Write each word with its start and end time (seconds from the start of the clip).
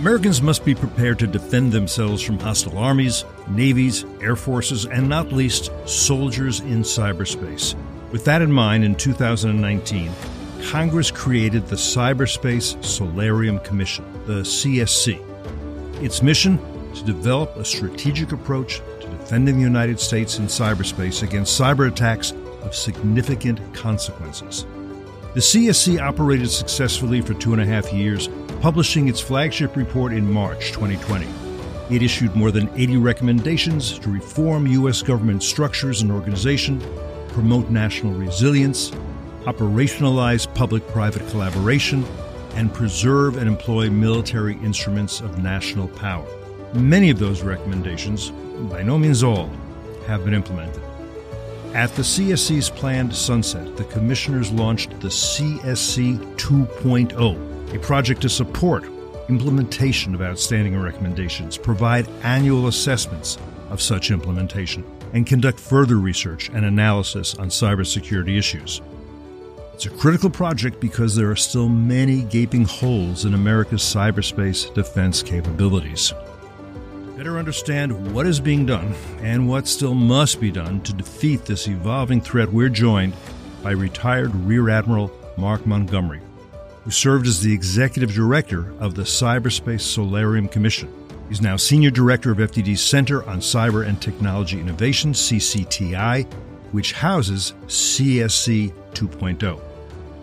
Americans 0.00 0.40
must 0.40 0.64
be 0.64 0.74
prepared 0.74 1.18
to 1.18 1.26
defend 1.26 1.72
themselves 1.72 2.22
from 2.22 2.38
hostile 2.38 2.78
armies, 2.78 3.26
navies, 3.50 4.06
air 4.22 4.34
forces, 4.34 4.86
and 4.86 5.06
not 5.06 5.30
least, 5.30 5.70
soldiers 5.84 6.60
in 6.60 6.80
cyberspace. 6.80 7.74
With 8.10 8.24
that 8.24 8.40
in 8.40 8.50
mind, 8.50 8.82
in 8.82 8.94
2019, 8.94 10.10
Congress 10.70 11.10
created 11.10 11.66
the 11.66 11.76
Cyberspace 11.76 12.82
Solarium 12.82 13.58
Commission, 13.58 14.10
the 14.24 14.40
CSC. 14.40 15.22
Its 16.02 16.22
mission 16.22 16.58
to 16.94 17.04
develop 17.04 17.54
a 17.56 17.64
strategic 17.66 18.32
approach 18.32 18.80
to 19.00 19.06
defending 19.06 19.56
the 19.56 19.64
United 19.64 20.00
States 20.00 20.38
in 20.38 20.46
cyberspace 20.46 21.22
against 21.22 21.60
cyber 21.60 21.86
attacks 21.86 22.32
of 22.62 22.74
significant 22.74 23.60
consequences. 23.74 24.64
The 25.34 25.40
CSC 25.40 26.00
operated 26.00 26.50
successfully 26.50 27.20
for 27.20 27.34
two 27.34 27.52
and 27.52 27.60
a 27.60 27.66
half 27.66 27.92
years, 27.92 28.30
publishing 28.60 29.08
its 29.08 29.20
flagship 29.20 29.74
report 29.74 30.12
in 30.12 30.30
March 30.30 30.72
2020. 30.72 31.26
It 31.90 32.02
issued 32.02 32.36
more 32.36 32.50
than 32.50 32.68
80 32.78 32.98
recommendations 32.98 33.98
to 34.00 34.10
reform 34.10 34.66
U.S. 34.66 35.02
government 35.02 35.42
structures 35.42 36.02
and 36.02 36.12
organization, 36.12 36.80
promote 37.28 37.70
national 37.70 38.12
resilience, 38.12 38.90
operationalize 39.44 40.52
public 40.54 40.86
private 40.88 41.26
collaboration, 41.30 42.04
and 42.54 42.72
preserve 42.72 43.38
and 43.38 43.48
employ 43.48 43.88
military 43.88 44.56
instruments 44.56 45.20
of 45.20 45.42
national 45.42 45.88
power. 45.88 46.26
Many 46.74 47.08
of 47.08 47.18
those 47.18 47.42
recommendations, 47.42 48.30
by 48.68 48.82
no 48.82 48.98
means 48.98 49.22
all, 49.22 49.50
have 50.06 50.24
been 50.24 50.34
implemented. 50.34 50.82
At 51.72 51.94
the 51.94 52.02
CSC's 52.02 52.68
planned 52.68 53.14
sunset, 53.14 53.76
the 53.76 53.84
commissioners 53.84 54.52
launched 54.52 54.90
the 55.00 55.08
CSC 55.08 56.18
2.0, 56.36 57.49
a 57.72 57.78
project 57.78 58.22
to 58.22 58.28
support 58.28 58.84
implementation 59.28 60.14
of 60.14 60.22
outstanding 60.22 60.78
recommendations, 60.78 61.56
provide 61.56 62.08
annual 62.22 62.66
assessments 62.66 63.38
of 63.70 63.80
such 63.80 64.10
implementation, 64.10 64.84
and 65.12 65.26
conduct 65.26 65.58
further 65.58 65.96
research 65.96 66.48
and 66.50 66.64
analysis 66.64 67.34
on 67.36 67.48
cybersecurity 67.48 68.36
issues. 68.36 68.80
It's 69.74 69.86
a 69.86 69.90
critical 69.90 70.30
project 70.30 70.80
because 70.80 71.14
there 71.14 71.30
are 71.30 71.36
still 71.36 71.68
many 71.68 72.22
gaping 72.22 72.64
holes 72.64 73.24
in 73.24 73.34
America's 73.34 73.82
cyberspace 73.82 74.72
defense 74.74 75.22
capabilities 75.22 76.12
better 77.20 77.38
understand 77.38 78.14
what 78.14 78.26
is 78.26 78.40
being 78.40 78.64
done 78.64 78.94
and 79.20 79.46
what 79.46 79.68
still 79.68 79.92
must 79.92 80.40
be 80.40 80.50
done 80.50 80.80
to 80.80 80.90
defeat 80.94 81.44
this 81.44 81.68
evolving 81.68 82.18
threat, 82.18 82.50
we're 82.50 82.66
joined 82.70 83.12
by 83.62 83.72
retired 83.72 84.34
Rear 84.36 84.70
Admiral 84.70 85.12
Mark 85.36 85.66
Montgomery, 85.66 86.22
who 86.84 86.90
served 86.90 87.26
as 87.26 87.40
the 87.40 87.52
executive 87.52 88.12
director 88.12 88.72
of 88.78 88.94
the 88.94 89.02
Cyberspace 89.02 89.82
Solarium 89.82 90.48
Commission. 90.48 90.92
He's 91.28 91.40
now 91.40 91.56
senior 91.56 91.90
director 91.90 92.32
of 92.32 92.38
FDD's 92.38 92.80
Center 92.80 93.22
on 93.28 93.40
Cyber 93.40 93.86
and 93.86 94.00
Technology 94.00 94.60
Innovation, 94.60 95.12
CCTI, 95.12 96.26
which 96.72 96.92
houses 96.92 97.54
CSC 97.66 98.72
2.0. 98.94 99.60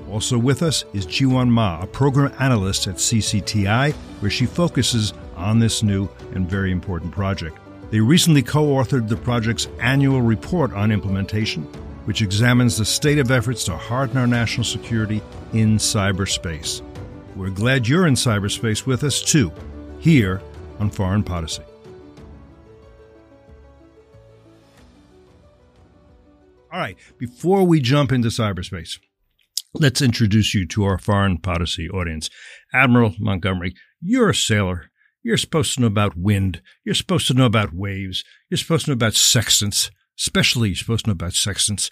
Also 0.09 0.38
with 0.38 0.63
us 0.63 0.85
is 0.94 1.05
Jiwon 1.05 1.50
Ma, 1.50 1.81
a 1.81 1.88
program 1.88 2.33
analyst 2.39 2.88
at 2.88 2.95
CCTI, 2.95 3.94
where 3.94 4.31
she 4.31 4.45
focuses 4.45 5.13
on 5.35 5.59
this 5.59 5.83
new 5.83 6.09
and 6.33 6.50
very 6.50 6.72
important 6.72 7.11
project. 7.11 7.58
They 7.89 8.00
recently 8.00 8.41
co 8.41 8.66
authored 8.67 9.08
the 9.08 9.16
project's 9.16 9.67
annual 9.80 10.22
report 10.22 10.73
on 10.73 10.91
implementation, 10.91 11.69
which 12.08 12.22
examines 12.22 12.77
the 12.77 12.86
state 12.86 13.19
of 13.19 13.31
efforts 13.31 13.66
to 13.66 13.75
harden 13.75 14.16
our 14.16 14.25
national 14.25 14.63
security 14.63 15.22
in 15.52 15.75
cyberspace. 15.75 16.81
We're 17.36 17.50
glad 17.50 17.86
you're 17.86 18.08
in 18.08 18.13
cyberspace 18.13 18.86
with 18.86 19.03
us 19.03 19.22
too, 19.22 19.52
here 20.00 20.41
on 20.80 20.89
Foreign 20.89 21.22
Policy. 21.22 21.63
All 26.72 26.80
right, 26.80 26.95
before 27.17 27.66
we 27.66 27.81
jump 27.81 28.13
into 28.13 28.29
cyberspace, 28.29 29.00
let's 29.74 30.01
introduce 30.01 30.53
you 30.53 30.66
to 30.68 30.85
our 30.85 30.97
foreign 30.97 31.39
policy 31.39 31.89
audience. 31.89 32.29
Admiral 32.74 33.16
Montgomery, 33.19 33.75
you're 34.00 34.29
a 34.29 34.35
sailor. 34.35 34.91
You're 35.24 35.35
supposed 35.35 35.74
to 35.74 35.81
know 35.81 35.88
about 35.88 36.16
wind. 36.16 36.62
You're 36.85 36.95
supposed 36.95 37.28
to 37.28 37.34
know 37.34 37.47
about 37.47 37.74
waves. 37.74 38.24
You're 38.50 38.59
supposed 38.59 38.85
to 38.85 38.91
know 38.91 38.94
about 38.94 39.16
sextants. 39.16 39.91
Especially, 40.19 40.69
you're 40.69 40.75
supposed 40.75 41.05
to 41.05 41.09
know 41.09 41.13
about 41.13 41.33
sextants. 41.33 41.91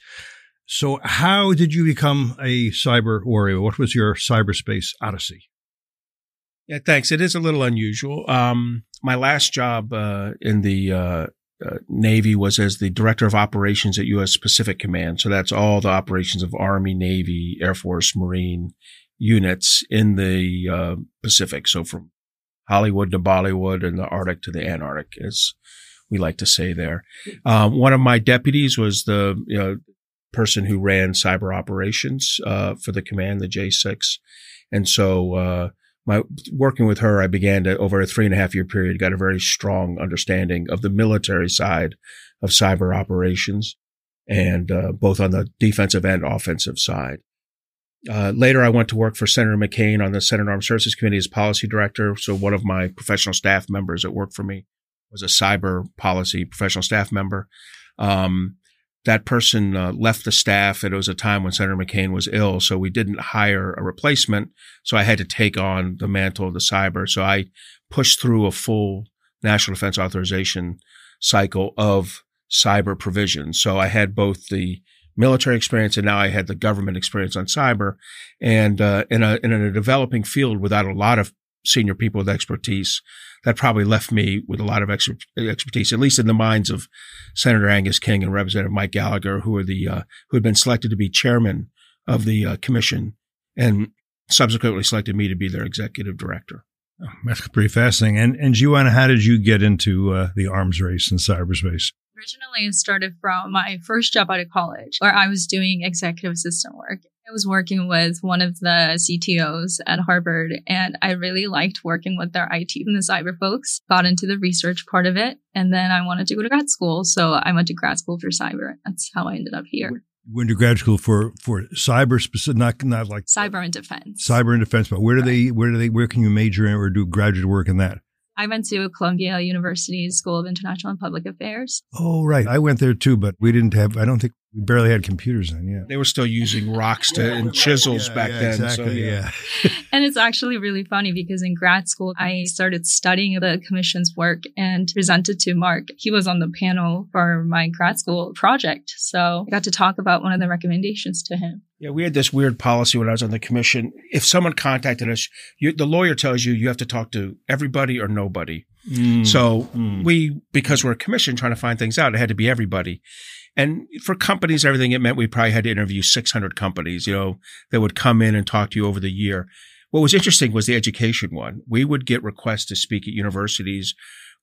So, 0.65 0.99
how 1.03 1.53
did 1.53 1.73
you 1.73 1.85
become 1.85 2.35
a 2.41 2.71
cyber 2.71 3.23
warrior? 3.23 3.61
What 3.61 3.77
was 3.77 3.93
your 3.93 4.15
cyberspace 4.15 4.87
odyssey? 5.01 5.43
Yeah, 6.67 6.79
thanks. 6.83 7.11
It 7.11 7.21
is 7.21 7.35
a 7.35 7.39
little 7.39 7.61
unusual. 7.61 8.25
Um, 8.27 8.83
my 9.03 9.13
last 9.13 9.53
job 9.53 9.93
uh, 9.93 10.31
in 10.41 10.61
the 10.61 10.91
uh, 10.91 11.27
uh, 11.63 11.77
Navy 11.87 12.35
was 12.35 12.57
as 12.57 12.79
the 12.79 12.89
director 12.89 13.27
of 13.27 13.35
operations 13.35 13.99
at 13.99 14.07
U.S. 14.07 14.35
Pacific 14.37 14.79
Command. 14.79 15.21
So 15.21 15.29
that's 15.29 15.51
all 15.51 15.79
the 15.79 15.89
operations 15.89 16.41
of 16.41 16.55
Army, 16.55 16.95
Navy, 16.95 17.59
Air 17.61 17.75
Force, 17.75 18.15
Marine 18.15 18.71
units 19.19 19.83
in 19.89 20.15
the 20.15 20.67
uh, 20.71 20.95
Pacific. 21.23 21.67
So 21.67 21.83
from 21.83 22.09
Hollywood 22.67 23.11
to 23.11 23.19
Bollywood 23.19 23.85
and 23.85 23.97
the 23.99 24.07
Arctic 24.07 24.41
to 24.43 24.51
the 24.51 24.67
Antarctic, 24.67 25.23
as 25.23 25.53
we 26.09 26.17
like 26.17 26.37
to 26.37 26.45
say 26.45 26.73
there. 26.73 27.03
Um, 27.45 27.77
one 27.77 27.93
of 27.93 27.99
my 27.99 28.19
deputies 28.19 28.77
was 28.77 29.03
the 29.03 29.41
you 29.47 29.57
know, 29.57 29.77
person 30.33 30.65
who 30.65 30.79
ran 30.79 31.13
cyber 31.13 31.55
operations 31.55 32.39
uh, 32.45 32.75
for 32.75 32.91
the 32.91 33.01
command, 33.01 33.39
the 33.39 33.47
J6. 33.47 34.19
And 34.71 34.87
so, 34.87 35.35
uh, 35.35 35.69
my 36.07 36.21
working 36.53 36.85
with 36.85 36.99
her, 36.99 37.19
I 37.19 37.27
began 37.27 37.63
to 37.63 37.77
over 37.77 37.99
a 37.99 38.05
three 38.05 38.25
and 38.25 38.33
a 38.33 38.37
half 38.37 38.53
year 38.53 38.65
period, 38.65 38.99
got 38.99 39.13
a 39.13 39.17
very 39.17 39.39
strong 39.39 39.97
understanding 39.99 40.67
of 40.69 40.81
the 40.81 40.89
military 40.89 41.49
side 41.49 41.95
of 42.43 42.51
cyber 42.51 42.95
operations, 42.95 43.75
and 44.29 44.71
uh, 44.71 44.91
both 44.91 45.19
on 45.19 45.31
the 45.31 45.47
defensive 45.59 46.05
and 46.05 46.23
offensive 46.23 46.77
side. 46.77 47.21
Uh, 48.07 48.31
later, 48.35 48.63
I 48.63 48.69
went 48.69 48.87
to 48.89 48.95
work 48.95 49.15
for 49.15 49.25
Senator 49.25 49.57
McCain 49.57 50.03
on 50.03 50.11
the 50.11 50.21
Senate 50.21 50.47
Armed 50.47 50.63
Services 50.63 50.93
Committee 50.93 51.17
as 51.17 51.27
policy 51.27 51.67
director. 51.67 52.15
So 52.15 52.35
one 52.35 52.53
of 52.53 52.63
my 52.63 52.89
professional 52.89 53.33
staff 53.33 53.67
members 53.67 54.03
that 54.03 54.11
worked 54.11 54.35
for 54.35 54.43
me 54.43 54.65
was 55.11 55.21
a 55.21 55.27
cyber 55.27 55.85
policy 55.97 56.45
professional 56.45 56.83
staff 56.83 57.11
member. 57.11 57.47
Um, 57.97 58.57
that 59.05 59.25
person 59.25 59.75
uh, 59.75 59.93
left 59.93 60.25
the 60.25 60.31
staff. 60.31 60.83
It 60.83 60.91
was 60.91 61.07
a 61.07 61.13
time 61.13 61.43
when 61.43 61.51
Senator 61.51 61.77
McCain 61.77 62.11
was 62.11 62.27
ill, 62.31 62.59
so 62.59 62.77
we 62.77 62.89
didn't 62.89 63.19
hire 63.19 63.73
a 63.73 63.83
replacement. 63.83 64.49
So 64.83 64.97
I 64.97 65.03
had 65.03 65.19
to 65.19 65.25
take 65.25 65.57
on 65.57 65.97
the 65.99 66.07
mantle 66.07 66.47
of 66.47 66.53
the 66.53 66.59
cyber. 66.59 67.07
So 67.07 67.23
I 67.23 67.45
pushed 67.89 68.19
through 68.19 68.47
a 68.47 68.51
full 68.51 69.05
national 69.43 69.75
defense 69.75 69.99
authorization 69.99 70.79
cycle 71.19 71.73
of 71.77 72.23
cyber 72.51 72.97
provision. 72.97 73.53
So 73.53 73.77
I 73.77 73.87
had 73.87 74.15
both 74.15 74.47
the 74.47 74.81
military 75.15 75.55
experience 75.55 75.97
and 75.97 76.05
now 76.05 76.17
I 76.17 76.27
had 76.27 76.47
the 76.47 76.55
government 76.55 76.97
experience 76.97 77.35
on 77.35 77.45
cyber 77.45 77.95
and 78.41 78.81
uh, 78.81 79.05
in 79.09 79.23
a 79.23 79.39
in 79.43 79.53
a 79.53 79.71
developing 79.71 80.23
field 80.23 80.59
without 80.59 80.85
a 80.85 80.93
lot 80.93 81.19
of 81.19 81.33
senior 81.65 81.95
people 81.95 82.19
with 82.19 82.29
expertise 82.29 83.01
that 83.43 83.55
probably 83.55 83.83
left 83.83 84.11
me 84.11 84.43
with 84.47 84.59
a 84.59 84.65
lot 84.65 84.83
of 84.83 84.89
expertise 84.89 85.93
at 85.93 85.99
least 85.99 86.19
in 86.19 86.27
the 86.27 86.33
minds 86.33 86.69
of 86.69 86.87
Senator 87.35 87.69
Angus 87.69 87.99
King 87.99 88.23
and 88.23 88.33
Representative 88.33 88.71
Mike 88.71 88.91
Gallagher 88.91 89.41
who 89.41 89.55
are 89.57 89.63
the 89.63 89.87
uh, 89.87 90.01
who 90.29 90.37
had 90.37 90.43
been 90.43 90.55
selected 90.55 90.89
to 90.89 90.95
be 90.95 91.09
chairman 91.09 91.69
of 92.07 92.25
the 92.25 92.45
uh, 92.45 92.57
commission 92.57 93.15
and 93.57 93.89
subsequently 94.29 94.83
selected 94.83 95.15
me 95.15 95.27
to 95.27 95.35
be 95.35 95.49
their 95.49 95.63
executive 95.63 96.17
director. 96.17 96.65
Oh, 97.01 97.07
that's 97.25 97.47
pretty 97.49 97.69
fascinating. 97.69 98.17
And 98.17 98.35
and 98.35 98.53
Joanna, 98.53 98.91
how 98.91 99.07
did 99.07 99.25
you 99.25 99.37
get 99.37 99.61
into 99.61 100.13
uh, 100.13 100.29
the 100.35 100.47
arms 100.47 100.81
race 100.81 101.11
in 101.11 101.17
cyberspace? 101.17 101.91
Originally, 102.17 102.67
it 102.67 102.75
started 102.75 103.15
from 103.19 103.51
my 103.51 103.77
first 103.83 104.13
job 104.13 104.31
out 104.31 104.39
of 104.39 104.49
college, 104.49 104.97
where 104.99 105.13
I 105.13 105.27
was 105.27 105.45
doing 105.45 105.81
executive 105.83 106.31
assistant 106.31 106.75
work. 106.77 107.01
I 107.27 107.31
was 107.31 107.47
working 107.47 107.87
with 107.87 108.19
one 108.21 108.41
of 108.41 108.59
the 108.59 108.99
CTOs 108.99 109.79
at 109.87 109.99
Harvard, 109.99 110.51
and 110.67 110.95
I 111.01 111.11
really 111.11 111.47
liked 111.47 111.83
working 111.83 112.17
with 112.17 112.33
their 112.33 112.47
IT 112.51 112.73
and 112.75 112.95
the 112.95 112.99
cyber 112.99 113.35
folks. 113.39 113.81
Got 113.89 114.05
into 114.05 114.27
the 114.27 114.37
research 114.37 114.85
part 114.85 115.07
of 115.07 115.17
it, 115.17 115.39
and 115.55 115.73
then 115.73 115.89
I 115.89 116.05
wanted 116.05 116.27
to 116.27 116.35
go 116.35 116.43
to 116.43 116.49
grad 116.49 116.69
school, 116.69 117.03
so 117.03 117.33
I 117.33 117.51
went 117.51 117.67
to 117.69 117.73
grad 117.73 117.97
school 117.97 118.19
for 118.19 118.29
cyber. 118.29 118.73
That's 118.85 119.09
how 119.15 119.27
I 119.27 119.35
ended 119.35 119.55
up 119.55 119.65
here. 119.67 120.03
Went 120.31 120.49
to 120.49 120.55
grad 120.55 120.77
school 120.77 120.99
for 120.99 121.33
for 121.41 121.63
cyber 121.73 122.21
specific, 122.21 122.57
not 122.57 122.83
not 122.83 123.09
like 123.09 123.25
cyber 123.25 123.63
and 123.63 123.73
defense. 123.73 124.27
Cyber 124.27 124.53
and 124.53 124.59
defense, 124.59 124.89
but 124.89 125.01
where 125.01 125.15
do 125.15 125.21
right. 125.21 125.27
they 125.27 125.51
where 125.51 125.71
do 125.71 125.77
they 125.77 125.89
where 125.89 126.07
can 126.07 126.21
you 126.21 126.29
major 126.29 126.67
in 126.67 126.75
or 126.75 126.91
do 126.91 127.07
graduate 127.07 127.45
work 127.45 127.67
in 127.67 127.77
that? 127.77 127.99
I 128.37 128.47
went 128.47 128.65
to 128.67 128.89
Columbia 128.89 129.39
University 129.39 130.09
School 130.09 130.39
of 130.39 130.45
International 130.45 130.91
and 130.91 130.99
Public 130.99 131.25
Affairs. 131.25 131.83
Oh, 131.97 132.23
right. 132.23 132.47
I 132.47 132.59
went 132.59 132.79
there 132.79 132.93
too, 132.93 133.15
but 133.17 133.35
we 133.39 133.51
didn't 133.51 133.73
have, 133.73 133.97
I 133.97 134.05
don't 134.05 134.19
think 134.19 134.33
we 134.53 134.61
barely 134.61 134.89
had 134.89 135.03
computers 135.03 135.51
then, 135.51 135.67
yeah. 135.67 135.83
They 135.87 135.97
were 135.97 136.05
still 136.05 136.25
using 136.25 136.73
rocks 136.73 137.11
to, 137.13 137.33
and 137.33 137.53
chisels 137.53 138.09
yeah, 138.09 138.15
back 138.15 138.29
yeah, 138.31 138.39
then. 138.39 138.51
Exactly, 138.51 138.85
so, 138.85 138.91
yeah. 138.91 139.31
yeah. 139.63 139.71
and 139.91 140.03
it's 140.03 140.17
actually 140.17 140.57
really 140.57 140.83
funny 140.83 141.13
because 141.13 141.41
in 141.43 141.55
grad 141.55 141.87
school, 141.87 142.13
I 142.17 142.43
started 142.45 142.85
studying 142.85 143.39
the 143.39 143.61
commission's 143.65 144.13
work 144.15 144.43
and 144.57 144.89
presented 144.93 145.39
to 145.41 145.55
Mark. 145.55 145.87
He 145.97 146.11
was 146.11 146.27
on 146.27 146.39
the 146.39 146.51
panel 146.59 147.07
for 147.11 147.43
my 147.43 147.69
grad 147.69 147.99
school 147.99 148.33
project. 148.35 148.93
So 148.97 149.45
I 149.47 149.51
got 149.51 149.63
to 149.63 149.71
talk 149.71 149.97
about 149.97 150.23
one 150.23 150.33
of 150.33 150.39
the 150.39 150.49
recommendations 150.49 151.23
to 151.23 151.37
him. 151.37 151.61
Yeah, 151.77 151.89
we 151.89 152.03
had 152.03 152.13
this 152.13 152.31
weird 152.31 152.57
policy 152.57 152.97
when 152.97 153.09
I 153.09 153.11
was 153.11 153.23
on 153.23 153.31
the 153.31 153.39
commission. 153.39 153.91
If 154.11 154.25
someone 154.25 154.53
contacted 154.53 155.09
us, 155.09 155.27
you, 155.59 155.73
the 155.73 155.85
lawyer 155.85 156.15
tells 156.15 156.45
you 156.45 156.53
you 156.53 156.69
have 156.69 156.77
to 156.77 156.85
talk 156.85 157.11
to 157.11 157.35
everybody 157.49 157.99
or 157.99 158.07
nobody. 158.07 158.65
Mm. 158.89 159.27
So 159.27 159.63
Mm. 159.75 160.03
we, 160.03 160.39
because 160.53 160.83
we're 160.83 160.91
a 160.91 160.95
commission 160.97 161.35
trying 161.35 161.51
to 161.51 161.57
find 161.57 161.77
things 161.77 161.97
out, 161.97 162.15
it 162.15 162.17
had 162.17 162.29
to 162.29 162.35
be 162.35 162.49
everybody. 162.49 163.01
And 163.57 163.87
for 164.03 164.15
companies, 164.15 164.63
everything, 164.65 164.91
it 164.91 164.99
meant 165.01 165.17
we 165.17 165.27
probably 165.27 165.51
had 165.51 165.63
to 165.65 165.71
interview 165.71 166.01
600 166.01 166.55
companies, 166.55 167.07
you 167.07 167.13
know, 167.13 167.39
that 167.71 167.81
would 167.81 167.95
come 167.95 168.21
in 168.21 168.35
and 168.35 168.45
talk 168.45 168.69
to 168.71 168.79
you 168.79 168.85
over 168.87 168.99
the 168.99 169.11
year. 169.11 169.47
What 169.91 170.01
was 170.01 170.13
interesting 170.13 170.51
was 170.51 170.65
the 170.65 170.75
education 170.75 171.29
one. 171.33 171.61
We 171.67 171.85
would 171.85 172.05
get 172.05 172.23
requests 172.23 172.65
to 172.65 172.75
speak 172.75 173.07
at 173.07 173.13
universities 173.13 173.95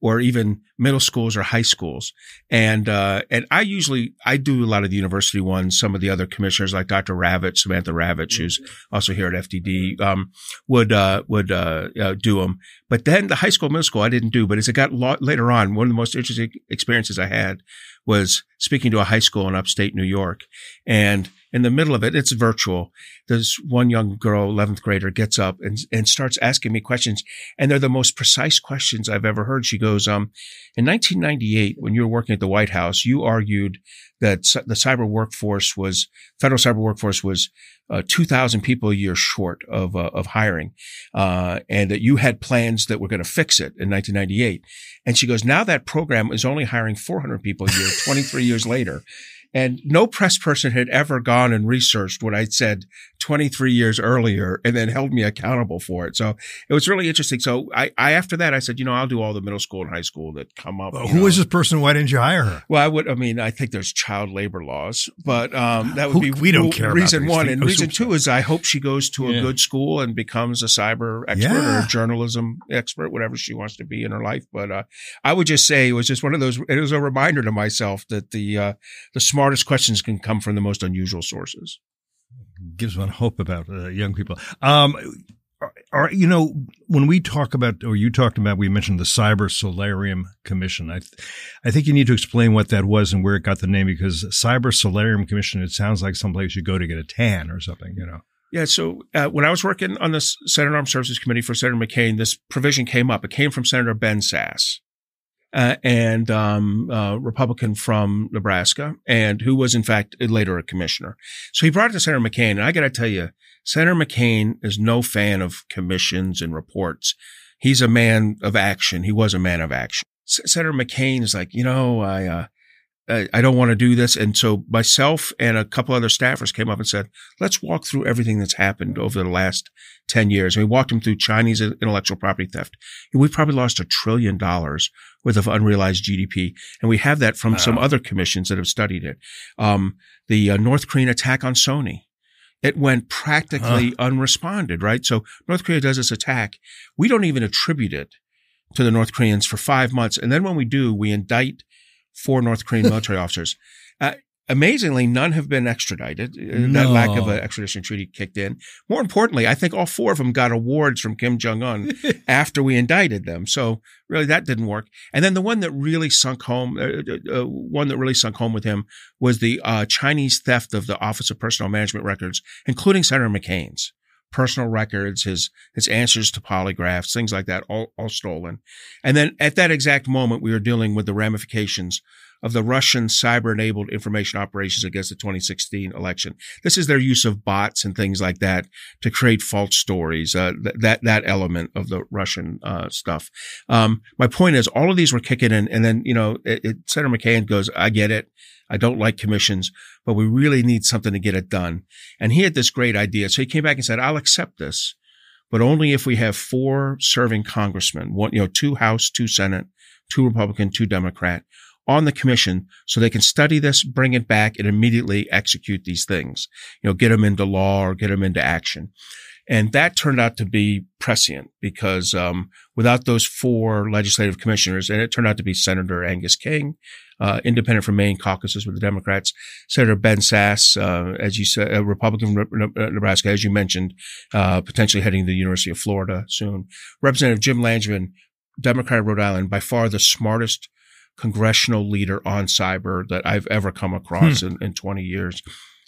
or 0.02 0.20
even 0.20 0.60
middle 0.78 1.00
schools 1.00 1.36
or 1.36 1.42
high 1.42 1.62
schools. 1.62 2.12
And, 2.50 2.88
uh, 2.88 3.22
and 3.30 3.46
I 3.52 3.60
usually, 3.60 4.14
I 4.26 4.36
do 4.36 4.64
a 4.64 4.66
lot 4.66 4.82
of 4.82 4.90
the 4.90 4.96
university 4.96 5.40
ones. 5.40 5.78
Some 5.78 5.94
of 5.94 6.00
the 6.00 6.10
other 6.10 6.26
commissioners 6.26 6.74
like 6.74 6.88
Dr. 6.88 7.14
Ravich, 7.14 7.58
Samantha 7.58 7.92
Ravich, 7.92 8.36
who's 8.36 8.60
also 8.90 9.12
here 9.14 9.28
at 9.28 9.48
FDD, 9.48 10.00
um, 10.00 10.32
would, 10.66 10.92
uh, 10.92 11.22
would, 11.28 11.52
uh, 11.52 11.88
uh, 12.00 12.14
do 12.20 12.40
them. 12.40 12.58
But 12.88 13.04
then 13.04 13.28
the 13.28 13.36
high 13.36 13.48
school, 13.50 13.70
middle 13.70 13.84
school, 13.84 14.02
I 14.02 14.08
didn't 14.08 14.30
do. 14.30 14.46
But 14.46 14.58
as 14.58 14.68
it 14.68 14.72
got 14.72 14.92
lo- 14.92 15.16
later 15.20 15.52
on, 15.52 15.76
one 15.76 15.86
of 15.86 15.90
the 15.90 15.94
most 15.94 16.16
interesting 16.16 16.50
experiences 16.68 17.18
I 17.18 17.26
had 17.26 17.58
was 18.04 18.42
speaking 18.58 18.90
to 18.90 18.98
a 18.98 19.04
high 19.04 19.20
school 19.20 19.48
in 19.48 19.54
upstate 19.54 19.94
New 19.94 20.02
York. 20.02 20.40
And 20.84 21.30
in 21.52 21.62
the 21.62 21.70
middle 21.70 21.94
of 21.94 22.02
it, 22.02 22.14
it's 22.14 22.32
virtual. 22.32 22.92
This 23.28 23.58
one 23.58 23.90
young 23.90 24.16
girl, 24.16 24.52
11th 24.52 24.80
grader, 24.80 25.10
gets 25.10 25.38
up 25.38 25.58
and, 25.60 25.78
and 25.92 26.08
starts 26.08 26.38
asking 26.40 26.72
me 26.72 26.80
questions. 26.80 27.22
And 27.58 27.70
they're 27.70 27.78
the 27.78 27.90
most 27.90 28.16
precise 28.16 28.58
questions 28.58 29.08
I've 29.08 29.24
ever 29.24 29.44
heard. 29.44 29.66
She 29.66 29.78
goes, 29.78 30.08
um, 30.08 30.30
in 30.76 30.86
1998, 30.86 31.76
when 31.78 31.94
you 31.94 32.02
were 32.02 32.08
working 32.08 32.32
at 32.32 32.40
the 32.40 32.48
White 32.48 32.70
House, 32.70 33.04
you 33.04 33.22
argued 33.22 33.78
that 34.20 34.44
the 34.66 34.74
cyber 34.74 35.06
workforce 35.06 35.76
was, 35.76 36.08
federal 36.40 36.58
cyber 36.58 36.76
workforce 36.76 37.22
was, 37.22 37.50
uh, 37.90 38.02
2,000 38.08 38.62
people 38.62 38.90
a 38.90 38.94
year 38.94 39.14
short 39.14 39.60
of, 39.68 39.94
uh, 39.94 40.10
of 40.14 40.26
hiring. 40.26 40.72
Uh, 41.12 41.60
and 41.68 41.90
that 41.90 42.00
you 42.00 42.16
had 42.16 42.40
plans 42.40 42.86
that 42.86 43.00
were 43.00 43.08
going 43.08 43.22
to 43.22 43.28
fix 43.28 43.60
it 43.60 43.74
in 43.78 43.90
1998. 43.90 44.64
And 45.04 45.18
she 45.18 45.26
goes, 45.26 45.44
now 45.44 45.64
that 45.64 45.84
program 45.84 46.32
is 46.32 46.44
only 46.44 46.64
hiring 46.64 46.94
400 46.94 47.42
people 47.42 47.66
a 47.68 47.72
year, 47.72 47.90
23 48.04 48.44
years 48.44 48.64
later. 48.64 49.02
And 49.54 49.80
no 49.84 50.06
press 50.06 50.38
person 50.38 50.72
had 50.72 50.88
ever 50.88 51.20
gone 51.20 51.52
and 51.52 51.68
researched 51.68 52.22
what 52.22 52.34
I'd 52.34 52.52
said 52.52 52.86
23 53.22 53.72
years 53.72 53.98
earlier 53.98 54.60
and 54.64 54.76
then 54.76 54.88
held 54.88 55.12
me 55.12 55.22
accountable 55.22 55.80
for 55.80 56.06
it. 56.06 56.16
So 56.16 56.36
it 56.68 56.74
was 56.74 56.86
really 56.88 57.08
interesting. 57.08 57.40
So 57.40 57.68
I, 57.74 57.90
I 57.96 58.12
after 58.12 58.36
that, 58.36 58.52
I 58.52 58.58
said, 58.58 58.78
you 58.78 58.84
know, 58.84 58.92
I'll 58.92 59.06
do 59.06 59.22
all 59.22 59.32
the 59.32 59.40
middle 59.40 59.58
school 59.58 59.82
and 59.82 59.90
high 59.90 60.02
school 60.02 60.32
that 60.34 60.54
come 60.56 60.80
up. 60.80 60.92
Well, 60.92 61.06
who 61.08 61.20
know. 61.20 61.26
is 61.26 61.36
this 61.36 61.46
person? 61.46 61.80
Why 61.80 61.92
didn't 61.94 62.10
you 62.10 62.18
hire 62.18 62.44
her? 62.44 62.62
Well, 62.68 62.82
I 62.82 62.88
would. 62.88 63.08
I 63.08 63.14
mean, 63.14 63.38
I 63.40 63.50
think 63.50 63.70
there's 63.70 63.92
child 63.92 64.30
labor 64.30 64.62
laws, 64.64 65.08
but 65.24 65.54
um, 65.54 65.94
that 65.94 66.08
would 66.08 66.22
Who- 66.24 66.32
be 66.32 66.40
we 66.40 66.50
don't 66.52 66.62
rule- 66.64 66.72
care 66.72 66.92
reason 66.92 67.22
these 67.22 67.30
one, 67.30 67.46
things. 67.46 67.52
and 67.54 67.62
Oh, 67.62 67.66
reason 67.66 67.90
so- 67.90 68.04
two 68.04 68.12
is 68.12 68.28
I 68.28 68.40
hope 68.40 68.64
she 68.64 68.80
goes 68.80 69.08
to 69.10 69.28
a 69.28 69.32
Yeah. 69.32 69.40
good 69.40 69.58
school 69.60 70.00
and 70.00 70.14
becomes 70.14 70.62
a 70.62 70.66
cyber 70.66 71.22
expert 71.28 71.52
or 71.64 71.78
a 71.80 71.86
journalism 71.88 72.58
expert, 72.70 73.10
whatever 73.10 73.36
she 73.36 73.54
wants 73.54 73.76
to 73.76 73.84
be 73.84 74.02
in 74.02 74.10
her 74.12 74.22
life. 74.22 74.44
But 74.52 74.70
uh, 74.70 74.82
I 75.24 75.32
would 75.32 75.46
just 75.46 75.66
say 75.66 75.88
it 75.88 75.92
was 75.92 76.06
just 76.06 76.22
one 76.22 76.34
of 76.34 76.40
those. 76.40 76.58
It 76.68 76.80
was 76.80 76.92
a 76.92 77.00
reminder 77.00 77.42
to 77.42 77.52
myself 77.52 78.04
that 78.08 78.30
the 78.32 78.58
uh, 78.58 78.72
the 79.14 79.20
smartest 79.20 79.66
questions 79.66 80.02
can 80.02 80.18
come 80.18 80.40
from 80.40 80.54
the 80.54 80.60
most 80.60 80.82
unusual 80.82 81.22
sources. 81.22 81.78
Gives 82.82 82.98
one 82.98 83.08
hope 83.08 83.38
about 83.38 83.68
uh, 83.68 83.88
young 83.88 84.12
people. 84.12 84.36
Um, 84.60 84.96
are, 85.92 86.10
you 86.12 86.26
know 86.26 86.52
when 86.88 87.06
we 87.06 87.20
talk 87.20 87.54
about, 87.54 87.84
or 87.84 87.94
you 87.94 88.10
talked 88.10 88.38
about, 88.38 88.58
we 88.58 88.68
mentioned 88.68 88.98
the 88.98 89.04
Cyber 89.04 89.48
Solarium 89.50 90.26
Commission. 90.44 90.90
I, 90.90 90.98
th- 90.98 91.12
I 91.64 91.70
think 91.70 91.86
you 91.86 91.92
need 91.92 92.08
to 92.08 92.12
explain 92.12 92.54
what 92.54 92.68
that 92.70 92.84
was 92.84 93.12
and 93.12 93.22
where 93.22 93.36
it 93.36 93.44
got 93.44 93.60
the 93.60 93.66
name 93.66 93.86
because 93.86 94.24
Cyber 94.32 94.74
Solarium 94.74 95.26
Commission. 95.26 95.62
It 95.62 95.70
sounds 95.70 96.02
like 96.02 96.16
someplace 96.16 96.56
you 96.56 96.62
go 96.62 96.78
to 96.78 96.86
get 96.86 96.98
a 96.98 97.04
tan 97.04 97.50
or 97.50 97.60
something. 97.60 97.94
You 97.96 98.06
know. 98.06 98.18
Yeah. 98.52 98.64
So 98.64 99.02
uh, 99.14 99.28
when 99.28 99.44
I 99.44 99.50
was 99.50 99.62
working 99.62 99.96
on 99.98 100.12
the 100.12 100.20
Senate 100.20 100.74
Armed 100.74 100.88
Services 100.88 101.18
Committee 101.18 101.42
for 101.42 101.54
Senator 101.54 101.76
McCain, 101.76 102.18
this 102.18 102.36
provision 102.50 102.84
came 102.84 103.10
up. 103.10 103.24
It 103.24 103.30
came 103.30 103.52
from 103.52 103.64
Senator 103.64 103.94
Ben 103.94 104.18
Sasse. 104.18 104.80
Uh, 105.54 105.76
and 105.84 106.30
um, 106.30 106.90
uh, 106.90 107.16
Republican 107.16 107.74
from 107.74 108.30
Nebraska, 108.32 108.94
and 109.06 109.42
who 109.42 109.54
was 109.54 109.74
in 109.74 109.82
fact 109.82 110.16
later 110.18 110.56
a 110.56 110.62
commissioner. 110.62 111.14
So 111.52 111.66
he 111.66 111.70
brought 111.70 111.90
it 111.90 111.92
to 111.92 112.00
Senator 112.00 112.26
McCain, 112.26 112.52
and 112.52 112.62
I 112.62 112.72
got 112.72 112.80
to 112.80 112.90
tell 112.90 113.06
you, 113.06 113.28
Senator 113.64 113.94
McCain 113.94 114.54
is 114.62 114.78
no 114.78 115.02
fan 115.02 115.42
of 115.42 115.64
commissions 115.68 116.40
and 116.40 116.54
reports. 116.54 117.14
He's 117.58 117.82
a 117.82 117.88
man 117.88 118.36
of 118.42 118.56
action. 118.56 119.04
He 119.04 119.12
was 119.12 119.34
a 119.34 119.38
man 119.38 119.60
of 119.60 119.70
action. 119.70 120.06
S- 120.26 120.50
Senator 120.50 120.72
McCain 120.72 121.22
is 121.22 121.34
like, 121.34 121.52
you 121.52 121.64
know, 121.64 122.00
I, 122.00 122.26
uh, 122.26 122.46
I, 123.08 123.28
I 123.34 123.40
don't 123.40 123.56
want 123.56 123.70
to 123.70 123.76
do 123.76 123.94
this, 123.94 124.16
and 124.16 124.36
so 124.36 124.64
myself 124.68 125.32
and 125.40 125.56
a 125.56 125.64
couple 125.64 125.94
other 125.94 126.08
staffers 126.08 126.54
came 126.54 126.68
up 126.68 126.78
and 126.78 126.86
said, 126.86 127.08
let's 127.40 127.62
walk 127.62 127.84
through 127.84 128.06
everything 128.06 128.38
that's 128.38 128.54
happened 128.54 128.98
over 128.98 129.22
the 129.22 129.28
last 129.28 129.70
10 130.08 130.30
years. 130.30 130.56
And 130.56 130.64
we 130.64 130.70
walked 130.70 130.92
him 130.92 131.00
through 131.00 131.16
Chinese 131.16 131.60
intellectual 131.60 132.16
property 132.16 132.48
theft. 132.50 132.76
And 133.12 133.20
We've 133.20 133.32
probably 133.32 133.54
lost 133.54 133.80
a 133.80 133.84
trillion 133.84 134.38
dollars 134.38 134.90
worth 135.24 135.36
of 135.36 135.48
unrealized 135.48 136.04
GDP. 136.04 136.52
And 136.80 136.88
we 136.88 136.98
have 136.98 137.18
that 137.20 137.36
from 137.36 137.58
some 137.58 137.78
other 137.78 137.98
commissions 137.98 138.48
that 138.48 138.58
have 138.58 138.66
studied 138.66 139.04
it. 139.04 139.18
Um, 139.58 139.96
the 140.28 140.50
uh, 140.50 140.56
North 140.56 140.88
Korean 140.88 141.08
attack 141.08 141.44
on 141.44 141.54
Sony. 141.54 142.02
It 142.62 142.76
went 142.76 143.08
practically 143.08 143.90
unresponded, 143.98 144.82
right? 144.82 145.04
So 145.04 145.24
North 145.48 145.64
Korea 145.64 145.80
does 145.80 145.96
this 145.96 146.12
attack. 146.12 146.58
We 146.96 147.08
don't 147.08 147.24
even 147.24 147.42
attribute 147.42 147.92
it 147.92 148.14
to 148.76 148.84
the 148.84 148.90
North 148.92 149.12
Koreans 149.12 149.46
for 149.46 149.56
five 149.56 149.92
months. 149.92 150.16
And 150.16 150.30
then 150.30 150.44
when 150.44 150.54
we 150.54 150.64
do, 150.64 150.94
we 150.94 151.10
indict 151.10 151.64
four 152.14 152.42
North 152.42 152.64
Korean 152.66 152.86
military 152.88 153.18
officers. 153.18 153.56
Uh, 154.00 154.14
amazingly, 154.48 155.06
none 155.06 155.32
have 155.32 155.48
been 155.48 155.66
extradited. 155.66 156.36
Uh, 156.36 156.72
That 156.72 156.88
lack 156.90 157.16
of 157.16 157.28
an 157.28 157.38
extradition 157.38 157.82
treaty 157.82 158.06
kicked 158.06 158.36
in. 158.36 158.58
More 158.88 159.00
importantly, 159.00 159.46
I 159.46 159.54
think 159.54 159.72
all 159.74 159.86
four 159.86 160.12
of 160.12 160.18
them 160.18 160.32
got 160.32 160.52
awards 160.52 161.00
from 161.00 161.16
Kim 161.16 161.38
Jong 161.38 161.62
Un 161.62 161.92
after 162.28 162.62
we 162.62 162.76
indicted 162.76 163.24
them. 163.24 163.46
So 163.46 163.80
really, 164.08 164.26
that 164.26 164.44
didn't 164.44 164.66
work. 164.66 164.88
And 165.12 165.24
then 165.24 165.34
the 165.34 165.40
one 165.42 165.60
that 165.60 165.70
really 165.70 166.10
sunk 166.10 166.42
home, 166.42 166.78
uh, 166.78 167.02
uh, 167.12 167.42
uh, 167.42 167.46
one 167.46 167.88
that 167.88 167.98
really 167.98 168.14
sunk 168.14 168.36
home 168.36 168.52
with 168.52 168.64
him 168.64 168.84
was 169.20 169.38
the 169.38 169.60
uh, 169.64 169.86
Chinese 169.88 170.40
theft 170.44 170.74
of 170.74 170.86
the 170.86 170.98
Office 171.00 171.30
of 171.30 171.38
Personnel 171.38 171.70
Management 171.70 172.04
records, 172.04 172.42
including 172.66 173.02
Senator 173.02 173.30
McCain's 173.30 173.92
personal 174.32 174.68
records, 174.68 175.24
his 175.24 175.50
his 175.74 175.88
answers 175.88 176.30
to 176.32 176.40
polygraphs, 176.40 177.12
things 177.12 177.32
like 177.32 177.46
that, 177.46 177.64
all 177.68 177.92
all 177.96 178.08
stolen. 178.08 178.60
And 179.04 179.16
then 179.16 179.36
at 179.38 179.56
that 179.56 179.70
exact 179.70 180.08
moment, 180.08 180.42
we 180.42 180.52
were 180.52 180.58
dealing 180.58 180.94
with 180.94 181.06
the 181.06 181.14
ramifications 181.14 182.02
of 182.42 182.52
the 182.52 182.62
Russian 182.62 183.06
cyber-enabled 183.06 183.90
information 183.90 184.40
operations 184.40 184.84
against 184.84 185.10
the 185.10 185.16
2016 185.16 185.92
election. 185.92 186.34
This 186.62 186.76
is 186.76 186.86
their 186.86 186.98
use 186.98 187.24
of 187.24 187.44
bots 187.44 187.84
and 187.84 187.94
things 187.94 188.20
like 188.20 188.38
that 188.38 188.66
to 189.02 189.10
create 189.10 189.42
false 189.42 189.76
stories. 189.76 190.34
Uh, 190.34 190.52
th- 190.62 190.76
that 190.80 191.00
that 191.02 191.22
element 191.26 191.70
of 191.74 191.88
the 191.88 192.02
Russian 192.10 192.58
uh, 192.62 192.88
stuff. 192.88 193.30
Um, 193.68 194.02
my 194.18 194.26
point 194.26 194.56
is, 194.56 194.66
all 194.68 194.90
of 194.90 194.96
these 194.96 195.12
were 195.12 195.20
kicking 195.20 195.52
in, 195.52 195.68
and 195.68 195.84
then 195.84 196.02
you 196.04 196.14
know, 196.14 196.38
it, 196.44 196.60
it, 196.64 196.76
Senator 196.86 197.14
McCain 197.14 197.46
goes, 197.46 197.70
"I 197.76 197.90
get 197.90 198.10
it. 198.10 198.30
I 198.68 198.76
don't 198.76 198.98
like 198.98 199.16
commissions, 199.16 199.70
but 200.04 200.14
we 200.14 200.26
really 200.26 200.62
need 200.62 200.84
something 200.84 201.12
to 201.12 201.18
get 201.18 201.36
it 201.36 201.48
done." 201.48 201.82
And 202.18 202.32
he 202.32 202.42
had 202.42 202.54
this 202.54 202.70
great 202.70 202.96
idea, 202.96 203.28
so 203.28 203.42
he 203.42 203.46
came 203.46 203.64
back 203.64 203.76
and 203.76 203.84
said, 203.84 204.00
"I'll 204.00 204.16
accept 204.16 204.58
this." 204.58 204.94
But 205.50 205.60
only 205.60 205.92
if 205.92 206.06
we 206.06 206.16
have 206.16 206.34
four 206.34 206.96
serving 206.98 207.44
congressmen, 207.44 208.14
one, 208.14 208.30
you 208.32 208.40
know, 208.40 208.46
two 208.46 208.76
House, 208.76 209.10
two 209.10 209.28
Senate, 209.28 209.66
two 210.10 210.24
Republican, 210.24 210.70
two 210.70 210.86
Democrat 210.86 211.44
on 211.86 212.04
the 212.04 212.12
commission 212.12 212.66
so 212.86 213.00
they 213.00 213.10
can 213.10 213.20
study 213.20 213.58
this, 213.58 213.84
bring 213.84 214.12
it 214.12 214.28
back 214.28 214.56
and 214.58 214.68
immediately 214.68 215.30
execute 215.30 215.84
these 215.84 216.04
things, 216.04 216.48
you 216.82 216.88
know, 216.88 216.94
get 216.94 217.08
them 217.08 217.24
into 217.24 217.44
law 217.44 217.84
or 217.84 217.94
get 217.94 218.08
them 218.08 218.22
into 218.22 218.42
action. 218.42 218.92
And 219.48 219.72
that 219.72 219.96
turned 219.96 220.20
out 220.20 220.36
to 220.36 220.46
be 220.46 220.84
prescient 221.00 221.50
because, 221.60 222.14
um, 222.14 222.48
without 222.76 223.06
those 223.06 223.26
four 223.26 223.90
legislative 223.90 224.38
commissioners, 224.38 224.88
and 224.88 225.00
it 225.00 225.08
turned 225.08 225.26
out 225.26 225.36
to 225.36 225.42
be 225.42 225.52
Senator 225.52 226.04
Angus 226.04 226.36
King, 226.36 226.76
uh, 227.20 227.40
independent 227.44 227.84
from 227.84 227.96
Maine 227.96 228.16
caucuses 228.16 228.66
with 228.66 228.76
the 228.76 228.80
Democrats, 228.80 229.32
Senator 229.68 229.96
Ben 229.96 230.18
Sasse, 230.18 230.80
uh, 230.80 231.16
as 231.20 231.38
you 231.38 231.44
said, 231.44 231.74
a 231.74 231.84
Republican 231.84 232.34
from 232.34 232.72
Nebraska, 232.76 233.30
as 233.30 233.42
you 233.42 233.50
mentioned, 233.50 233.94
uh, 234.32 234.60
potentially 234.60 235.02
heading 235.02 235.24
to 235.24 235.32
the 235.32 235.36
University 235.36 235.70
of 235.70 235.78
Florida 235.78 236.24
soon. 236.28 236.66
Representative 237.00 237.40
Jim 237.40 237.58
Langevin, 237.58 238.12
Democrat 238.60 239.00
of 239.00 239.06
Rhode 239.06 239.20
Island, 239.20 239.50
by 239.50 239.60
far 239.60 239.88
the 239.88 239.98
smartest 239.98 240.68
congressional 241.16 241.88
leader 241.88 242.20
on 242.26 242.46
cyber 242.46 243.06
that 243.08 243.26
I've 243.26 243.46
ever 243.48 243.70
come 243.72 243.94
across 243.94 244.42
in, 244.42 244.58
in 244.60 244.74
20 244.74 245.02
years. 245.02 245.42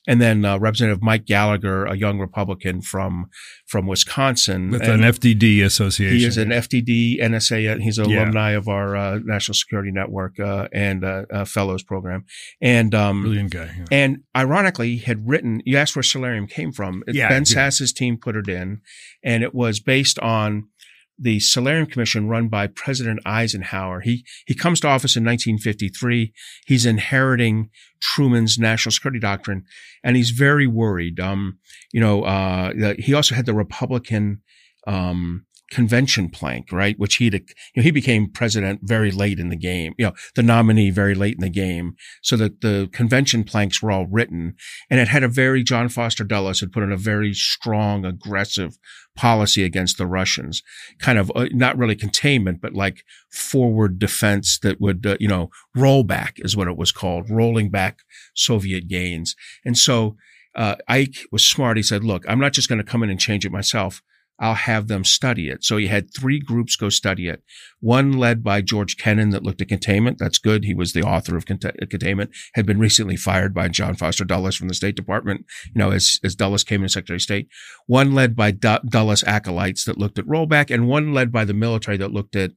And 0.06 0.20
then 0.20 0.44
uh, 0.44 0.58
Representative 0.58 1.02
Mike 1.02 1.24
Gallagher, 1.24 1.86
a 1.86 1.96
young 1.96 2.18
Republican 2.18 2.82
from 2.82 3.30
from 3.66 3.86
Wisconsin, 3.86 4.70
With 4.70 4.82
And 4.82 5.02
an 5.02 5.12
FDD 5.12 5.64
association. 5.64 6.18
he 6.18 6.26
is 6.26 6.36
an 6.36 6.50
FDD 6.50 7.18
NSA. 7.22 7.80
He's 7.80 7.96
an 7.96 8.10
Yeah. 8.10 8.18
alumni 8.24 8.50
of 8.50 8.68
our 8.68 8.94
uh, 8.94 9.20
National 9.24 9.54
Security 9.54 9.90
Network 9.90 10.38
uh, 10.38 10.68
and 10.74 11.06
uh, 11.06 11.24
uh, 11.32 11.44
Fellows 11.46 11.82
program. 11.82 12.26
And 12.60 12.94
um, 12.94 13.22
brilliant 13.22 13.50
guy. 13.52 13.70
yeah. 13.78 13.84
and 13.90 14.18
ironically, 14.36 14.98
had 14.98 15.26
written. 15.26 15.62
You 15.64 15.78
asked 15.78 15.96
where 15.96 16.02
Solarium 16.02 16.48
came 16.48 16.70
from. 16.70 17.02
Yeah, 17.08 17.30
ben. 17.30 17.46
Sasse's 17.46 17.94
team 17.94 18.18
put 18.18 18.36
it 18.36 18.46
in, 18.46 18.82
and 19.24 19.42
it 19.42 19.54
was 19.54 19.80
based 19.80 20.18
on 20.18 20.68
the 21.18 21.40
Solarium 21.40 21.86
Commission 21.86 22.28
run 22.28 22.48
by 22.48 22.66
President 22.66 23.20
Eisenhower. 23.24 24.00
He, 24.00 24.24
he 24.46 24.54
comes 24.54 24.80
to 24.80 24.88
office 24.88 25.16
in 25.16 25.24
1953. 25.24 26.32
He's 26.66 26.86
inheriting 26.86 27.70
Truman's 28.00 28.58
national 28.58 28.92
security 28.92 29.20
doctrine 29.20 29.64
and 30.02 30.16
he's 30.16 30.30
very 30.30 30.66
worried. 30.66 31.20
Um, 31.20 31.58
you 31.92 32.00
know, 32.00 32.24
uh, 32.24 32.94
he 32.98 33.14
also 33.14 33.34
had 33.34 33.46
the 33.46 33.54
Republican, 33.54 34.42
um, 34.86 35.46
convention 35.70 36.28
plank, 36.28 36.70
right? 36.72 36.98
Which 36.98 37.16
he, 37.16 37.24
you 37.26 37.40
know, 37.76 37.82
he 37.82 37.90
became 37.90 38.30
president 38.30 38.80
very 38.82 39.10
late 39.10 39.38
in 39.38 39.48
the 39.48 39.56
game, 39.56 39.94
you 39.98 40.06
know, 40.06 40.12
the 40.34 40.42
nominee 40.42 40.90
very 40.90 41.14
late 41.14 41.34
in 41.34 41.40
the 41.40 41.50
game. 41.50 41.96
So 42.22 42.36
that 42.36 42.60
the 42.60 42.88
convention 42.92 43.44
planks 43.44 43.82
were 43.82 43.90
all 43.90 44.06
written 44.06 44.54
and 44.90 45.00
it 45.00 45.08
had 45.08 45.22
a 45.22 45.28
very, 45.28 45.62
John 45.62 45.88
Foster 45.88 46.24
Dulles 46.24 46.60
had 46.60 46.72
put 46.72 46.82
in 46.82 46.92
a 46.92 46.96
very 46.96 47.32
strong, 47.34 48.04
aggressive 48.04 48.78
policy 49.16 49.64
against 49.64 49.96
the 49.96 50.06
Russians, 50.06 50.62
kind 50.98 51.18
of 51.18 51.30
uh, 51.34 51.46
not 51.52 51.78
really 51.78 51.96
containment, 51.96 52.60
but 52.60 52.74
like 52.74 53.04
forward 53.30 53.98
defense 53.98 54.58
that 54.60 54.80
would, 54.80 55.06
uh, 55.06 55.16
you 55.20 55.28
know, 55.28 55.50
roll 55.74 56.02
back 56.02 56.34
is 56.38 56.56
what 56.56 56.68
it 56.68 56.76
was 56.76 56.92
called, 56.92 57.30
rolling 57.30 57.70
back 57.70 58.00
Soviet 58.34 58.88
gains. 58.88 59.36
And 59.64 59.78
so, 59.78 60.16
uh, 60.54 60.76
Ike 60.86 61.26
was 61.32 61.44
smart. 61.44 61.76
He 61.76 61.82
said, 61.82 62.04
look, 62.04 62.24
I'm 62.28 62.38
not 62.38 62.52
just 62.52 62.68
going 62.68 62.78
to 62.78 62.84
come 62.84 63.02
in 63.02 63.10
and 63.10 63.18
change 63.18 63.44
it 63.44 63.52
myself. 63.52 64.02
I'll 64.40 64.54
have 64.54 64.88
them 64.88 65.04
study 65.04 65.48
it. 65.48 65.64
So 65.64 65.76
he 65.76 65.86
had 65.86 66.12
three 66.12 66.40
groups 66.40 66.76
go 66.76 66.88
study 66.88 67.28
it. 67.28 67.42
One 67.80 68.12
led 68.12 68.42
by 68.42 68.62
George 68.62 68.96
Kennan 68.96 69.30
that 69.30 69.44
looked 69.44 69.60
at 69.60 69.68
containment. 69.68 70.18
That's 70.18 70.38
good. 70.38 70.64
He 70.64 70.74
was 70.74 70.92
the 70.92 71.02
author 71.02 71.36
of 71.36 71.46
containment, 71.46 72.30
had 72.54 72.66
been 72.66 72.78
recently 72.78 73.16
fired 73.16 73.54
by 73.54 73.68
John 73.68 73.94
Foster 73.94 74.24
Dulles 74.24 74.56
from 74.56 74.68
the 74.68 74.74
State 74.74 74.96
Department, 74.96 75.46
you 75.74 75.78
know, 75.78 75.92
as, 75.92 76.18
as 76.24 76.34
Dulles 76.34 76.64
came 76.64 76.82
in 76.82 76.88
Secretary 76.88 77.16
of 77.16 77.22
State. 77.22 77.48
One 77.86 78.12
led 78.12 78.34
by 78.34 78.50
Dulles 78.50 79.22
acolytes 79.24 79.84
that 79.84 79.98
looked 79.98 80.18
at 80.18 80.26
rollback 80.26 80.72
and 80.72 80.88
one 80.88 81.14
led 81.14 81.30
by 81.30 81.44
the 81.44 81.54
military 81.54 81.96
that 81.98 82.12
looked 82.12 82.34
at 82.34 82.52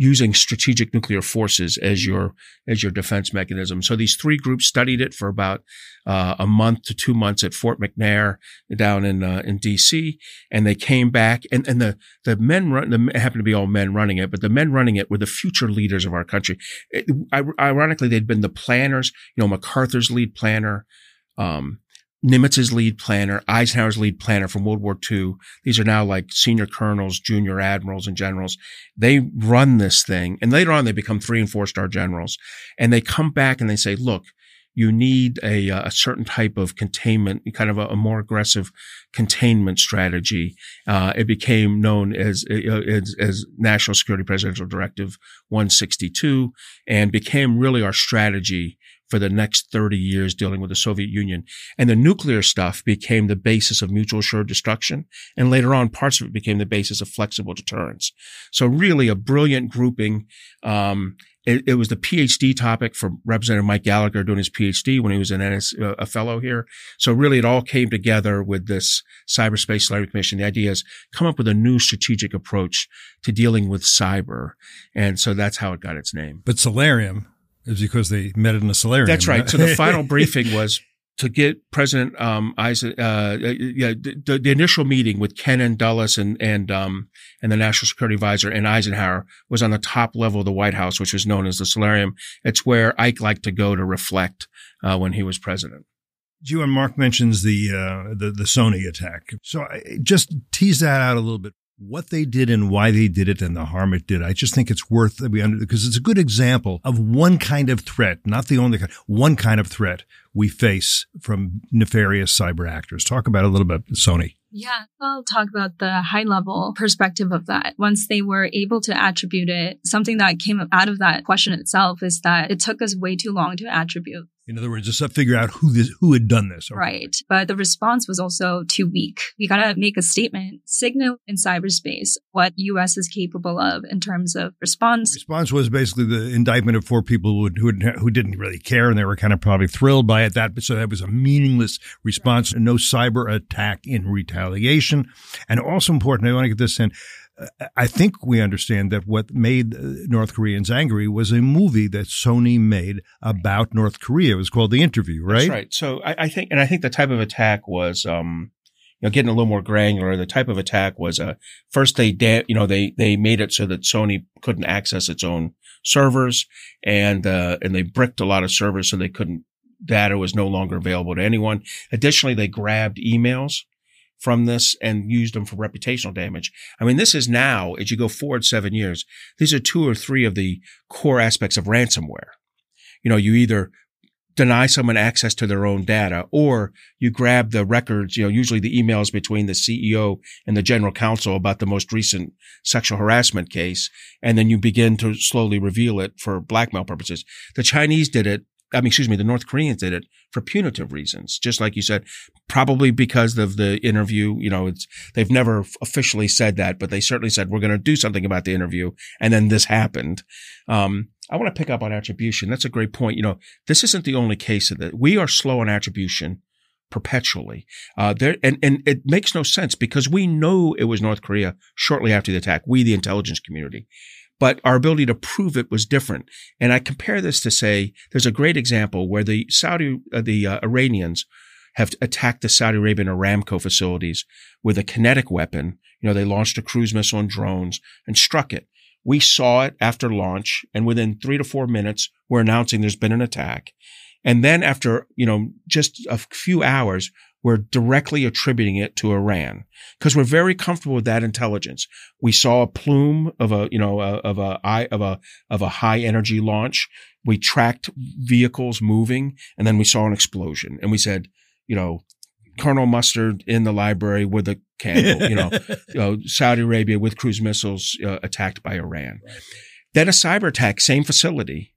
using 0.00 0.32
strategic 0.32 0.94
nuclear 0.94 1.20
forces 1.20 1.76
as 1.76 2.06
your 2.06 2.32
as 2.68 2.84
your 2.84 2.92
defense 2.92 3.34
mechanism. 3.34 3.82
So 3.82 3.96
these 3.96 4.16
three 4.16 4.36
groups 4.36 4.64
studied 4.64 5.00
it 5.00 5.12
for 5.12 5.26
about 5.26 5.64
uh, 6.06 6.36
a 6.38 6.46
month 6.46 6.82
to 6.84 6.94
two 6.94 7.14
months 7.14 7.42
at 7.42 7.52
Fort 7.52 7.80
McNair 7.80 8.36
down 8.74 9.04
in 9.04 9.24
uh, 9.24 9.42
in 9.44 9.58
D.C. 9.58 10.16
and 10.52 10.64
they 10.64 10.76
came 10.76 11.10
back 11.10 11.42
and 11.50 11.66
and 11.66 11.82
the 11.82 11.98
the 12.24 12.36
men 12.36 12.70
run 12.70 12.90
the 12.90 13.18
happened 13.18 13.40
to 13.40 13.44
be 13.44 13.52
all 13.52 13.66
men 13.66 13.92
running 13.92 14.18
it, 14.18 14.30
but 14.30 14.40
the 14.40 14.48
men 14.48 14.70
running 14.70 14.94
it 14.94 15.10
were 15.10 15.18
the 15.18 15.26
future 15.26 15.68
leaders 15.68 16.06
of 16.06 16.14
our 16.14 16.24
country. 16.24 16.56
It, 16.90 17.06
ironically, 17.60 18.06
they'd 18.06 18.26
been 18.26 18.40
the 18.40 18.48
planners. 18.48 19.10
You 19.36 19.42
know, 19.42 19.48
MacArthur's 19.48 20.12
lead 20.12 20.36
planner. 20.36 20.86
Um, 21.36 21.80
Nimitz's 22.22 22.72
lead 22.72 22.98
planner, 22.98 23.42
Eisenhower's 23.46 23.96
lead 23.96 24.18
planner 24.18 24.48
from 24.48 24.64
World 24.64 24.82
War 24.82 24.98
II. 25.10 25.34
These 25.64 25.78
are 25.78 25.84
now 25.84 26.04
like 26.04 26.32
senior 26.32 26.66
colonels, 26.66 27.20
junior 27.20 27.60
admirals, 27.60 28.06
and 28.06 28.16
generals. 28.16 28.56
They 28.96 29.20
run 29.36 29.78
this 29.78 30.02
thing, 30.02 30.38
and 30.42 30.50
later 30.50 30.72
on 30.72 30.84
they 30.84 30.92
become 30.92 31.20
three 31.20 31.40
and 31.40 31.50
four 31.50 31.66
star 31.66 31.86
generals. 31.86 32.36
And 32.78 32.92
they 32.92 33.00
come 33.00 33.30
back 33.30 33.60
and 33.60 33.70
they 33.70 33.76
say, 33.76 33.94
"Look, 33.94 34.24
you 34.74 34.90
need 34.90 35.38
a, 35.44 35.70
uh, 35.70 35.86
a 35.86 35.90
certain 35.92 36.24
type 36.24 36.56
of 36.56 36.74
containment, 36.74 37.42
kind 37.54 37.70
of 37.70 37.78
a, 37.78 37.86
a 37.86 37.96
more 37.96 38.18
aggressive 38.18 38.72
containment 39.12 39.78
strategy." 39.78 40.56
Uh, 40.88 41.12
it 41.14 41.28
became 41.28 41.80
known 41.80 42.16
as, 42.16 42.44
uh, 42.50 42.54
as 42.54 43.14
as 43.20 43.46
National 43.58 43.94
Security 43.94 44.24
Presidential 44.24 44.66
Directive 44.66 45.18
162, 45.50 46.52
and 46.88 47.12
became 47.12 47.60
really 47.60 47.82
our 47.82 47.92
strategy 47.92 48.76
for 49.08 49.18
the 49.18 49.28
next 49.28 49.70
30 49.72 49.96
years 49.96 50.34
dealing 50.34 50.60
with 50.60 50.70
the 50.70 50.76
Soviet 50.76 51.08
Union. 51.08 51.44
And 51.76 51.88
the 51.88 51.96
nuclear 51.96 52.42
stuff 52.42 52.84
became 52.84 53.26
the 53.26 53.36
basis 53.36 53.82
of 53.82 53.90
mutual 53.90 54.20
assured 54.20 54.48
destruction. 54.48 55.06
And 55.36 55.50
later 55.50 55.74
on, 55.74 55.88
parts 55.88 56.20
of 56.20 56.26
it 56.26 56.32
became 56.32 56.58
the 56.58 56.66
basis 56.66 57.00
of 57.00 57.08
flexible 57.08 57.54
deterrence. 57.54 58.12
So 58.52 58.66
really 58.66 59.08
a 59.08 59.14
brilliant 59.14 59.70
grouping. 59.70 60.26
Um, 60.62 61.16
it, 61.46 61.62
it, 61.66 61.74
was 61.74 61.88
the 61.88 61.96
PhD 61.96 62.54
topic 62.54 62.94
for 62.94 63.12
Representative 63.24 63.64
Mike 63.64 63.82
Gallagher 63.82 64.22
doing 64.22 64.36
his 64.36 64.50
PhD 64.50 65.00
when 65.00 65.12
he 65.12 65.18
was 65.18 65.30
an 65.30 65.40
NS, 65.40 65.74
uh, 65.80 65.94
a 65.98 66.04
fellow 66.04 66.40
here. 66.40 66.66
So 66.98 67.10
really 67.10 67.38
it 67.38 67.44
all 67.46 67.62
came 67.62 67.88
together 67.88 68.42
with 68.42 68.66
this 68.66 69.02
cyberspace 69.26 69.82
solarium 69.82 70.10
commission. 70.10 70.38
The 70.38 70.44
idea 70.44 70.70
is 70.70 70.84
come 71.14 71.26
up 71.26 71.38
with 71.38 71.48
a 71.48 71.54
new 71.54 71.78
strategic 71.78 72.34
approach 72.34 72.86
to 73.22 73.32
dealing 73.32 73.70
with 73.70 73.82
cyber. 73.82 74.50
And 74.94 75.18
so 75.18 75.32
that's 75.32 75.56
how 75.56 75.72
it 75.72 75.80
got 75.80 75.96
its 75.96 76.12
name. 76.12 76.42
But 76.44 76.58
solarium 76.58 77.28
is 77.68 77.80
because 77.80 78.08
they 78.08 78.32
met 78.36 78.54
in 78.54 78.68
a 78.70 78.74
solarium. 78.74 79.06
That's 79.06 79.28
right. 79.28 79.48
so 79.48 79.56
the 79.58 79.74
final 79.76 80.02
briefing 80.02 80.54
was 80.54 80.80
to 81.18 81.28
get 81.28 81.70
President 81.72 82.18
um, 82.20 82.54
Isaac, 82.56 82.94
uh, 82.98 83.36
yeah, 83.40 83.92
the, 83.92 84.38
the, 84.40 84.50
initial 84.50 84.84
meeting 84.84 85.18
with 85.18 85.36
Kennan 85.36 85.74
Dulles 85.74 86.16
and 86.16 86.40
and 86.40 86.70
um, 86.70 87.08
and 87.42 87.50
the 87.52 87.56
National 87.56 87.88
Security 87.88 88.14
Advisor 88.14 88.50
and 88.50 88.66
Eisenhower 88.66 89.26
was 89.50 89.62
on 89.62 89.70
the 89.70 89.78
top 89.78 90.12
level 90.14 90.40
of 90.40 90.46
the 90.46 90.52
White 90.52 90.74
House, 90.74 91.00
which 91.00 91.12
was 91.12 91.26
known 91.26 91.46
as 91.46 91.58
the 91.58 91.66
Solarium. 91.66 92.14
It's 92.44 92.64
where 92.64 92.98
Ike 93.00 93.20
liked 93.20 93.42
to 93.44 93.52
go 93.52 93.74
to 93.74 93.84
reflect 93.84 94.46
uh, 94.82 94.96
when 94.96 95.12
he 95.12 95.22
was 95.22 95.38
president. 95.38 95.86
You 96.40 96.62
and 96.62 96.70
Mark 96.70 96.96
mentions 96.96 97.42
the 97.42 97.68
uh, 97.70 98.14
the 98.16 98.30
the 98.30 98.44
Sony 98.44 98.88
attack, 98.88 99.22
so 99.42 99.62
I 99.62 99.98
just 100.02 100.34
tease 100.52 100.78
that 100.80 101.00
out 101.00 101.16
a 101.16 101.20
little 101.20 101.40
bit 101.40 101.54
what 101.78 102.10
they 102.10 102.24
did 102.24 102.50
and 102.50 102.70
why 102.70 102.90
they 102.90 103.08
did 103.08 103.28
it 103.28 103.40
and 103.40 103.56
the 103.56 103.66
harm 103.66 103.94
it 103.94 104.06
did. 104.06 104.22
I 104.22 104.32
just 104.32 104.54
think 104.54 104.70
it's 104.70 104.90
worth 104.90 105.18
that 105.18 105.30
we 105.30 105.40
under 105.40 105.56
because 105.56 105.86
it's 105.86 105.96
a 105.96 106.00
good 106.00 106.18
example 106.18 106.80
of 106.84 106.98
one 106.98 107.38
kind 107.38 107.70
of 107.70 107.80
threat, 107.80 108.18
not 108.24 108.46
the 108.46 108.58
only 108.58 108.78
kind, 108.78 108.90
one 109.06 109.36
kind 109.36 109.60
of 109.60 109.66
threat 109.66 110.04
we 110.34 110.48
face 110.48 111.06
from 111.20 111.60
nefarious 111.70 112.36
cyber 112.36 112.68
actors. 112.68 113.04
Talk 113.04 113.26
about 113.26 113.44
a 113.44 113.48
little 113.48 113.66
bit, 113.66 113.86
Sony. 113.92 114.34
Yeah, 114.50 114.84
I'll 115.00 115.24
talk 115.24 115.48
about 115.48 115.78
the 115.78 116.02
high 116.02 116.22
level 116.22 116.72
perspective 116.74 117.32
of 117.32 117.46
that. 117.46 117.74
Once 117.78 118.08
they 118.08 118.22
were 118.22 118.48
able 118.52 118.80
to 118.82 118.96
attribute 118.96 119.48
it, 119.48 119.80
something 119.84 120.18
that 120.18 120.38
came 120.38 120.60
out 120.72 120.88
of 120.88 120.98
that 120.98 121.24
question 121.24 121.52
itself 121.52 122.02
is 122.02 122.20
that 122.22 122.50
it 122.50 122.60
took 122.60 122.80
us 122.80 122.96
way 122.96 123.14
too 123.14 123.30
long 123.30 123.56
to 123.56 123.66
attribute 123.66 124.26
in 124.48 124.56
other 124.56 124.70
words, 124.70 124.86
just 124.86 124.98
to 124.98 125.08
figure 125.10 125.36
out 125.36 125.50
who 125.50 125.70
this, 125.72 125.94
who 126.00 126.14
had 126.14 126.26
done 126.26 126.48
this. 126.48 126.70
Okay. 126.72 126.78
Right. 126.78 127.16
But 127.28 127.48
the 127.48 127.56
response 127.56 128.08
was 128.08 128.18
also 128.18 128.64
too 128.66 128.90
weak. 128.90 129.20
We 129.38 129.46
got 129.46 129.58
to 129.58 129.78
make 129.78 129.98
a 129.98 130.02
statement, 130.02 130.62
signal 130.64 131.18
in 131.26 131.36
cyberspace 131.36 132.16
what 132.32 132.54
U.S. 132.56 132.96
is 132.96 133.08
capable 133.08 133.60
of 133.60 133.84
in 133.90 134.00
terms 134.00 134.34
of 134.34 134.54
response. 134.60 135.14
Response 135.14 135.52
was 135.52 135.68
basically 135.68 136.06
the 136.06 136.34
indictment 136.34 136.78
of 136.78 136.84
four 136.86 137.02
people 137.02 137.32
who, 137.32 137.50
who, 137.56 137.72
who 137.98 138.10
didn't 138.10 138.38
really 138.38 138.58
care 138.58 138.88
and 138.88 138.98
they 138.98 139.04
were 139.04 139.16
kind 139.16 139.34
of 139.34 139.40
probably 139.40 139.66
thrilled 139.66 140.06
by 140.06 140.24
it. 140.24 140.32
That, 140.32 140.60
so 140.62 140.74
that 140.76 140.88
was 140.88 141.02
a 141.02 141.08
meaningless 141.08 141.78
response. 142.02 142.54
Right. 142.54 142.62
No 142.62 142.74
cyber 142.74 143.30
attack 143.30 143.80
in 143.84 144.08
retaliation. 144.08 145.10
And 145.48 145.60
also 145.60 145.92
important, 145.92 146.28
I 146.28 146.32
want 146.32 146.46
to 146.46 146.48
get 146.48 146.58
this 146.58 146.80
in. 146.80 146.90
I 147.76 147.86
think 147.86 148.26
we 148.26 148.40
understand 148.40 148.90
that 148.90 149.06
what 149.06 149.32
made 149.32 149.74
North 150.08 150.34
Koreans 150.34 150.70
angry 150.70 151.06
was 151.06 151.30
a 151.30 151.40
movie 151.40 151.86
that 151.88 152.06
Sony 152.06 152.58
made 152.58 153.00
about 153.22 153.72
North 153.72 154.00
Korea. 154.00 154.34
It 154.34 154.38
was 154.38 154.50
called 154.50 154.70
The 154.72 154.82
Interview, 154.82 155.24
right? 155.24 155.40
That's 155.40 155.48
right. 155.48 155.74
So 155.74 156.00
I, 156.02 156.24
I 156.24 156.28
think, 156.28 156.48
and 156.50 156.60
I 156.60 156.66
think 156.66 156.82
the 156.82 156.90
type 156.90 157.10
of 157.10 157.20
attack 157.20 157.68
was, 157.68 158.04
um, 158.04 158.50
you 159.00 159.06
know, 159.06 159.10
getting 159.10 159.28
a 159.28 159.32
little 159.32 159.46
more 159.46 159.62
granular. 159.62 160.16
The 160.16 160.26
type 160.26 160.48
of 160.48 160.58
attack 160.58 160.98
was, 160.98 161.20
uh, 161.20 161.34
first 161.70 161.96
they, 161.96 162.10
da- 162.10 162.44
you 162.48 162.54
know, 162.56 162.66
they, 162.66 162.94
they 162.98 163.16
made 163.16 163.40
it 163.40 163.52
so 163.52 163.66
that 163.66 163.82
Sony 163.82 164.24
couldn't 164.42 164.64
access 164.64 165.08
its 165.08 165.22
own 165.22 165.54
servers 165.84 166.46
and, 166.82 167.24
uh, 167.24 167.58
and 167.62 167.72
they 167.74 167.82
bricked 167.82 168.20
a 168.20 168.26
lot 168.26 168.42
of 168.42 168.50
servers 168.50 168.90
so 168.90 168.96
they 168.96 169.08
couldn't, 169.08 169.44
data 169.84 170.18
was 170.18 170.34
no 170.34 170.48
longer 170.48 170.76
available 170.76 171.14
to 171.14 171.22
anyone. 171.22 171.62
Additionally, 171.92 172.34
they 172.34 172.48
grabbed 172.48 172.98
emails 172.98 173.60
from 174.18 174.46
this 174.46 174.76
and 174.82 175.10
used 175.10 175.34
them 175.34 175.44
for 175.44 175.56
reputational 175.56 176.14
damage. 176.14 176.52
I 176.80 176.84
mean, 176.84 176.96
this 176.96 177.14
is 177.14 177.28
now, 177.28 177.74
as 177.74 177.90
you 177.90 177.96
go 177.96 178.08
forward 178.08 178.44
seven 178.44 178.74
years, 178.74 179.04
these 179.38 179.54
are 179.54 179.60
two 179.60 179.88
or 179.88 179.94
three 179.94 180.24
of 180.24 180.34
the 180.34 180.60
core 180.88 181.20
aspects 181.20 181.56
of 181.56 181.64
ransomware. 181.64 182.30
You 183.02 183.10
know, 183.10 183.16
you 183.16 183.34
either 183.34 183.70
deny 184.38 184.66
someone 184.66 184.96
access 184.96 185.34
to 185.34 185.48
their 185.48 185.66
own 185.66 185.82
data 185.82 186.26
or 186.30 186.72
you 187.00 187.10
grab 187.10 187.50
the 187.50 187.64
records, 187.64 188.16
you 188.16 188.22
know, 188.22 188.28
usually 188.28 188.60
the 188.60 188.80
emails 188.80 189.12
between 189.12 189.46
the 189.46 189.52
CEO 189.52 190.18
and 190.46 190.56
the 190.56 190.62
general 190.62 190.92
counsel 190.92 191.34
about 191.34 191.58
the 191.58 191.66
most 191.66 191.92
recent 191.92 192.32
sexual 192.64 192.98
harassment 192.98 193.50
case. 193.50 193.90
And 194.22 194.38
then 194.38 194.48
you 194.48 194.56
begin 194.56 194.96
to 194.98 195.14
slowly 195.14 195.58
reveal 195.58 195.98
it 195.98 196.12
for 196.20 196.40
blackmail 196.40 196.84
purposes. 196.84 197.24
The 197.56 197.64
Chinese 197.64 198.08
did 198.08 198.28
it 198.28 198.44
I 198.72 198.80
mean, 198.80 198.88
excuse 198.88 199.08
me, 199.08 199.16
the 199.16 199.24
North 199.24 199.46
Koreans 199.46 199.80
did 199.80 199.92
it 199.92 200.04
for 200.30 200.40
punitive 200.40 200.92
reasons, 200.92 201.38
just 201.38 201.60
like 201.60 201.74
you 201.74 201.82
said, 201.82 202.04
probably 202.48 202.90
because 202.90 203.38
of 203.38 203.56
the 203.56 203.78
interview. 203.78 204.36
You 204.38 204.50
know, 204.50 204.66
it's, 204.66 204.86
they've 205.14 205.30
never 205.30 205.64
officially 205.80 206.28
said 206.28 206.56
that, 206.56 206.78
but 206.78 206.90
they 206.90 207.00
certainly 207.00 207.30
said, 207.30 207.48
we're 207.48 207.60
going 207.60 207.70
to 207.70 207.78
do 207.78 207.96
something 207.96 208.26
about 208.26 208.44
the 208.44 208.54
interview. 208.54 208.90
And 209.20 209.32
then 209.32 209.48
this 209.48 209.64
happened. 209.66 210.22
Um, 210.68 211.08
I 211.30 211.36
want 211.36 211.54
to 211.54 211.58
pick 211.58 211.70
up 211.70 211.82
on 211.82 211.92
attribution. 211.92 212.50
That's 212.50 212.64
a 212.64 212.70
great 212.70 212.92
point. 212.92 213.16
You 213.16 213.22
know, 213.22 213.38
this 213.66 213.84
isn't 213.84 214.04
the 214.04 214.14
only 214.14 214.36
case 214.36 214.70
of 214.70 214.80
it. 214.80 214.98
We 214.98 215.16
are 215.16 215.28
slow 215.28 215.60
on 215.60 215.68
attribution 215.68 216.42
perpetually. 216.90 217.66
Uh, 217.96 218.14
there, 218.14 218.36
and, 218.42 218.58
and 218.62 218.82
it 218.86 219.02
makes 219.04 219.34
no 219.34 219.42
sense 219.42 219.74
because 219.74 220.08
we 220.08 220.26
know 220.26 220.74
it 220.78 220.84
was 220.84 221.02
North 221.02 221.22
Korea 221.22 221.56
shortly 221.74 222.12
after 222.12 222.32
the 222.32 222.38
attack. 222.38 222.62
We, 222.66 222.82
the 222.82 222.94
intelligence 222.94 223.40
community 223.40 223.86
but 224.40 224.60
our 224.64 224.76
ability 224.76 225.06
to 225.06 225.14
prove 225.14 225.56
it 225.56 225.70
was 225.70 225.86
different. 225.86 226.28
And 226.60 226.72
I 226.72 226.78
compare 226.78 227.20
this 227.20 227.40
to 227.40 227.50
say 227.50 227.92
there's 228.12 228.26
a 228.26 228.30
great 228.30 228.56
example 228.56 229.08
where 229.08 229.24
the 229.24 229.46
Saudi, 229.48 230.00
uh, 230.12 230.20
the 230.22 230.46
uh, 230.46 230.60
Iranians 230.62 231.26
have 231.74 231.92
attacked 232.00 232.42
the 232.42 232.48
Saudi 232.48 232.78
Arabian 232.78 233.08
Aramco 233.08 233.60
facilities 233.60 234.24
with 234.62 234.78
a 234.78 234.84
kinetic 234.84 235.30
weapon 235.30 235.78
You 236.00 236.08
know, 236.08 236.14
they 236.14 236.24
launched 236.24 236.58
a 236.58 236.62
cruise 236.62 236.94
missile 236.94 237.20
and 237.20 237.28
drones 237.28 237.80
and 238.06 238.16
struck 238.16 238.52
it. 238.52 238.68
We 239.04 239.20
saw 239.20 239.64
it 239.64 239.74
after 239.80 240.12
launch, 240.12 240.64
and 240.74 240.86
within 240.86 241.18
three 241.18 241.38
to 241.38 241.44
four 241.44 241.66
minutes, 241.66 242.10
we're 242.28 242.40
announcing 242.40 242.80
there's 242.80 242.96
been 242.96 243.12
an 243.12 243.22
attack. 243.22 243.72
And 244.28 244.44
then 244.44 244.62
after, 244.62 245.06
you 245.16 245.24
know, 245.24 245.48
just 245.66 246.06
a 246.10 246.18
few 246.18 246.62
hours, 246.62 247.10
we're 247.42 247.56
directly 247.56 248.26
attributing 248.26 248.76
it 248.76 248.94
to 248.96 249.12
Iran 249.12 249.64
because 249.98 250.14
we're 250.14 250.22
very 250.22 250.54
comfortable 250.54 250.96
with 250.96 251.06
that 251.06 251.24
intelligence. 251.24 251.88
We 252.20 252.32
saw 252.32 252.60
a 252.60 252.66
plume 252.66 253.32
of 253.40 253.52
a, 253.52 253.70
you 253.72 253.78
know, 253.78 254.02
of 254.02 254.36
a, 254.36 254.60
of 254.62 255.00
a, 255.00 255.18
of 255.48 255.62
a 255.62 255.68
high 255.70 256.00
energy 256.00 256.40
launch. 256.40 256.90
We 257.24 257.38
tracked 257.38 257.88
vehicles 257.96 258.82
moving 258.82 259.34
and 259.56 259.66
then 259.66 259.78
we 259.78 259.84
saw 259.84 260.06
an 260.06 260.12
explosion 260.12 260.78
and 260.82 260.90
we 260.90 260.98
said, 260.98 261.28
you 261.66 261.74
know, 261.74 262.00
Colonel 262.60 262.84
Mustard 262.84 263.42
in 263.46 263.64
the 263.64 263.72
library 263.72 264.26
with 264.26 264.46
a 264.46 264.60
candle, 264.78 265.26
you 265.26 265.36
know, 265.36 265.50
you 265.88 265.94
know 265.94 266.18
Saudi 266.26 266.60
Arabia 266.60 266.98
with 266.98 267.16
cruise 267.16 267.40
missiles 267.40 267.96
uh, 268.04 268.18
attacked 268.22 268.62
by 268.62 268.74
Iran. 268.74 269.20
Then 269.94 270.06
a 270.06 270.10
cyber 270.10 270.48
attack, 270.48 270.82
same 270.82 271.04
facility. 271.04 271.72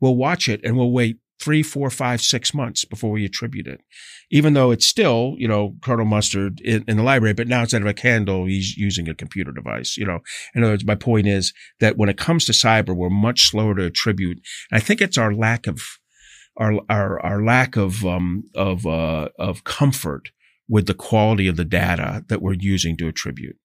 We'll 0.00 0.14
watch 0.14 0.48
it 0.48 0.60
and 0.62 0.76
we'll 0.76 0.92
wait 0.92 1.16
three, 1.40 1.62
four, 1.62 1.90
five, 1.90 2.20
six 2.20 2.54
months 2.54 2.84
before 2.84 3.10
we 3.10 3.24
attribute 3.24 3.66
it. 3.66 3.80
Even 4.30 4.54
though 4.54 4.70
it's 4.70 4.86
still, 4.86 5.34
you 5.38 5.46
know, 5.46 5.76
Colonel 5.82 6.04
Mustard 6.04 6.60
in, 6.60 6.84
in, 6.88 6.96
the 6.96 7.02
library, 7.02 7.34
but 7.34 7.46
now 7.46 7.60
instead 7.60 7.82
of 7.82 7.88
a 7.88 7.94
candle, 7.94 8.46
he's 8.46 8.76
using 8.76 9.08
a 9.08 9.14
computer 9.14 9.52
device, 9.52 9.96
you 9.96 10.06
know. 10.06 10.20
In 10.54 10.62
other 10.62 10.72
words, 10.72 10.84
my 10.84 10.94
point 10.94 11.26
is 11.26 11.52
that 11.80 11.96
when 11.96 12.08
it 12.08 12.16
comes 12.18 12.44
to 12.46 12.52
cyber, 12.52 12.96
we're 12.96 13.10
much 13.10 13.50
slower 13.50 13.74
to 13.74 13.84
attribute. 13.84 14.38
And 14.70 14.78
I 14.78 14.80
think 14.80 15.00
it's 15.00 15.18
our 15.18 15.32
lack 15.32 15.66
of, 15.66 15.80
our, 16.56 16.80
our, 16.88 17.20
our 17.20 17.44
lack 17.44 17.76
of, 17.76 18.04
um, 18.04 18.44
of, 18.54 18.86
uh, 18.86 19.28
of 19.38 19.64
comfort 19.64 20.30
with 20.68 20.86
the 20.86 20.94
quality 20.94 21.46
of 21.48 21.56
the 21.56 21.64
data 21.64 22.24
that 22.28 22.42
we're 22.42 22.56
using 22.58 22.96
to 22.96 23.08
attribute. 23.08 23.56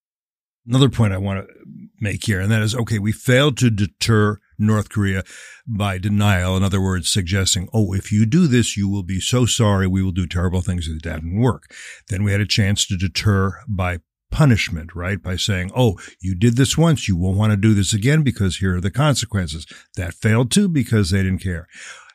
Another 0.67 0.89
point 0.89 1.13
I 1.13 1.17
want 1.17 1.47
to 1.47 1.53
make 1.99 2.25
here, 2.25 2.39
and 2.39 2.51
that 2.51 2.61
is, 2.61 2.75
okay, 2.75 2.99
we 2.99 3.11
failed 3.11 3.57
to 3.57 3.71
deter 3.71 4.39
North 4.61 4.89
Korea 4.89 5.23
by 5.67 5.97
denial. 5.97 6.55
In 6.55 6.63
other 6.63 6.81
words, 6.81 7.09
suggesting, 7.09 7.67
oh, 7.73 7.93
if 7.93 8.11
you 8.11 8.25
do 8.25 8.47
this, 8.47 8.77
you 8.77 8.87
will 8.87 9.03
be 9.03 9.19
so 9.19 9.45
sorry. 9.45 9.87
We 9.87 10.03
will 10.03 10.11
do 10.11 10.27
terrible 10.27 10.61
things. 10.61 10.87
That 10.87 11.01
didn't 11.01 11.39
work. 11.39 11.73
Then 12.07 12.23
we 12.23 12.31
had 12.31 12.41
a 12.41 12.45
chance 12.45 12.85
to 12.87 12.97
deter 12.97 13.59
by 13.67 13.99
punishment, 14.31 14.95
right? 14.95 15.21
By 15.21 15.35
saying, 15.35 15.71
oh, 15.75 15.99
you 16.21 16.35
did 16.35 16.55
this 16.55 16.77
once. 16.77 17.07
You 17.07 17.17
won't 17.17 17.37
want 17.37 17.51
to 17.51 17.57
do 17.57 17.73
this 17.73 17.93
again 17.93 18.23
because 18.23 18.57
here 18.57 18.77
are 18.77 18.81
the 18.81 18.91
consequences. 18.91 19.65
That 19.97 20.13
failed 20.13 20.51
too 20.51 20.69
because 20.69 21.11
they 21.11 21.23
didn't 21.23 21.43
care. 21.43 21.67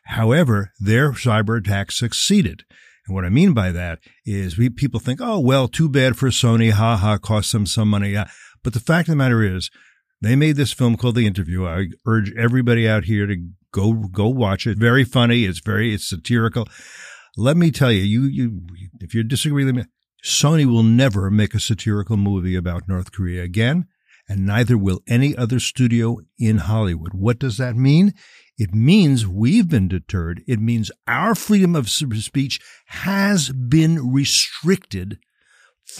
However, 0.05 0.73
their 0.79 1.11
cyber 1.11 1.59
attack 1.59 1.91
succeeded. 1.91 2.63
And 3.07 3.15
what 3.15 3.25
I 3.25 3.29
mean 3.29 3.53
by 3.53 3.71
that 3.71 3.99
is 4.25 4.57
we, 4.57 4.69
people 4.69 4.99
think, 4.99 5.21
oh, 5.21 5.39
well, 5.39 5.67
too 5.67 5.87
bad 5.87 6.17
for 6.17 6.29
Sony. 6.29 6.71
Ha 6.71 6.97
ha, 6.97 7.17
cost 7.17 7.51
them 7.51 7.65
some 7.65 7.89
money. 7.89 8.17
But 8.63 8.73
the 8.73 8.79
fact 8.79 9.07
of 9.07 9.13
the 9.13 9.17
matter 9.17 9.43
is 9.43 9.69
they 10.21 10.35
made 10.35 10.55
this 10.55 10.73
film 10.73 10.97
called 10.97 11.15
The 11.15 11.27
Interview. 11.27 11.65
I 11.65 11.87
urge 12.05 12.33
everybody 12.35 12.87
out 12.87 13.05
here 13.05 13.27
to 13.27 13.37
go 13.71 13.93
go 13.93 14.27
watch 14.27 14.65
it. 14.65 14.77
Very 14.77 15.03
funny. 15.03 15.45
It's 15.45 15.59
very 15.59 15.93
it's 15.93 16.09
satirical. 16.09 16.67
Let 17.35 17.57
me 17.57 17.71
tell 17.71 17.91
you, 17.91 18.01
you 18.01 18.23
you 18.23 18.61
if 18.99 19.13
you 19.13 19.23
disagree 19.23 19.65
with 19.65 19.75
me, 19.75 19.83
Sony 20.23 20.65
will 20.65 20.83
never 20.83 21.29
make 21.29 21.53
a 21.53 21.59
satirical 21.59 22.17
movie 22.17 22.55
about 22.55 22.87
North 22.87 23.11
Korea 23.11 23.43
again, 23.43 23.85
and 24.27 24.45
neither 24.45 24.77
will 24.77 25.01
any 25.07 25.35
other 25.35 25.59
studio 25.59 26.17
in 26.39 26.57
Hollywood. 26.59 27.13
What 27.13 27.39
does 27.39 27.57
that 27.57 27.75
mean? 27.75 28.13
It 28.57 28.73
means 28.73 29.27
we've 29.27 29.69
been 29.69 29.87
deterred. 29.87 30.41
It 30.47 30.59
means 30.59 30.89
our 31.07 31.35
freedom 31.35 31.75
of 31.75 31.89
speech 31.89 32.59
has 32.87 33.51
been 33.51 34.11
restricted 34.11 35.19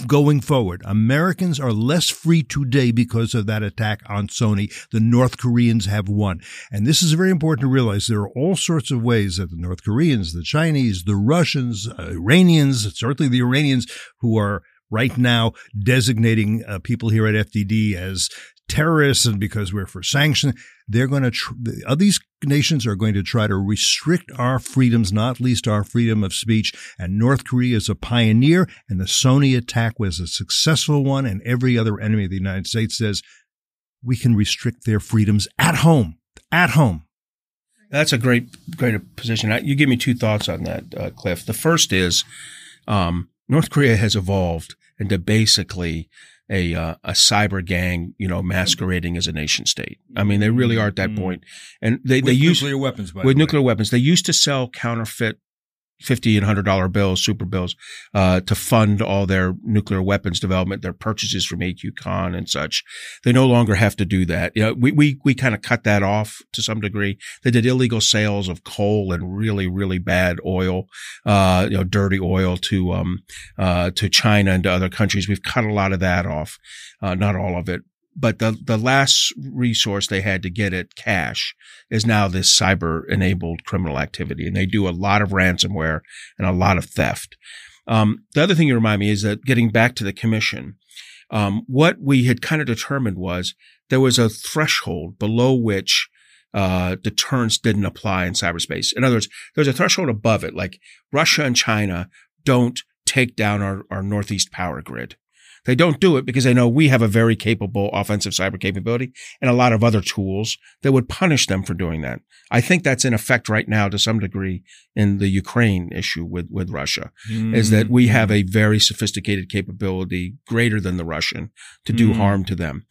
going 0.05 0.41
forward. 0.41 0.81
Americans 0.85 1.59
are 1.59 1.71
less 1.71 2.09
free 2.09 2.43
today 2.43 2.91
because 2.91 3.33
of 3.33 3.45
that 3.47 3.63
attack 3.63 4.01
on 4.07 4.27
Sony. 4.27 4.71
The 4.91 4.99
North 4.99 5.37
Koreans 5.37 5.85
have 5.85 6.09
won. 6.09 6.41
And 6.71 6.85
this 6.85 7.01
is 7.01 7.13
very 7.13 7.31
important 7.31 7.61
to 7.61 7.67
realize. 7.67 8.07
There 8.07 8.21
are 8.21 8.29
all 8.29 8.55
sorts 8.55 8.91
of 8.91 9.01
ways 9.01 9.37
that 9.37 9.49
the 9.49 9.57
North 9.57 9.83
Koreans, 9.83 10.33
the 10.33 10.43
Chinese, 10.43 11.03
the 11.03 11.15
Russians, 11.15 11.87
uh, 11.87 12.11
Iranians, 12.11 12.97
certainly 12.97 13.29
the 13.29 13.41
Iranians 13.41 13.87
who 14.19 14.37
are 14.37 14.63
right 14.89 15.17
now 15.17 15.53
designating 15.77 16.63
uh, 16.65 16.79
people 16.79 17.09
here 17.09 17.27
at 17.27 17.47
FDD 17.47 17.93
as 17.95 18.29
terrorists 18.67 19.25
and 19.25 19.39
because 19.39 19.73
we're 19.73 19.85
for 19.85 20.03
sanctions. 20.03 20.53
They're 20.87 21.07
going 21.07 21.23
to, 21.23 21.31
tr- 21.31 21.53
these 21.95 22.19
nations 22.43 22.85
are 22.85 22.95
going 22.95 23.13
to 23.13 23.23
try 23.23 23.47
to 23.47 23.55
restrict 23.55 24.31
our 24.37 24.59
freedoms, 24.59 25.11
not 25.11 25.39
least 25.39 25.67
our 25.67 25.83
freedom 25.83 26.23
of 26.23 26.33
speech. 26.33 26.73
And 26.97 27.17
North 27.17 27.45
Korea 27.45 27.77
is 27.77 27.89
a 27.89 27.95
pioneer 27.95 28.67
and 28.89 28.99
the 28.99 29.05
Sony 29.05 29.57
attack 29.57 29.99
was 29.99 30.19
a 30.19 30.27
successful 30.27 31.03
one. 31.03 31.25
And 31.25 31.41
every 31.43 31.77
other 31.77 31.99
enemy 31.99 32.25
of 32.25 32.29
the 32.29 32.37
United 32.37 32.67
States 32.67 32.97
says 32.97 33.21
we 34.03 34.15
can 34.15 34.35
restrict 34.35 34.85
their 34.85 34.99
freedoms 34.99 35.47
at 35.57 35.75
home, 35.75 36.17
at 36.51 36.71
home. 36.71 37.03
That's 37.89 38.11
a 38.11 38.17
great, 38.17 38.75
great 38.75 39.15
position. 39.15 39.51
You 39.65 39.75
give 39.75 39.89
me 39.89 39.97
two 39.97 40.13
thoughts 40.13 40.49
on 40.49 40.63
that, 40.63 40.83
uh, 40.95 41.09
Cliff. 41.11 41.45
The 41.45 41.53
first 41.53 41.93
is, 41.93 42.25
um, 42.87 43.29
North 43.47 43.69
Korea 43.69 43.95
has 43.95 44.15
evolved 44.15 44.75
into 44.99 45.17
basically 45.17 46.09
a 46.49 46.73
uh, 46.73 46.95
a 47.03 47.11
cyber 47.11 47.63
gang, 47.63 48.13
you 48.17 48.27
know, 48.27 48.41
masquerading 48.41 49.17
as 49.17 49.27
a 49.27 49.31
nation 49.31 49.65
state. 49.65 49.99
I 50.15 50.23
mean, 50.23 50.39
they 50.39 50.49
really 50.49 50.77
are 50.77 50.87
at 50.87 50.95
that 50.95 51.09
mm-hmm. 51.09 51.23
point. 51.23 51.43
And 51.81 51.99
they 52.05 52.21
with 52.21 52.25
they 52.25 52.33
use 52.33 52.61
nuclear 52.61 52.77
weapons 52.77 53.13
with 53.13 53.37
nuclear 53.37 53.61
weapons. 53.61 53.89
They 53.89 53.97
used 53.97 54.25
to 54.27 54.33
sell 54.33 54.69
counterfeit 54.69 55.39
fifty 55.99 56.37
and 56.37 56.45
hundred 56.45 56.65
dollar 56.65 56.87
bills, 56.87 57.23
super 57.23 57.45
bills, 57.45 57.75
uh, 58.13 58.41
to 58.41 58.55
fund 58.55 59.01
all 59.01 59.25
their 59.25 59.55
nuclear 59.63 60.01
weapons 60.01 60.39
development, 60.39 60.81
their 60.81 60.93
purchases 60.93 61.45
from 61.45 61.61
A.Q. 61.61 61.93
Khan 61.93 62.35
and 62.35 62.49
such. 62.49 62.83
They 63.23 63.31
no 63.31 63.47
longer 63.47 63.75
have 63.75 63.95
to 63.97 64.05
do 64.05 64.25
that. 64.25 64.51
You 64.55 64.63
know, 64.63 64.73
we 64.73 64.91
we 64.91 65.19
we 65.23 65.33
kind 65.33 65.55
of 65.55 65.61
cut 65.61 65.83
that 65.83 66.03
off 66.03 66.39
to 66.53 66.61
some 66.61 66.79
degree. 66.79 67.17
They 67.43 67.51
did 67.51 67.65
illegal 67.65 68.01
sales 68.01 68.47
of 68.47 68.63
coal 68.63 69.11
and 69.11 69.37
really 69.37 69.67
really 69.67 69.99
bad 69.99 70.39
oil, 70.45 70.87
uh, 71.25 71.67
you 71.69 71.77
know, 71.77 71.83
dirty 71.83 72.19
oil 72.19 72.57
to 72.57 72.93
um 72.93 73.19
uh 73.57 73.91
to 73.95 74.09
China 74.09 74.51
and 74.51 74.63
to 74.63 74.71
other 74.71 74.89
countries. 74.89 75.27
We've 75.27 75.41
cut 75.41 75.63
a 75.63 75.73
lot 75.73 75.93
of 75.93 75.99
that 75.99 76.25
off, 76.25 76.57
uh, 77.01 77.15
not 77.15 77.35
all 77.35 77.57
of 77.57 77.69
it, 77.69 77.81
but 78.19 78.39
the, 78.39 78.57
the 78.63 78.77
last 78.77 79.31
resource 79.37 80.07
they 80.07 80.21
had 80.21 80.41
to 80.41 80.49
get 80.49 80.73
at 80.73 80.95
cash 80.95 81.55
is 81.89 82.05
now 82.05 82.27
this 82.27 82.57
cyber 82.57 83.07
enabled 83.07 83.63
criminal 83.63 83.99
activity. 83.99 84.47
And 84.47 84.55
they 84.55 84.65
do 84.65 84.87
a 84.87 84.89
lot 84.89 85.21
of 85.21 85.29
ransomware 85.29 86.01
and 86.37 86.47
a 86.47 86.51
lot 86.51 86.77
of 86.77 86.85
theft. 86.85 87.37
Um, 87.87 88.25
the 88.33 88.43
other 88.43 88.55
thing 88.55 88.67
you 88.67 88.75
remind 88.75 88.99
me 88.99 89.09
is 89.09 89.21
that 89.21 89.45
getting 89.45 89.69
back 89.69 89.95
to 89.95 90.03
the 90.03 90.11
commission, 90.11 90.75
um, 91.29 91.63
what 91.67 91.97
we 92.01 92.25
had 92.25 92.41
kind 92.41 92.59
of 92.59 92.67
determined 92.67 93.17
was 93.17 93.53
there 93.89 93.99
was 93.99 94.17
a 94.17 94.29
threshold 94.29 95.19
below 95.19 95.53
which 95.53 96.09
uh, 96.53 96.95
deterrence 96.95 97.59
didn't 97.59 97.85
apply 97.85 98.25
in 98.25 98.33
cyberspace. 98.33 98.95
In 98.95 99.03
other 99.03 99.17
words, 99.17 99.29
there's 99.55 99.67
a 99.67 99.73
threshold 99.73 100.09
above 100.09 100.43
it, 100.43 100.55
like 100.55 100.79
Russia 101.11 101.43
and 101.45 101.55
China 101.55 102.09
don't 102.43 102.81
take 103.05 103.35
down 103.35 103.61
our, 103.61 103.83
our 103.91 104.01
Northeast 104.01 104.51
power 104.51 104.81
grid. 104.81 105.17
They 105.67 105.75
don't 105.75 105.99
do 105.99 106.15
it 106.15 106.25
because 106.25 106.45
they 106.45 106.53
know 106.53 106.67
we 106.67 106.87
have 106.87 107.01
a 107.01 107.09
very 107.09 107.35
capable 107.35 107.89
offensive 107.91 108.31
cyber 108.31 108.59
capability 108.59 109.11
and 109.41 109.51
a 109.51 109.53
lot 109.53 109.73
of 109.73 109.83
other 109.83 110.01
tools 110.01 110.57
that 110.81 110.93
would 110.93 111.09
punish 111.09 111.45
them 111.45 111.61
for 111.61 111.73
doing 111.73 112.01
that. 112.01 112.21
I 112.49 112.61
think 112.61 112.83
that's 112.83 113.03
in 113.03 113.13
effect 113.13 113.49
right 113.49 113.67
now 113.67 113.89
to 113.89 113.99
some 113.99 114.19
degree 114.19 114.63
in 114.95 115.17
the 115.17 115.27
Ukraine 115.27 115.89
issue 115.91 116.23
with, 116.23 116.47
with 116.49 116.71
Russia 116.71 117.11
mm. 117.29 117.53
is 117.53 117.69
that 117.71 117.89
we 117.89 118.07
have 118.07 118.31
a 118.31 118.43
very 118.43 118.79
sophisticated 118.79 119.49
capability 119.49 120.35
greater 120.47 120.79
than 120.79 120.95
the 120.95 121.05
Russian 121.05 121.51
to 121.85 121.91
do 121.91 122.11
mm. 122.11 122.15
harm 122.15 122.45
to 122.45 122.55
them. 122.55 122.85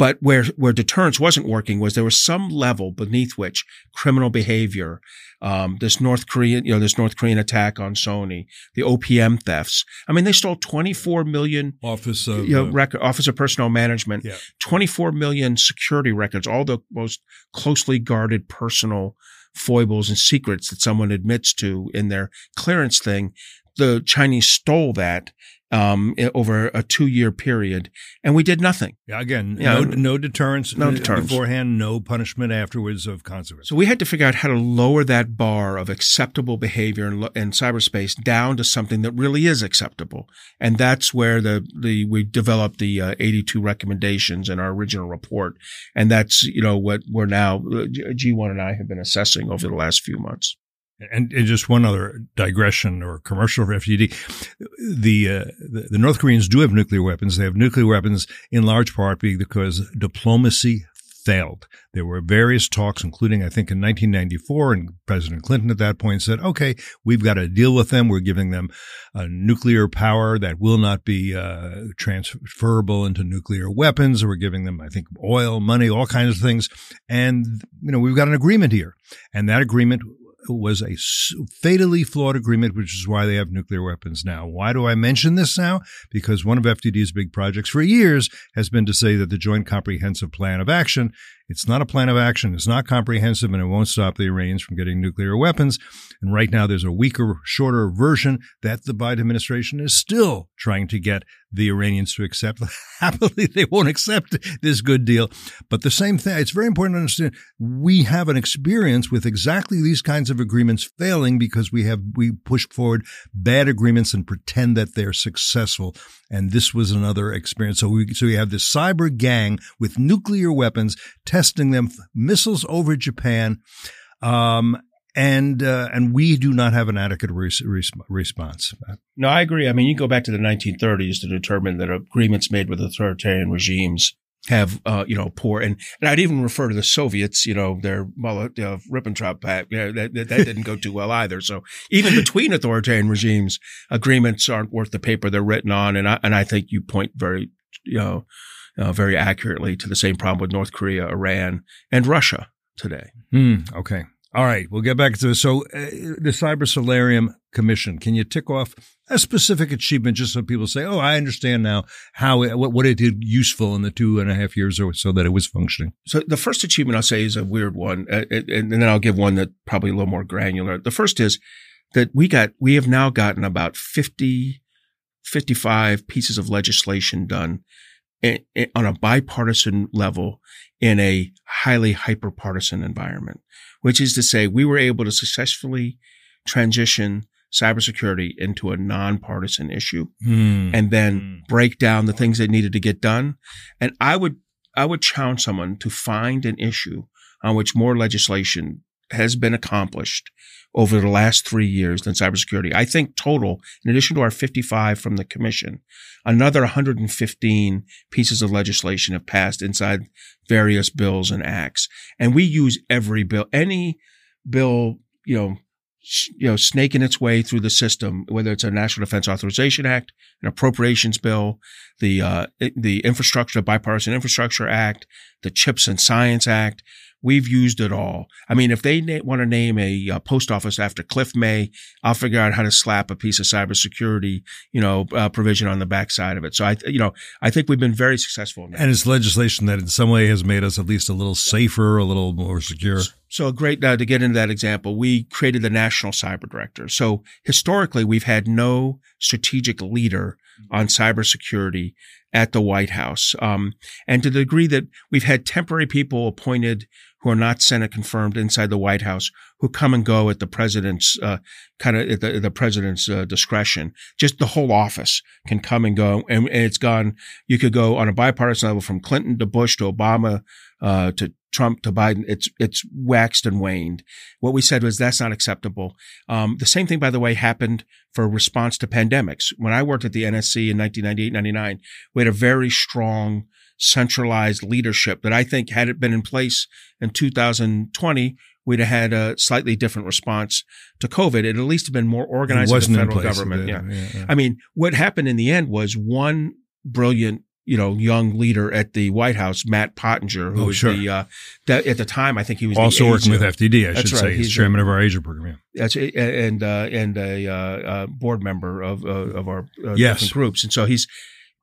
But 0.00 0.16
where, 0.20 0.44
where 0.56 0.72
deterrence 0.72 1.20
wasn't 1.20 1.46
working 1.46 1.78
was 1.78 1.94
there 1.94 2.04
was 2.04 2.18
some 2.18 2.48
level 2.48 2.90
beneath 2.90 3.36
which 3.36 3.66
criminal 3.94 4.30
behavior, 4.30 5.02
um, 5.42 5.76
this 5.78 6.00
North 6.00 6.26
Korean, 6.26 6.64
you 6.64 6.72
know, 6.72 6.78
this 6.78 6.96
North 6.96 7.18
Korean 7.18 7.36
attack 7.36 7.78
on 7.78 7.94
Sony, 7.94 8.46
the 8.74 8.80
OPM 8.80 9.42
thefts. 9.42 9.84
I 10.08 10.14
mean, 10.14 10.24
they 10.24 10.32
stole 10.32 10.56
24 10.56 11.24
million 11.24 11.74
office 11.82 12.26
of, 12.28 12.48
you 12.48 12.54
know, 12.54 12.68
uh, 12.68 12.70
record, 12.70 13.02
office 13.02 13.28
of 13.28 13.36
personnel 13.36 13.68
management, 13.68 14.24
yeah. 14.24 14.36
24 14.60 15.12
million 15.12 15.58
security 15.58 16.12
records, 16.12 16.46
all 16.46 16.64
the 16.64 16.78
most 16.90 17.20
closely 17.52 17.98
guarded 17.98 18.48
personal 18.48 19.16
foibles 19.54 20.08
and 20.08 20.16
secrets 20.16 20.70
that 20.70 20.80
someone 20.80 21.10
admits 21.10 21.52
to 21.52 21.90
in 21.92 22.08
their 22.08 22.30
clearance 22.56 23.00
thing. 23.00 23.34
The 23.76 24.02
Chinese 24.06 24.48
stole 24.48 24.94
that 24.94 25.32
um, 25.70 26.14
over 26.34 26.68
a 26.68 26.82
two 26.82 27.06
year 27.06 27.30
period, 27.30 27.90
and 28.24 28.34
we 28.34 28.42
did 28.42 28.60
nothing. 28.60 28.96
Yeah, 29.06 29.20
again, 29.20 29.54
no, 29.54 29.82
no 29.82 30.18
deterrence, 30.18 30.76
no 30.76 30.90
deterrence 30.90 31.28
beforehand, 31.28 31.78
no 31.78 32.00
punishment 32.00 32.52
afterwards 32.52 33.06
of 33.06 33.22
consequence. 33.22 33.68
So 33.68 33.76
we 33.76 33.86
had 33.86 33.98
to 34.00 34.04
figure 34.04 34.26
out 34.26 34.36
how 34.36 34.48
to 34.48 34.58
lower 34.58 35.04
that 35.04 35.36
bar 35.36 35.78
of 35.78 35.88
acceptable 35.88 36.56
behavior 36.56 37.06
in, 37.06 37.22
in 37.36 37.50
cyberspace 37.52 38.20
down 38.22 38.56
to 38.56 38.64
something 38.64 39.02
that 39.02 39.12
really 39.12 39.46
is 39.46 39.62
acceptable, 39.62 40.28
and 40.58 40.76
that's 40.76 41.14
where 41.14 41.40
the 41.40 41.66
the 41.78 42.04
we 42.06 42.24
developed 42.24 42.78
the 42.78 43.00
uh, 43.00 43.14
82 43.18 43.60
recommendations 43.60 44.48
in 44.48 44.58
our 44.58 44.70
original 44.70 45.08
report, 45.08 45.56
and 45.94 46.10
that's 46.10 46.42
you 46.42 46.62
know 46.62 46.76
what 46.76 47.02
we're 47.08 47.26
now 47.26 47.56
uh, 47.56 47.86
Jiwon 48.14 48.50
and 48.50 48.60
I 48.60 48.74
have 48.74 48.88
been 48.88 48.98
assessing 48.98 49.50
over 49.50 49.68
the 49.68 49.74
last 49.74 50.02
few 50.02 50.18
months. 50.18 50.56
And, 51.12 51.32
and, 51.32 51.46
just 51.46 51.68
one 51.68 51.86
other 51.86 52.20
digression 52.36 53.02
or 53.02 53.20
commercial 53.20 53.64
for 53.64 53.72
FDD. 53.72 54.14
The, 55.00 55.28
uh, 55.28 55.44
the, 55.58 55.88
the 55.90 55.98
North 55.98 56.18
Koreans 56.18 56.46
do 56.46 56.60
have 56.60 56.72
nuclear 56.72 57.02
weapons. 57.02 57.38
They 57.38 57.44
have 57.44 57.56
nuclear 57.56 57.86
weapons 57.86 58.26
in 58.52 58.64
large 58.64 58.94
part 58.94 59.18
because 59.18 59.88
diplomacy 59.96 60.84
failed. 61.24 61.68
There 61.92 62.04
were 62.04 62.20
various 62.20 62.68
talks, 62.68 63.04
including, 63.04 63.42
I 63.42 63.48
think, 63.48 63.70
in 63.70 63.80
1994, 63.80 64.72
and 64.72 64.90
President 65.06 65.42
Clinton 65.42 65.70
at 65.70 65.78
that 65.78 65.98
point 65.98 66.22
said, 66.22 66.40
okay, 66.40 66.74
we've 67.04 67.22
got 67.22 67.34
to 67.34 67.48
deal 67.48 67.74
with 67.74 67.90
them. 67.90 68.08
We're 68.08 68.20
giving 68.20 68.50
them 68.50 68.70
a 69.14 69.26
nuclear 69.28 69.88
power 69.88 70.38
that 70.38 70.60
will 70.60 70.78
not 70.78 71.04
be 71.04 71.34
uh, 71.34 71.86
transferable 71.98 73.06
into 73.06 73.24
nuclear 73.24 73.70
weapons. 73.70 74.24
We're 74.24 74.36
giving 74.36 74.64
them, 74.64 74.80
I 74.80 74.88
think, 74.88 75.06
oil, 75.22 75.60
money, 75.60 75.90
all 75.90 76.06
kinds 76.06 76.36
of 76.36 76.42
things. 76.42 76.68
And, 77.08 77.46
you 77.82 77.92
know, 77.92 77.98
we've 77.98 78.16
got 78.16 78.28
an 78.28 78.34
agreement 78.34 78.72
here. 78.72 78.94
And 79.34 79.48
that 79.48 79.62
agreement 79.62 80.02
was 80.58 80.82
a 80.82 80.96
fatally 81.62 82.04
flawed 82.04 82.36
agreement, 82.36 82.74
which 82.74 82.94
is 82.94 83.06
why 83.06 83.26
they 83.26 83.36
have 83.36 83.50
nuclear 83.50 83.82
weapons 83.82 84.24
now. 84.24 84.46
Why 84.46 84.72
do 84.72 84.86
I 84.86 84.94
mention 84.94 85.34
this 85.34 85.58
now? 85.58 85.80
Because 86.10 86.44
one 86.44 86.58
of 86.58 86.64
FDD's 86.64 87.12
big 87.12 87.32
projects 87.32 87.70
for 87.70 87.82
years 87.82 88.28
has 88.54 88.70
been 88.70 88.86
to 88.86 88.94
say 88.94 89.16
that 89.16 89.30
the 89.30 89.38
Joint 89.38 89.66
Comprehensive 89.66 90.32
Plan 90.32 90.60
of 90.60 90.68
Action 90.68 91.12
it's 91.50 91.66
not 91.66 91.82
a 91.82 91.86
plan 91.86 92.08
of 92.08 92.16
action. 92.16 92.54
It's 92.54 92.68
not 92.68 92.86
comprehensive 92.86 93.52
and 93.52 93.60
it 93.60 93.66
won't 93.66 93.88
stop 93.88 94.16
the 94.16 94.26
Iranians 94.26 94.62
from 94.62 94.76
getting 94.76 95.00
nuclear 95.00 95.36
weapons. 95.36 95.80
And 96.22 96.32
right 96.32 96.48
now 96.48 96.68
there's 96.68 96.84
a 96.84 96.92
weaker, 96.92 97.40
shorter 97.44 97.90
version 97.90 98.38
that 98.62 98.84
the 98.84 98.92
Biden 98.92 99.18
administration 99.18 99.80
is 99.80 99.96
still 99.96 100.48
trying 100.56 100.86
to 100.88 101.00
get 101.00 101.24
the 101.52 101.68
Iranians 101.68 102.14
to 102.14 102.22
accept. 102.22 102.62
Happily, 103.00 103.46
they 103.46 103.64
won't 103.64 103.88
accept 103.88 104.36
this 104.62 104.80
good 104.80 105.04
deal. 105.04 105.28
But 105.68 105.82
the 105.82 105.90
same 105.90 106.18
thing, 106.18 106.38
it's 106.38 106.52
very 106.52 106.66
important 106.66 106.94
to 106.94 107.00
understand 107.00 107.34
we 107.58 108.04
have 108.04 108.28
an 108.28 108.36
experience 108.36 109.10
with 109.10 109.26
exactly 109.26 109.82
these 109.82 110.02
kinds 110.02 110.30
of 110.30 110.38
agreements 110.38 110.88
failing 110.98 111.38
because 111.38 111.72
we 111.72 111.84
have, 111.84 112.00
we 112.14 112.30
push 112.32 112.68
forward 112.68 113.04
bad 113.34 113.68
agreements 113.68 114.14
and 114.14 114.26
pretend 114.26 114.76
that 114.76 114.94
they're 114.94 115.12
successful. 115.12 115.96
And 116.30 116.52
this 116.52 116.72
was 116.72 116.92
another 116.92 117.32
experience. 117.32 117.80
So 117.80 117.88
we, 117.88 118.14
so 118.14 118.26
we 118.26 118.36
have 118.36 118.50
this 118.50 118.72
cyber 118.72 119.14
gang 119.14 119.58
with 119.80 119.98
nuclear 119.98 120.52
weapons 120.52 120.96
them 121.42 121.90
missiles 122.14 122.64
over 122.68 122.96
Japan. 122.96 123.60
Um, 124.22 124.80
and 125.16 125.62
uh, 125.62 125.88
and 125.92 126.14
we 126.14 126.36
do 126.36 126.52
not 126.52 126.72
have 126.72 126.88
an 126.88 126.96
adequate 126.96 127.32
res- 127.32 127.62
response. 128.08 128.72
No, 129.16 129.28
I 129.28 129.40
agree. 129.40 129.68
I 129.68 129.72
mean, 129.72 129.86
you 129.86 129.96
go 129.96 130.06
back 130.06 130.24
to 130.24 130.30
the 130.30 130.38
1930s 130.38 131.20
to 131.20 131.28
determine 131.28 131.78
that 131.78 131.90
agreements 131.90 132.50
made 132.50 132.68
with 132.68 132.80
authoritarian 132.80 133.50
regimes 133.50 134.14
have 134.48 134.80
uh, 134.86 135.04
you 135.06 135.16
know 135.16 135.30
poor 135.36 135.60
and, 135.60 135.78
and 136.00 136.08
I'd 136.08 136.18
even 136.18 136.42
refer 136.42 136.68
to 136.68 136.74
the 136.74 136.82
Soviets, 136.82 137.44
you 137.44 137.54
know, 137.54 137.78
their 137.82 138.02
uh, 138.02 138.78
Ribbentrop 138.90 139.42
Pact, 139.42 139.68
you 139.70 139.78
know, 139.78 139.92
that, 139.92 140.14
that, 140.14 140.28
that 140.28 140.44
didn't 140.44 140.62
go 140.62 140.76
too 140.76 140.92
well 140.92 141.10
either. 141.12 141.40
So 141.40 141.62
even 141.90 142.14
between 142.14 142.52
authoritarian 142.52 143.08
regimes, 143.08 143.58
agreements 143.90 144.48
aren't 144.48 144.72
worth 144.72 144.92
the 144.92 144.98
paper 144.98 145.28
they're 145.28 145.42
written 145.42 145.72
on, 145.72 145.96
and 145.96 146.08
I 146.08 146.18
and 146.22 146.34
I 146.34 146.44
think 146.44 146.66
you 146.70 146.80
point 146.82 147.12
very 147.16 147.50
you 147.84 147.98
know 147.98 148.26
uh, 148.78 148.92
very 148.92 149.16
accurately 149.16 149.76
to 149.76 149.88
the 149.88 149.96
same 149.96 150.16
problem 150.16 150.40
with 150.40 150.52
North 150.52 150.72
Korea, 150.72 151.06
Iran, 151.08 151.62
and 151.90 152.06
Russia 152.06 152.48
today. 152.76 153.10
Mm, 153.32 153.72
okay. 153.74 154.04
All 154.32 154.44
right. 154.44 154.68
We'll 154.70 154.82
get 154.82 154.96
back 154.96 155.14
to 155.18 155.28
this. 155.28 155.40
So, 155.40 155.62
uh, 155.74 155.90
the 156.18 156.30
Cyber 156.32 156.68
Solarium 156.68 157.34
Commission, 157.52 157.98
can 157.98 158.14
you 158.14 158.22
tick 158.22 158.48
off 158.48 158.74
a 159.08 159.18
specific 159.18 159.72
achievement 159.72 160.16
just 160.16 160.32
so 160.32 160.42
people 160.42 160.68
say, 160.68 160.84
oh, 160.84 160.98
I 160.98 161.16
understand 161.16 161.64
now 161.64 161.84
how 162.12 162.42
it, 162.44 162.56
what, 162.56 162.72
what 162.72 162.86
it 162.86 162.96
did 162.96 163.24
useful 163.24 163.74
in 163.74 163.82
the 163.82 163.90
two 163.90 164.20
and 164.20 164.30
a 164.30 164.36
half 164.36 164.56
years 164.56 164.78
or 164.78 164.94
so 164.94 165.10
that 165.12 165.26
it 165.26 165.30
was 165.30 165.48
functioning? 165.48 165.94
So, 166.06 166.20
the 166.20 166.36
first 166.36 166.62
achievement 166.62 166.94
I'll 166.94 167.02
say 167.02 167.24
is 167.24 167.36
a 167.36 167.42
weird 167.42 167.74
one. 167.74 168.06
Uh, 168.10 168.24
and 168.30 168.70
then 168.70 168.84
I'll 168.84 169.00
give 169.00 169.18
one 169.18 169.34
that 169.34 169.50
probably 169.66 169.90
a 169.90 169.94
little 169.94 170.06
more 170.06 170.24
granular. 170.24 170.78
The 170.78 170.92
first 170.92 171.18
is 171.18 171.40
that 171.94 172.10
we 172.14 172.28
got, 172.28 172.52
we 172.60 172.76
have 172.76 172.86
now 172.86 173.10
gotten 173.10 173.42
about 173.42 173.76
50, 173.76 174.62
55 175.24 176.06
pieces 176.06 176.38
of 176.38 176.48
legislation 176.48 177.26
done 177.26 177.64
on 178.22 178.86
a 178.86 178.92
bipartisan 178.92 179.88
level 179.92 180.40
in 180.80 181.00
a 181.00 181.32
highly 181.46 181.94
hyperpartisan 181.94 182.84
environment, 182.84 183.40
which 183.80 184.00
is 184.00 184.14
to 184.14 184.22
say 184.22 184.46
we 184.46 184.64
were 184.64 184.78
able 184.78 185.04
to 185.04 185.12
successfully 185.12 185.98
transition 186.46 187.24
cybersecurity 187.52 188.30
into 188.38 188.70
a 188.70 188.76
nonpartisan 188.76 189.70
issue 189.70 190.06
mm. 190.24 190.70
and 190.72 190.90
then 190.90 191.20
mm. 191.20 191.48
break 191.48 191.78
down 191.78 192.06
the 192.06 192.12
things 192.12 192.38
that 192.38 192.50
needed 192.50 192.72
to 192.72 192.80
get 192.80 193.00
done. 193.00 193.36
And 193.80 193.92
I 194.00 194.16
would, 194.16 194.36
I 194.76 194.84
would 194.84 195.02
challenge 195.02 195.42
someone 195.42 195.76
to 195.78 195.90
find 195.90 196.44
an 196.44 196.58
issue 196.58 197.04
on 197.42 197.56
which 197.56 197.74
more 197.74 197.96
legislation 197.96 198.82
has 199.12 199.36
been 199.36 199.54
accomplished 199.54 200.30
over 200.74 201.00
the 201.00 201.08
last 201.08 201.48
three 201.48 201.66
years 201.66 202.06
in 202.06 202.12
cybersecurity. 202.12 202.72
I 202.74 202.84
think 202.84 203.16
total, 203.16 203.60
in 203.84 203.90
addition 203.90 204.16
to 204.16 204.22
our 204.22 204.30
55 204.30 204.98
from 205.00 205.16
the 205.16 205.24
commission, 205.24 205.80
another 206.24 206.60
115 206.60 207.84
pieces 208.10 208.42
of 208.42 208.52
legislation 208.52 209.14
have 209.14 209.26
passed 209.26 209.62
inside 209.62 210.02
various 210.48 210.90
bills 210.90 211.30
and 211.30 211.44
acts. 211.44 211.88
And 212.18 212.34
we 212.34 212.44
use 212.44 212.78
every 212.88 213.24
bill, 213.24 213.46
any 213.52 213.98
bill, 214.48 214.98
you 215.24 215.36
know, 215.36 215.56
you 216.38 216.48
know, 216.48 216.56
snaking 216.56 217.02
its 217.02 217.20
way 217.20 217.42
through 217.42 217.60
the 217.60 217.68
system, 217.68 218.24
whether 218.28 218.52
it's 218.52 218.64
a 218.64 218.70
National 218.70 219.04
Defense 219.04 219.28
Authorization 219.28 219.84
Act, 219.84 220.12
an 220.40 220.48
appropriations 220.48 221.18
bill, 221.18 221.58
the 221.98 222.22
uh, 222.22 222.46
the 222.74 223.00
infrastructure, 223.00 223.60
bipartisan 223.60 224.14
infrastructure 224.14 224.66
act, 224.66 225.06
the 225.42 225.50
Chips 225.50 225.86
and 225.86 226.00
Science 226.00 226.46
Act. 226.46 226.82
We've 227.22 227.46
used 227.46 227.80
it 227.80 227.92
all. 227.92 228.26
I 228.48 228.54
mean, 228.54 228.70
if 228.70 228.82
they 228.82 229.00
na- 229.00 229.22
want 229.22 229.40
to 229.40 229.46
name 229.46 229.78
a 229.78 230.10
uh, 230.10 230.18
post 230.20 230.50
office 230.50 230.78
after 230.78 231.02
Cliff 231.02 231.36
May, 231.36 231.70
I'll 232.02 232.14
figure 232.14 232.40
out 232.40 232.54
how 232.54 232.62
to 232.62 232.70
slap 232.70 233.10
a 233.10 233.16
piece 233.16 233.38
of 233.38 233.46
cybersecurity, 233.46 234.42
you 234.72 234.80
know, 234.80 235.06
uh, 235.12 235.28
provision 235.28 235.68
on 235.68 235.78
the 235.78 235.86
backside 235.86 236.36
of 236.36 236.44
it. 236.44 236.54
So 236.54 236.64
I, 236.64 236.76
you 236.86 236.98
know, 236.98 237.12
I 237.42 237.50
think 237.50 237.68
we've 237.68 237.78
been 237.78 237.94
very 237.94 238.16
successful. 238.18 238.68
And 238.76 238.90
it's 238.90 239.06
legislation 239.06 239.66
that 239.66 239.78
in 239.78 239.88
some 239.88 240.10
way 240.10 240.26
has 240.28 240.44
made 240.44 240.64
us 240.64 240.78
at 240.78 240.86
least 240.86 241.08
a 241.08 241.14
little 241.14 241.34
safer, 241.34 241.98
a 241.98 242.04
little 242.04 242.32
more 242.32 242.60
secure. 242.60 243.00
So 243.28 243.52
great 243.52 243.84
uh, 243.84 243.96
to 243.96 244.04
get 244.04 244.22
into 244.22 244.34
that 244.34 244.50
example. 244.50 244.96
We 244.96 245.24
created 245.24 245.62
the 245.62 245.70
National 245.70 246.12
Cyber 246.12 246.50
Director. 246.50 246.88
So 246.88 247.22
historically, 247.44 248.04
we've 248.04 248.24
had 248.24 248.48
no 248.48 248.98
strategic 249.18 249.80
leader 249.80 250.36
on 250.70 250.88
cybersecurity 250.88 251.94
at 252.32 252.52
the 252.52 252.60
White 252.60 252.90
House. 252.90 253.34
Um, 253.40 253.74
and 254.06 254.22
to 254.22 254.30
the 254.30 254.40
degree 254.40 254.66
that 254.68 254.86
we've 255.10 255.24
had 255.24 255.46
temporary 255.46 255.86
people 255.86 256.28
appointed 256.28 256.86
who 257.22 257.30
are 257.30 257.36
not 257.36 257.62
Senate 257.62 257.92
confirmed 257.92 258.36
inside 258.36 258.70
the 258.70 258.78
White 258.78 259.02
House 259.02 259.30
who 259.60 259.68
come 259.68 259.92
and 259.92 260.04
go 260.04 260.30
at 260.30 260.40
the 260.40 260.46
president's 260.46 261.18
uh, 261.22 261.38
kind 261.78 261.96
of 261.96 262.10
at 262.10 262.20
the, 262.20 262.40
the 262.40 262.50
president's 262.50 263.08
uh, 263.08 263.24
discretion. 263.24 263.92
Just 264.18 264.38
the 264.38 264.46
whole 264.46 264.72
office 264.72 265.22
can 265.46 265.60
come 265.60 265.84
and 265.84 265.96
go, 265.96 266.22
and, 266.28 266.48
and, 266.48 266.64
it's 266.64 266.78
gone. 266.78 267.16
You 267.46 267.58
could 267.58 267.72
go 267.72 267.96
on 267.96 268.08
a 268.08 268.12
bipartisan 268.12 268.68
level 268.68 268.80
from 268.80 269.00
Clinton 269.00 269.38
to 269.38 269.46
Bush 269.46 269.76
to 269.76 269.90
Obama 269.90 270.42
uh, 270.80 271.12
to 271.12 271.32
Trump 271.52 271.82
to 271.82 271.92
Biden. 271.92 272.24
It's 272.26 272.48
it's 272.58 272.84
waxed 272.94 273.44
and 273.44 273.60
waned. 273.60 274.02
What 274.40 274.54
we 274.54 274.62
said 274.62 274.82
was 274.82 274.96
that's 274.96 275.20
not 275.20 275.32
acceptable. 275.32 275.96
Um, 276.28 276.56
the 276.58 276.66
same 276.66 276.86
thing, 276.86 276.98
by 276.98 277.10
the 277.10 277.20
way, 277.20 277.34
happened 277.34 277.84
for 278.14 278.28
response 278.28 278.78
to 278.78 278.86
pandemics. 278.86 279.52
When 279.58 279.72
I 279.72 279.82
worked 279.82 280.04
at 280.04 280.12
the 280.12 280.24
NSC 280.24 280.70
in 280.70 280.78
1998, 280.78 281.32
99, 281.32 281.80
we 282.14 282.22
had 282.22 282.28
a 282.28 282.32
very 282.32 282.70
strong 282.70 283.44
centralized 283.80 284.62
leadership 284.62 285.22
that 285.22 285.32
I 285.32 285.42
think 285.42 285.70
had 285.70 285.88
it 285.88 285.98
been 285.98 286.12
in 286.12 286.22
place 286.22 286.68
in 287.00 287.10
2020, 287.10 288.36
we'd 288.66 288.78
have 288.78 288.88
had 288.88 289.12
a 289.12 289.38
slightly 289.38 289.74
different 289.74 290.06
response 290.06 290.64
to 291.00 291.08
COVID. 291.08 291.44
It 291.44 291.56
at 291.56 291.62
least 291.62 291.86
have 291.86 291.92
been 291.92 292.06
more 292.06 292.26
organized 292.26 292.72
in 292.72 292.92
the 292.92 292.98
federal 292.98 293.22
government. 293.22 293.68
Yeah. 293.68 293.82
Yeah, 293.88 294.08
yeah. 294.14 294.26
I 294.28 294.34
mean, 294.34 294.58
what 294.74 294.94
happened 294.94 295.28
in 295.28 295.36
the 295.36 295.50
end 295.50 295.68
was 295.68 295.96
one 295.96 296.54
brilliant 296.84 297.42
you 297.70 297.76
know, 297.76 297.94
young 297.94 298.36
leader 298.36 298.72
at 298.72 298.94
the 298.94 299.10
White 299.10 299.36
House, 299.36 299.64
Matt 299.64 299.94
Pottinger, 299.94 300.50
who 300.50 300.62
oh, 300.62 300.66
was 300.66 300.76
sure. 300.76 300.92
the, 300.92 301.08
uh, 301.08 301.24
that, 301.66 301.86
at 301.86 301.98
the 301.98 302.04
time, 302.04 302.36
I 302.36 302.42
think 302.42 302.58
he 302.58 302.66
was 302.66 302.76
also 302.76 303.08
working 303.08 303.30
with 303.30 303.42
FDD. 303.42 303.88
I 303.88 303.94
should 303.94 304.12
right. 304.12 304.20
say, 304.20 304.36
he's, 304.36 304.50
chairman 304.50 304.80
of 304.80 304.88
our 304.88 305.00
Asia 305.00 305.20
program. 305.20 305.46
Yeah. 305.46 305.82
That's 305.82 305.94
and 305.94 306.64
uh, 306.64 306.88
and 306.90 307.16
a 307.16 307.46
uh, 307.46 307.54
uh, 307.54 308.06
board 308.06 308.42
member 308.42 308.82
of 308.82 309.04
uh, 309.04 309.08
of 309.08 309.46
our 309.46 309.68
uh, 309.84 309.94
yes. 309.94 310.18
different 310.18 310.32
groups, 310.32 310.64
and 310.64 310.72
so 310.72 310.86
he's 310.86 311.06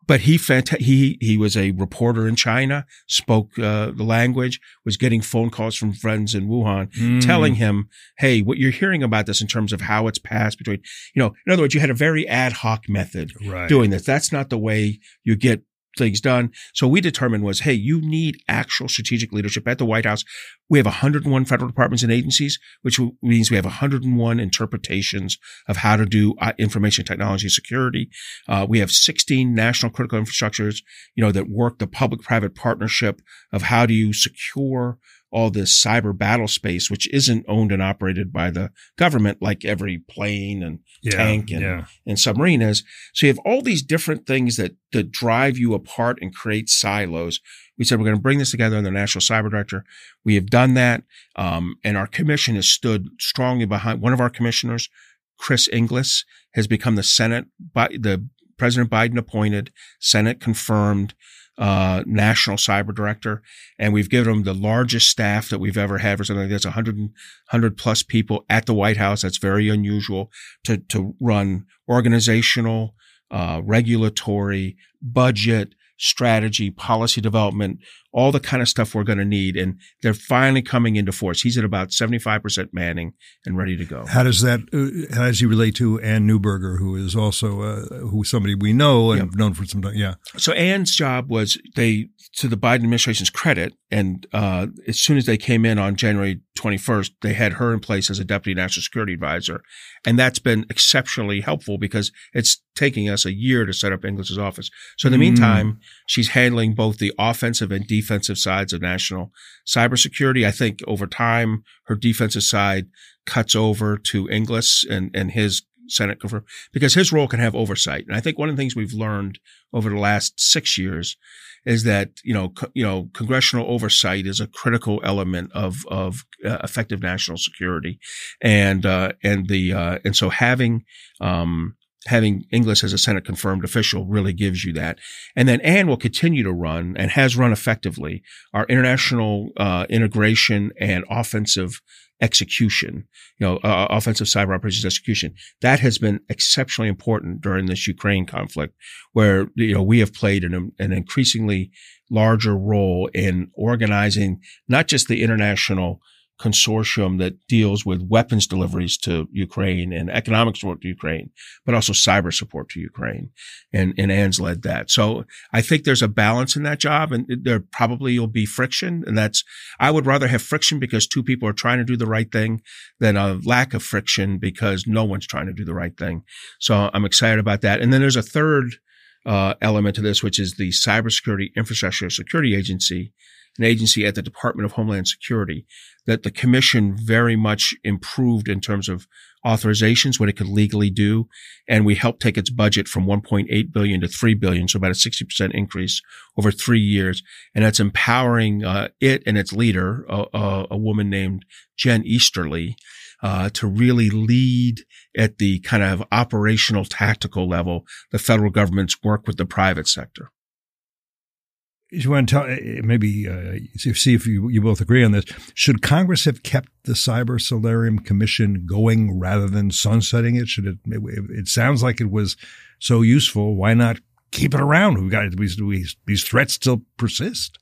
but 0.07 0.21
he 0.21 0.39
he 0.79 1.17
he 1.19 1.37
was 1.37 1.55
a 1.55 1.71
reporter 1.71 2.27
in 2.27 2.35
China, 2.35 2.85
spoke 3.07 3.59
uh, 3.59 3.91
the 3.91 4.03
language, 4.03 4.59
was 4.85 4.97
getting 4.97 5.21
phone 5.21 5.49
calls 5.49 5.75
from 5.75 5.93
friends 5.93 6.33
in 6.33 6.47
Wuhan, 6.47 6.91
mm. 6.93 7.21
telling 7.21 7.55
him, 7.55 7.89
"Hey, 8.17 8.41
what 8.41 8.57
you're 8.57 8.71
hearing 8.71 9.03
about 9.03 9.25
this 9.25 9.41
in 9.41 9.47
terms 9.47 9.73
of 9.73 9.81
how 9.81 10.07
it's 10.07 10.19
passed 10.19 10.57
between, 10.57 10.81
you 11.13 11.21
know, 11.21 11.35
in 11.45 11.53
other 11.53 11.63
words, 11.63 11.73
you 11.73 11.81
had 11.81 11.89
a 11.89 11.95
very 11.95 12.27
ad 12.27 12.53
hoc 12.53 12.87
method 12.87 13.33
right. 13.45 13.67
doing 13.67 13.89
this. 13.89 14.05
That's 14.05 14.31
not 14.31 14.49
the 14.49 14.57
way 14.57 14.99
you 15.23 15.35
get 15.35 15.61
things 15.97 16.21
done. 16.21 16.51
So 16.73 16.87
we 16.87 17.01
determined 17.01 17.43
was, 17.43 17.61
hey, 17.61 17.73
you 17.73 18.01
need 18.01 18.37
actual 18.47 18.87
strategic 18.87 19.31
leadership 19.31 19.67
at 19.67 19.77
the 19.77 19.85
White 19.85 20.05
House. 20.05 20.23
We 20.69 20.79
have 20.79 20.85
101 20.85 21.45
federal 21.45 21.69
departments 21.69 22.03
and 22.03 22.11
agencies, 22.11 22.59
which 22.81 22.99
means 23.21 23.49
we 23.49 23.55
have 23.55 23.65
101 23.65 24.39
interpretations 24.39 25.37
of 25.67 25.77
how 25.77 25.95
to 25.95 26.05
do 26.05 26.35
uh, 26.39 26.53
information 26.57 27.05
technology 27.05 27.49
security. 27.49 28.09
Uh, 28.47 28.65
we 28.67 28.79
have 28.79 28.91
16 28.91 29.53
national 29.53 29.91
critical 29.91 30.19
infrastructures, 30.19 30.77
you 31.15 31.23
know, 31.23 31.31
that 31.31 31.49
work 31.49 31.79
the 31.79 31.87
public-private 31.87 32.55
partnership 32.55 33.21
of 33.51 33.63
how 33.63 33.85
do 33.85 33.93
you 33.93 34.13
secure 34.13 34.97
all 35.31 35.49
this 35.49 35.83
cyber 35.83 36.17
battle 36.17 36.47
space, 36.47 36.89
which 36.89 37.11
isn't 37.13 37.45
owned 37.47 37.71
and 37.71 37.81
operated 37.81 38.31
by 38.31 38.49
the 38.49 38.71
government 38.97 39.41
like 39.41 39.65
every 39.65 39.97
plane 39.97 40.63
and 40.63 40.79
yeah, 41.01 41.11
tank 41.11 41.51
and, 41.51 41.61
yeah. 41.61 41.85
and 42.05 42.19
submarine 42.19 42.61
is. 42.61 42.83
So 43.13 43.25
you 43.25 43.33
have 43.33 43.45
all 43.45 43.61
these 43.61 43.83
different 43.83 44.25
things 44.25 44.55
that, 44.55 44.75
that 44.93 45.11
drive 45.11 45.57
you 45.57 45.73
apart 45.73 46.19
and 46.21 46.33
create 46.33 46.69
silos. 46.69 47.41
We 47.77 47.83
said 47.83 47.99
we're 47.99 48.05
going 48.05 48.17
to 48.17 48.21
bring 48.21 48.39
this 48.39 48.51
together 48.51 48.77
in 48.77 48.83
the 48.83 48.91
National 48.91 49.21
Cyber 49.21 49.51
Director. 49.51 49.83
We 50.23 50.35
have 50.35 50.47
done 50.47 50.73
that. 50.75 51.03
Um, 51.35 51.75
and 51.83 51.97
our 51.97 52.07
commission 52.07 52.55
has 52.55 52.67
stood 52.67 53.09
strongly 53.19 53.65
behind 53.65 54.01
one 54.01 54.13
of 54.13 54.21
our 54.21 54.29
commissioners, 54.29 54.89
Chris 55.37 55.67
Inglis, 55.71 56.23
has 56.53 56.67
become 56.67 56.95
the 56.95 57.03
Senate, 57.03 57.45
by 57.73 57.89
the 57.89 58.27
President 58.57 58.89
Biden 58.89 59.17
appointed, 59.17 59.71
Senate 59.99 60.39
confirmed 60.39 61.13
uh, 61.57 62.03
national 62.05 62.57
cyber 62.57 62.93
director, 62.93 63.41
and 63.79 63.93
we've 63.93 64.09
given 64.09 64.33
him 64.33 64.43
the 64.43 64.53
largest 64.53 65.09
staff 65.09 65.49
that 65.49 65.59
we've 65.59 65.77
ever 65.77 65.97
had 65.97 66.17
for 66.17 66.23
something 66.23 66.43
like 66.43 66.51
this 66.51 66.65
100, 66.65 66.97
100 66.97 67.77
plus 67.77 68.03
people 68.03 68.45
at 68.49 68.65
the 68.65 68.73
White 68.73 68.97
House. 68.97 69.21
That's 69.23 69.37
very 69.37 69.69
unusual 69.69 70.31
to, 70.65 70.77
to 70.77 71.15
run 71.19 71.65
organizational, 71.89 72.95
uh, 73.31 73.61
regulatory, 73.63 74.77
budget, 75.01 75.73
strategy, 75.97 76.69
policy 76.69 77.21
development, 77.21 77.79
all 78.13 78.31
the 78.31 78.39
kind 78.39 78.61
of 78.61 78.69
stuff 78.69 78.95
we're 78.95 79.03
going 79.03 79.17
to 79.17 79.25
need. 79.25 79.55
And 79.55 79.79
they're 80.01 80.13
finally 80.13 80.61
coming 80.61 80.95
into 80.95 81.11
force. 81.11 81.41
He's 81.41 81.57
at 81.57 81.63
about 81.63 81.89
75% 81.89 82.69
manning 82.71 83.13
and 83.45 83.57
ready 83.57 83.77
to 83.77 83.85
go. 83.85 84.05
How 84.05 84.23
does 84.23 84.41
that, 84.41 84.61
uh, 84.73 85.15
how 85.15 85.25
does 85.25 85.39
he 85.39 85.45
relate 85.45 85.75
to 85.75 85.99
Anne 86.01 86.27
Neuberger, 86.27 86.79
who 86.79 86.95
is 86.95 87.15
also, 87.15 87.61
uh, 87.61 87.85
who 88.07 88.23
somebody 88.23 88.55
we 88.55 88.73
know 88.73 89.11
and 89.11 89.21
yep. 89.21 89.35
known 89.35 89.53
for 89.53 89.65
some 89.65 89.81
time? 89.81 89.95
Yeah. 89.95 90.15
So 90.37 90.53
Anne's 90.53 90.95
job 90.95 91.29
was 91.29 91.57
they, 91.75 92.09
to 92.37 92.47
the 92.47 92.55
Biden 92.55 92.75
administration's 92.75 93.31
credit, 93.31 93.73
and 93.89 94.27
uh, 94.31 94.67
as 94.87 94.99
soon 94.99 95.17
as 95.17 95.25
they 95.25 95.37
came 95.37 95.65
in 95.65 95.79
on 95.79 95.95
January 95.95 96.39
21st, 96.55 97.11
they 97.23 97.33
had 97.33 97.53
her 97.53 97.73
in 97.73 97.79
place 97.79 98.11
as 98.11 98.19
a 98.19 98.23
deputy 98.23 98.53
national 98.53 98.83
security 98.83 99.13
advisor. 99.13 99.63
And 100.05 100.19
that's 100.19 100.37
been 100.37 100.63
exceptionally 100.69 101.41
helpful 101.41 101.79
because 101.79 102.11
it's 102.33 102.61
taking 102.75 103.09
us 103.09 103.25
a 103.25 103.33
year 103.33 103.65
to 103.65 103.73
set 103.73 103.91
up 103.91 104.05
Inglis's 104.05 104.37
office. 104.37 104.69
So 104.99 105.07
in 105.07 105.13
the 105.13 105.17
mm. 105.17 105.21
meantime, 105.21 105.79
she's 106.05 106.29
handling 106.29 106.75
both 106.75 106.99
the 106.99 107.11
offensive 107.17 107.71
and 107.71 107.87
defensive 107.87 108.37
sides 108.37 108.71
of 108.71 108.83
national 108.83 109.31
cybersecurity. 109.67 110.45
I 110.45 110.51
think 110.51 110.81
over 110.85 111.07
time, 111.07 111.63
her 111.85 111.95
defensive 111.95 112.43
side 112.43 112.85
cuts 113.25 113.55
over 113.55 113.97
to 113.97 114.29
Inglis 114.29 114.85
and, 114.87 115.09
and 115.15 115.31
his 115.31 115.63
Senate 115.89 116.19
confirm 116.19 116.45
because 116.71 116.93
his 116.93 117.11
role 117.11 117.27
can 117.27 117.39
have 117.39 117.55
oversight. 117.55 118.05
And 118.07 118.15
I 118.15 118.19
think 118.19 118.37
one 118.37 118.49
of 118.49 118.55
the 118.55 118.61
things 118.61 118.75
we've 118.75 118.93
learned 118.93 119.39
over 119.73 119.89
the 119.89 119.99
last 119.99 120.39
six 120.39 120.77
years 120.77 121.17
is 121.65 121.83
that 121.83 122.11
you 122.23 122.33
know 122.33 122.49
co- 122.49 122.71
you 122.73 122.83
know 122.83 123.09
congressional 123.13 123.69
oversight 123.69 124.25
is 124.25 124.39
a 124.39 124.47
critical 124.47 125.01
element 125.03 125.51
of 125.53 125.85
of 125.87 126.25
uh, 126.45 126.57
effective 126.63 127.01
national 127.01 127.37
security, 127.37 127.99
and 128.41 128.85
uh, 128.85 129.11
and 129.23 129.47
the 129.49 129.73
uh, 129.73 129.99
and 130.05 130.15
so 130.15 130.29
having 130.29 130.85
um, 131.19 131.75
having 132.07 132.45
Inglis 132.51 132.83
as 132.83 132.93
a 132.93 132.97
Senate 132.97 133.25
confirmed 133.25 133.63
official 133.63 134.05
really 134.05 134.33
gives 134.33 134.63
you 134.63 134.73
that. 134.73 134.97
And 135.35 135.47
then 135.47 135.61
Anne 135.61 135.87
will 135.87 135.97
continue 135.97 136.43
to 136.43 136.53
run 136.53 136.95
and 136.97 137.11
has 137.11 137.35
run 137.35 137.51
effectively 137.51 138.23
our 138.53 138.65
international 138.67 139.49
uh, 139.57 139.85
integration 139.89 140.71
and 140.79 141.03
offensive 141.09 141.81
execution, 142.21 143.07
you 143.39 143.47
know, 143.47 143.57
uh, 143.57 143.87
offensive 143.89 144.27
cyber 144.27 144.55
operations 144.55 144.85
execution. 144.85 145.33
That 145.61 145.79
has 145.79 145.97
been 145.97 146.19
exceptionally 146.29 146.89
important 146.89 147.41
during 147.41 147.67
this 147.67 147.87
Ukraine 147.87 148.25
conflict, 148.25 148.73
where 149.13 149.47
you 149.55 149.73
know 149.73 149.83
we 149.83 149.99
have 149.99 150.13
played 150.13 150.43
an, 150.43 150.71
an 150.79 150.91
increasingly 150.91 151.71
larger 152.09 152.57
role 152.57 153.09
in 153.13 153.51
organizing 153.53 154.39
not 154.67 154.87
just 154.87 155.07
the 155.07 155.21
international 155.21 155.99
consortium 156.39 157.17
that 157.17 157.47
deals 157.47 157.85
with 157.85 158.07
weapons 158.07 158.45
deliveries 158.45 158.97
to 158.97 159.27
Ukraine 159.31 159.91
and 159.91 160.09
economic 160.09 160.55
support 160.55 160.81
to 160.81 160.87
Ukraine, 160.87 161.31
but 161.65 161.73
also 161.73 161.93
cyber 161.93 162.33
support 162.33 162.69
to 162.69 162.79
Ukraine. 162.79 163.31
And, 163.73 163.93
and 163.97 164.11
Anne's 164.11 164.39
led 164.39 164.61
that. 164.61 164.91
So 164.91 165.25
I 165.51 165.61
think 165.61 165.83
there's 165.83 166.03
a 166.03 166.07
balance 166.07 166.55
in 166.55 166.63
that 166.63 166.79
job 166.79 167.11
and 167.11 167.25
there 167.27 167.59
probably 167.59 168.19
will 168.19 168.27
be 168.27 168.45
friction. 168.45 169.03
And 169.07 169.17
that's, 169.17 169.43
I 169.79 169.89
would 169.89 170.05
rather 170.05 170.27
have 170.27 170.41
friction 170.41 170.79
because 170.79 171.07
two 171.07 171.23
people 171.23 171.49
are 171.49 171.53
trying 171.53 171.79
to 171.79 171.83
do 171.83 171.97
the 171.97 172.05
right 172.05 172.31
thing 172.31 172.61
than 172.99 173.17
a 173.17 173.39
lack 173.43 173.73
of 173.73 173.83
friction 173.83 174.37
because 174.37 174.85
no 174.85 175.03
one's 175.03 175.27
trying 175.27 175.47
to 175.47 175.53
do 175.53 175.65
the 175.65 175.73
right 175.73 175.97
thing. 175.97 176.23
So 176.59 176.91
I'm 176.93 177.05
excited 177.05 177.39
about 177.39 177.61
that. 177.61 177.81
And 177.81 177.91
then 177.91 178.01
there's 178.01 178.15
a 178.15 178.21
third 178.21 178.75
uh, 179.25 179.55
element 179.61 179.95
to 179.95 180.01
this, 180.01 180.23
which 180.23 180.39
is 180.39 180.55
the 180.55 180.69
Cybersecurity 180.69 181.53
Infrastructure 181.55 182.09
Security 182.09 182.55
Agency, 182.55 183.11
an 183.57 183.63
agency 183.63 184.05
at 184.05 184.15
the 184.15 184.21
Department 184.21 184.65
of 184.65 184.73
Homeland 184.73 185.07
Security 185.07 185.65
that 186.05 186.23
the 186.23 186.31
commission 186.31 186.95
very 186.97 187.35
much 187.35 187.75
improved 187.83 188.47
in 188.47 188.61
terms 188.61 188.87
of 188.87 189.07
authorizations, 189.45 190.19
what 190.19 190.29
it 190.29 190.37
could 190.37 190.47
legally 190.47 190.89
do. 190.89 191.27
And 191.67 191.85
we 191.85 191.95
helped 191.95 192.21
take 192.21 192.37
its 192.37 192.49
budget 192.49 192.87
from 192.87 193.05
1.8 193.05 193.71
billion 193.71 194.01
to 194.01 194.07
3 194.07 194.33
billion. 194.33 194.67
So 194.67 194.77
about 194.77 194.91
a 194.91 194.93
60% 194.93 195.51
increase 195.53 196.01
over 196.37 196.51
three 196.51 196.79
years. 196.79 197.23
And 197.53 197.63
that's 197.63 197.79
empowering 197.79 198.63
uh, 198.63 198.89
it 198.99 199.23
and 199.25 199.37
its 199.37 199.53
leader, 199.53 200.05
a, 200.09 200.65
a 200.71 200.77
woman 200.77 201.09
named 201.09 201.45
Jen 201.77 202.03
Easterly, 202.05 202.75
uh, 203.21 203.49
to 203.49 203.67
really 203.67 204.09
lead 204.09 204.81
at 205.17 205.37
the 205.37 205.59
kind 205.59 205.83
of 205.83 206.03
operational 206.11 206.85
tactical 206.85 207.47
level 207.47 207.85
the 208.11 208.19
federal 208.19 208.51
government's 208.51 209.01
work 209.03 209.25
with 209.25 209.37
the 209.37 209.45
private 209.45 209.87
sector 209.87 210.31
you 211.89 212.11
want 212.11 212.27
to 212.29 212.35
tell 212.35 212.45
eh, 212.45 212.81
maybe 212.83 213.27
uh, 213.27 213.59
see 213.77 214.13
if 214.13 214.27
you, 214.27 214.49
you 214.49 214.61
both 214.61 214.81
agree 214.81 215.03
on 215.03 215.11
this. 215.11 215.25
Should 215.53 215.81
Congress 215.81 216.25
have 216.25 216.43
kept 216.43 216.69
the 216.83 216.93
Cyber 216.93 217.39
Solarium 217.39 217.99
Commission 217.99 218.65
going 218.65 219.19
rather 219.19 219.47
than 219.47 219.71
sunsetting 219.71 220.35
it? 220.35 220.47
Should 220.47 220.65
it? 220.65 220.77
It 220.85 221.47
sounds 221.47 221.83
like 221.83 222.01
it 222.01 222.11
was 222.11 222.35
so 222.79 223.01
useful. 223.01 223.55
Why 223.55 223.73
not 223.73 223.99
keep 224.31 224.53
it 224.53 224.61
around? 224.61 225.03
We 225.03 225.09
got 225.09 225.31
these 225.35 226.23
threats 226.23 226.53
still 226.53 226.81
persist 226.97 227.57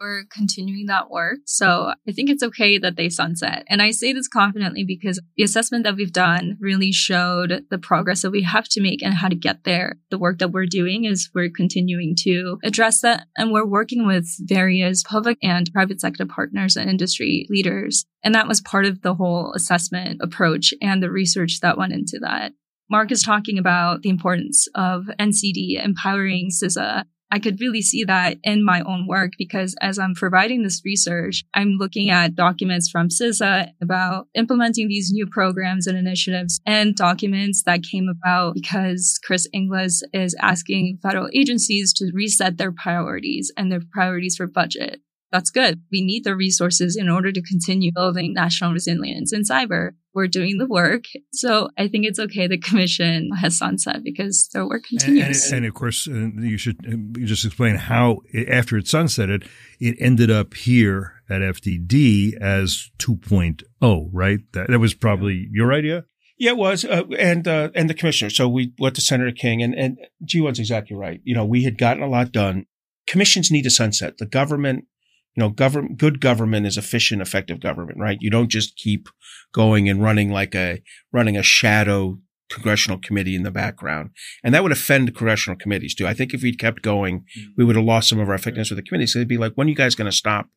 for 0.00 0.24
continuing 0.30 0.86
that 0.86 1.10
work. 1.10 1.40
So 1.44 1.92
I 2.08 2.12
think 2.12 2.30
it's 2.30 2.42
okay 2.42 2.78
that 2.78 2.96
they 2.96 3.10
sunset. 3.10 3.64
And 3.68 3.82
I 3.82 3.90
say 3.90 4.12
this 4.12 4.28
confidently 4.28 4.82
because 4.82 5.20
the 5.36 5.42
assessment 5.42 5.84
that 5.84 5.96
we've 5.96 6.12
done 6.12 6.56
really 6.58 6.90
showed 6.90 7.66
the 7.70 7.78
progress 7.78 8.22
that 8.22 8.30
we 8.30 8.42
have 8.42 8.66
to 8.70 8.80
make 8.80 9.02
and 9.02 9.14
how 9.14 9.28
to 9.28 9.34
get 9.34 9.64
there. 9.64 9.98
The 10.10 10.18
work 10.18 10.38
that 10.38 10.52
we're 10.52 10.66
doing 10.66 11.04
is 11.04 11.30
we're 11.34 11.50
continuing 11.50 12.16
to 12.20 12.58
address 12.64 13.02
that 13.02 13.26
and 13.36 13.52
we're 13.52 13.66
working 13.66 14.06
with 14.06 14.26
various 14.40 15.02
public 15.02 15.36
and 15.42 15.70
private 15.72 16.00
sector 16.00 16.24
partners 16.24 16.76
and 16.76 16.88
industry 16.88 17.46
leaders. 17.50 18.06
And 18.24 18.34
that 18.34 18.48
was 18.48 18.60
part 18.62 18.86
of 18.86 19.02
the 19.02 19.14
whole 19.14 19.52
assessment 19.54 20.20
approach 20.22 20.72
and 20.80 21.02
the 21.02 21.10
research 21.10 21.60
that 21.60 21.76
went 21.76 21.92
into 21.92 22.18
that. 22.22 22.52
Mark 22.90 23.12
is 23.12 23.22
talking 23.22 23.58
about 23.58 24.02
the 24.02 24.08
importance 24.08 24.66
of 24.74 25.04
NCD 25.18 25.84
empowering 25.84 26.50
CISA 26.50 27.04
I 27.30 27.38
could 27.38 27.60
really 27.60 27.82
see 27.82 28.04
that 28.04 28.38
in 28.42 28.64
my 28.64 28.80
own 28.82 29.06
work 29.06 29.32
because 29.38 29.74
as 29.80 29.98
I'm 29.98 30.14
providing 30.14 30.62
this 30.62 30.82
research, 30.84 31.44
I'm 31.54 31.76
looking 31.78 32.10
at 32.10 32.34
documents 32.34 32.90
from 32.90 33.08
CISA 33.08 33.70
about 33.80 34.26
implementing 34.34 34.88
these 34.88 35.10
new 35.12 35.26
programs 35.26 35.86
and 35.86 35.96
initiatives 35.96 36.60
and 36.66 36.96
documents 36.96 37.62
that 37.64 37.84
came 37.84 38.08
about 38.08 38.54
because 38.54 39.18
Chris 39.24 39.46
Inglis 39.52 40.02
is 40.12 40.34
asking 40.40 40.98
federal 41.02 41.28
agencies 41.32 41.92
to 41.94 42.10
reset 42.12 42.58
their 42.58 42.72
priorities 42.72 43.52
and 43.56 43.70
their 43.70 43.82
priorities 43.92 44.36
for 44.36 44.46
budget. 44.46 45.00
That's 45.32 45.50
good. 45.50 45.80
We 45.92 46.04
need 46.04 46.24
the 46.24 46.34
resources 46.34 46.96
in 46.96 47.08
order 47.08 47.30
to 47.30 47.42
continue 47.42 47.92
building 47.92 48.34
national 48.34 48.72
resilience 48.72 49.32
in 49.32 49.42
cyber 49.42 49.92
we're 50.14 50.28
doing 50.28 50.58
the 50.58 50.66
work. 50.66 51.04
So 51.32 51.70
I 51.78 51.88
think 51.88 52.06
it's 52.06 52.18
okay 52.18 52.46
the 52.46 52.58
commission 52.58 53.30
has 53.40 53.58
sunset 53.58 54.02
because 54.02 54.48
their 54.52 54.66
work 54.66 54.84
continues. 54.84 55.44
And, 55.46 55.54
and, 55.54 55.64
and 55.64 55.66
of 55.66 55.74
course, 55.74 56.08
uh, 56.08 56.30
you 56.40 56.58
should 56.58 56.78
uh, 56.86 57.20
just 57.24 57.44
explain 57.44 57.76
how 57.76 58.20
after 58.48 58.76
it 58.76 58.86
sunsetted, 58.86 59.46
it 59.78 59.96
ended 59.98 60.30
up 60.30 60.54
here 60.54 61.22
at 61.28 61.40
FDD 61.40 62.36
as 62.40 62.90
2.0, 62.98 64.10
right? 64.12 64.40
That, 64.52 64.68
that 64.68 64.78
was 64.78 64.94
probably 64.94 65.48
your 65.52 65.72
idea. 65.72 66.04
Yeah, 66.38 66.52
it 66.52 66.56
was, 66.56 66.86
uh, 66.86 67.02
and 67.18 67.46
uh, 67.46 67.68
and 67.74 67.90
the 67.90 67.94
commissioner. 67.94 68.30
So 68.30 68.48
we 68.48 68.72
went 68.78 68.94
to 68.94 69.02
Senator 69.02 69.30
King, 69.30 69.62
and 69.62 69.74
and 69.74 69.98
Jiwon's 70.24 70.58
exactly 70.58 70.96
right. 70.96 71.20
You 71.22 71.34
know, 71.34 71.44
we 71.44 71.64
had 71.64 71.76
gotten 71.76 72.02
a 72.02 72.08
lot 72.08 72.32
done. 72.32 72.64
Commissions 73.06 73.50
need 73.50 73.66
a 73.66 73.70
sunset. 73.70 74.16
The 74.16 74.24
government 74.24 74.86
you 75.36 75.42
know, 75.42 75.48
government, 75.48 75.98
good 75.98 76.20
government 76.20 76.66
is 76.66 76.76
efficient, 76.76 77.22
effective 77.22 77.60
government, 77.60 77.98
right? 77.98 78.18
You 78.20 78.30
don't 78.30 78.50
just 78.50 78.76
keep 78.76 79.08
going 79.52 79.88
and 79.88 80.02
running 80.02 80.30
like 80.30 80.54
a, 80.54 80.82
running 81.12 81.36
a 81.36 81.42
shadow 81.42 82.18
congressional 82.50 82.98
committee 82.98 83.36
in 83.36 83.44
the 83.44 83.50
background. 83.50 84.10
And 84.42 84.52
that 84.52 84.62
would 84.62 84.72
offend 84.72 85.14
congressional 85.14 85.56
committees 85.56 85.94
too. 85.94 86.06
I 86.06 86.14
think 86.14 86.34
if 86.34 86.42
we'd 86.42 86.58
kept 86.58 86.82
going, 86.82 87.24
we 87.56 87.64
would 87.64 87.76
have 87.76 87.84
lost 87.84 88.08
some 88.08 88.18
of 88.18 88.28
our 88.28 88.34
effectiveness 88.34 88.70
with 88.70 88.78
the 88.78 88.82
committees. 88.82 89.12
So 89.12 89.20
they'd 89.20 89.28
be 89.28 89.38
like, 89.38 89.54
when 89.54 89.68
are 89.68 89.70
you 89.70 89.76
guys 89.76 89.94
going 89.94 90.10
to 90.10 90.16
stop, 90.16 90.48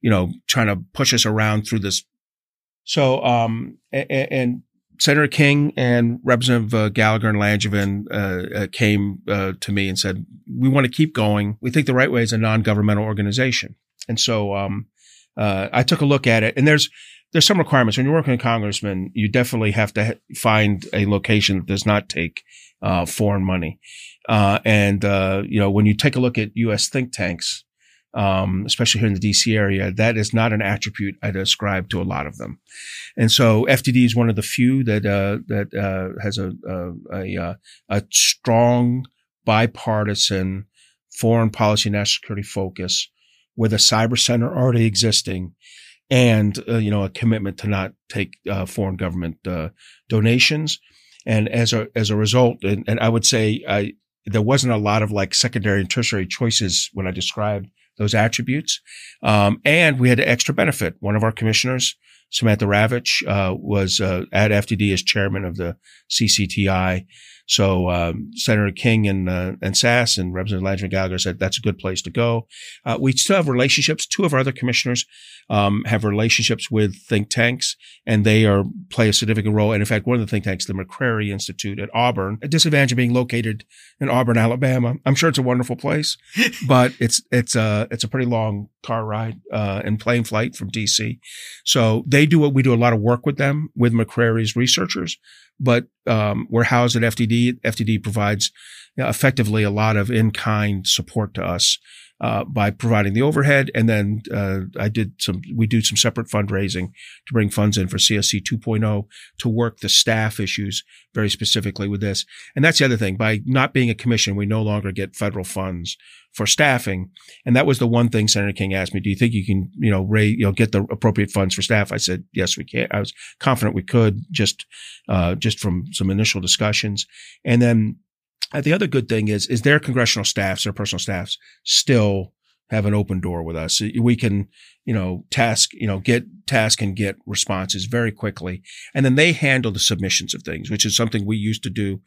you 0.00 0.10
know, 0.10 0.30
trying 0.46 0.66
to 0.66 0.84
push 0.92 1.14
us 1.14 1.24
around 1.24 1.62
through 1.62 1.80
this? 1.80 2.04
So, 2.84 3.22
um, 3.24 3.78
and, 3.92 4.10
and 4.10 4.62
Senator 4.98 5.28
King 5.28 5.72
and 5.76 6.20
Representative 6.24 6.74
uh, 6.74 6.88
Gallagher 6.88 7.28
and 7.28 7.38
Langevin 7.38 8.06
uh, 8.10 8.58
uh, 8.58 8.66
came 8.70 9.20
uh, 9.28 9.52
to 9.60 9.72
me 9.72 9.88
and 9.88 9.98
said, 9.98 10.26
"We 10.52 10.68
want 10.68 10.86
to 10.86 10.92
keep 10.92 11.14
going. 11.14 11.56
We 11.60 11.70
think 11.70 11.86
the 11.86 11.94
right 11.94 12.10
way 12.10 12.22
is 12.22 12.32
a 12.32 12.38
non-governmental 12.38 13.04
organization." 13.04 13.76
And 14.08 14.18
so, 14.18 14.54
um, 14.54 14.86
uh, 15.36 15.68
I 15.72 15.82
took 15.82 16.00
a 16.00 16.06
look 16.06 16.26
at 16.26 16.42
it, 16.42 16.54
and 16.56 16.66
there's 16.66 16.90
there's 17.32 17.46
some 17.46 17.58
requirements 17.58 17.96
when 17.96 18.06
you're 18.06 18.14
working 18.14 18.34
a 18.34 18.38
congressman. 18.38 19.10
You 19.14 19.28
definitely 19.28 19.72
have 19.72 19.92
to 19.94 20.04
ha- 20.04 20.34
find 20.34 20.86
a 20.92 21.06
location 21.06 21.58
that 21.58 21.66
does 21.66 21.86
not 21.86 22.08
take 22.08 22.42
foreign 23.06 23.44
money. 23.44 23.78
And 24.28 25.02
you 25.48 25.60
know, 25.60 25.70
when 25.70 25.86
you 25.86 25.94
take 25.94 26.16
a 26.16 26.20
look 26.20 26.38
at 26.38 26.50
U.S. 26.54 26.88
think 26.88 27.12
tanks, 27.12 27.64
um, 28.14 28.64
especially 28.66 29.00
here 29.00 29.08
in 29.08 29.14
the 29.14 29.30
DC 29.30 29.56
area, 29.56 29.92
that 29.92 30.16
is 30.16 30.32
not 30.32 30.52
an 30.52 30.62
attribute 30.62 31.16
I'd 31.22 31.36
ascribe 31.36 31.88
to 31.90 32.00
a 32.00 32.04
lot 32.04 32.26
of 32.26 32.38
them. 32.38 32.60
And 33.16 33.30
so 33.30 33.66
FDD 33.68 34.04
is 34.04 34.16
one 34.16 34.30
of 34.30 34.36
the 34.36 34.42
few 34.42 34.82
that 34.84 35.04
uh, 35.04 35.38
that 35.48 35.74
uh, 35.74 36.20
has 36.22 36.38
a 36.38 36.52
a, 36.68 37.36
a 37.38 37.56
a 37.88 38.02
strong 38.10 39.06
bipartisan 39.44 40.66
foreign 41.10 41.50
policy 41.50 41.90
national 41.90 42.20
security 42.20 42.42
focus 42.42 43.08
with 43.56 43.72
a 43.72 43.76
cyber 43.76 44.18
center 44.18 44.54
already 44.56 44.84
existing 44.84 45.54
and 46.10 46.62
uh, 46.68 46.76
you 46.76 46.90
know 46.90 47.04
a 47.04 47.10
commitment 47.10 47.58
to 47.58 47.66
not 47.66 47.92
take 48.08 48.38
uh, 48.48 48.64
foreign 48.64 48.96
government 48.96 49.36
uh, 49.46 49.68
donations 50.08 50.78
and 51.26 51.48
as 51.48 51.72
a 51.72 51.88
as 51.94 52.10
a 52.10 52.16
result 52.16 52.58
and, 52.62 52.84
and 52.86 53.00
I 53.00 53.08
would 53.08 53.26
say 53.26 53.64
I 53.68 53.92
there 54.26 54.42
wasn't 54.42 54.72
a 54.72 54.78
lot 54.78 55.02
of 55.02 55.10
like 55.10 55.34
secondary 55.34 55.80
and 55.80 55.90
tertiary 55.90 56.26
choices 56.26 56.90
when 56.92 57.06
I 57.06 57.10
described 57.10 57.68
those 57.98 58.14
attributes. 58.14 58.80
Um, 59.22 59.60
and 59.64 59.98
we 59.98 60.08
had 60.08 60.20
an 60.20 60.28
extra 60.28 60.54
benefit. 60.54 60.94
One 61.00 61.16
of 61.16 61.22
our 61.22 61.32
commissioners 61.32 61.96
Samantha 62.30 62.66
Ravich 62.66 63.26
uh, 63.26 63.54
was 63.54 64.00
uh, 64.00 64.24
at 64.32 64.50
FDD 64.50 64.92
as 64.92 65.02
chairman 65.02 65.44
of 65.44 65.56
the 65.56 65.76
CCTI 66.10 67.06
so 67.48 67.88
um, 67.88 68.30
Senator 68.34 68.70
King 68.70 69.08
and 69.08 69.28
uh, 69.28 69.52
and 69.62 69.74
Sasse 69.74 70.18
and 70.18 70.34
Representative 70.34 70.66
Langevin 70.66 70.90
Gallagher 70.90 71.18
said 71.18 71.38
that's 71.38 71.58
a 71.58 71.62
good 71.62 71.78
place 71.78 72.02
to 72.02 72.10
go. 72.10 72.46
Uh, 72.84 72.98
we 73.00 73.12
still 73.12 73.36
have 73.36 73.48
relationships. 73.48 74.06
Two 74.06 74.24
of 74.24 74.34
our 74.34 74.40
other 74.40 74.52
commissioners 74.52 75.06
um, 75.48 75.82
have 75.86 76.04
relationships 76.04 76.70
with 76.70 76.94
think 77.06 77.30
tanks, 77.30 77.74
and 78.06 78.26
they 78.26 78.44
are 78.44 78.64
play 78.90 79.08
a 79.08 79.14
significant 79.14 79.54
role. 79.54 79.72
And 79.72 79.80
in 79.80 79.86
fact, 79.86 80.06
one 80.06 80.16
of 80.16 80.20
the 80.20 80.30
think 80.30 80.44
tanks, 80.44 80.66
the 80.66 80.74
McCrary 80.74 81.30
Institute 81.30 81.78
at 81.78 81.88
Auburn, 81.94 82.38
a 82.42 82.48
disadvantage 82.48 82.92
of 82.92 82.96
being 82.96 83.14
located 83.14 83.64
in 83.98 84.10
Auburn, 84.10 84.36
Alabama. 84.36 84.96
I'm 85.06 85.14
sure 85.14 85.30
it's 85.30 85.38
a 85.38 85.42
wonderful 85.42 85.76
place, 85.76 86.18
but 86.68 86.92
it's 87.00 87.22
it's 87.32 87.56
a 87.56 87.88
it's 87.90 88.04
a 88.04 88.08
pretty 88.08 88.26
long 88.26 88.68
car 88.82 89.06
ride 89.06 89.40
uh, 89.50 89.80
and 89.82 89.98
plane 89.98 90.24
flight 90.24 90.54
from 90.54 90.70
DC. 90.70 91.18
So 91.64 92.04
they 92.06 92.26
do 92.26 92.38
what 92.38 92.52
we 92.52 92.62
do 92.62 92.74
a 92.74 92.76
lot 92.76 92.92
of 92.92 93.00
work 93.00 93.24
with 93.24 93.38
them 93.38 93.70
with 93.74 93.94
McCrary's 93.94 94.54
researchers 94.54 95.16
but 95.60 95.86
um, 96.08 96.46
we're 96.50 96.64
housed 96.64 96.96
at 96.96 97.02
FDD. 97.02 97.60
FDD 97.60 98.02
provides 98.02 98.50
you 98.96 99.04
know, 99.04 99.10
effectively 99.10 99.62
a 99.62 99.70
lot 99.70 99.96
of 99.96 100.10
in-kind 100.10 100.86
support 100.86 101.34
to 101.34 101.42
us 101.42 101.78
uh, 102.20 102.44
by 102.44 102.70
providing 102.70 103.12
the 103.12 103.22
overhead. 103.22 103.70
And 103.74 103.88
then 103.88 104.22
uh, 104.34 104.60
I 104.78 104.88
did 104.88 105.20
some, 105.20 105.40
we 105.54 105.66
do 105.66 105.80
some 105.80 105.96
separate 105.96 106.28
fundraising 106.28 106.92
to 107.26 107.32
bring 107.32 107.50
funds 107.50 107.78
in 107.78 107.88
for 107.88 107.98
CSC 107.98 108.42
2.0 108.42 109.06
to 109.38 109.48
work 109.48 109.78
the 109.78 109.88
staff 109.88 110.40
issues 110.40 110.82
very 111.14 111.30
specifically 111.30 111.88
with 111.88 112.00
this. 112.00 112.24
And 112.56 112.64
that's 112.64 112.78
the 112.78 112.84
other 112.84 112.96
thing. 112.96 113.16
By 113.16 113.40
not 113.44 113.72
being 113.72 113.90
a 113.90 113.94
commission, 113.94 114.36
we 114.36 114.46
no 114.46 114.62
longer 114.62 114.92
get 114.92 115.16
federal 115.16 115.44
funds 115.44 115.96
for 116.32 116.46
staffing. 116.46 117.10
And 117.46 117.56
that 117.56 117.66
was 117.66 117.78
the 117.78 117.86
one 117.86 118.08
thing 118.08 118.28
Senator 118.28 118.52
King 118.52 118.74
asked 118.74 118.94
me, 118.94 119.00
do 119.00 119.10
you 119.10 119.16
think 119.16 119.32
you 119.32 119.46
can, 119.46 119.70
you 119.78 119.90
know, 119.90 120.02
raise, 120.02 120.36
you 120.38 120.44
know, 120.44 120.52
get 120.52 120.72
the 120.72 120.84
appropriate 120.90 121.30
funds 121.30 121.54
for 121.54 121.62
staff? 121.62 121.92
I 121.92 121.96
said, 121.96 122.24
yes, 122.32 122.56
we 122.56 122.64
can. 122.64 122.86
I 122.90 123.00
was 123.00 123.12
confident 123.40 123.74
we 123.74 123.82
could 123.82 124.24
just, 124.30 124.66
uh, 125.08 125.34
just 125.34 125.58
from 125.58 125.84
some 125.92 126.10
initial 126.10 126.40
discussions. 126.40 127.06
And 127.44 127.62
then 127.62 127.96
the 128.52 128.72
other 128.72 128.86
good 128.86 129.08
thing 129.08 129.28
is, 129.28 129.46
is 129.46 129.62
their 129.62 129.78
congressional 129.78 130.24
staffs, 130.24 130.64
their 130.64 130.72
personal 130.72 131.00
staffs 131.00 131.38
still 131.64 132.32
have 132.70 132.86
an 132.86 132.94
open 132.94 133.20
door 133.20 133.42
with 133.42 133.56
us. 133.56 133.80
We 133.98 134.14
can, 134.14 134.48
you 134.84 134.92
know, 134.92 135.24
task, 135.30 135.70
you 135.72 135.86
know, 135.86 136.00
get 136.00 136.24
task 136.46 136.82
and 136.82 136.96
get 136.96 137.16
responses 137.26 137.86
very 137.86 138.12
quickly. 138.12 138.62
And 138.94 139.04
then 139.04 139.14
they 139.14 139.32
handle 139.32 139.72
the 139.72 139.78
submissions 139.78 140.34
of 140.34 140.42
things, 140.42 140.70
which 140.70 140.84
is 140.84 140.96
something 140.96 141.24
we 141.24 141.36
used 141.36 141.62
to 141.62 141.70
do. 141.70 142.00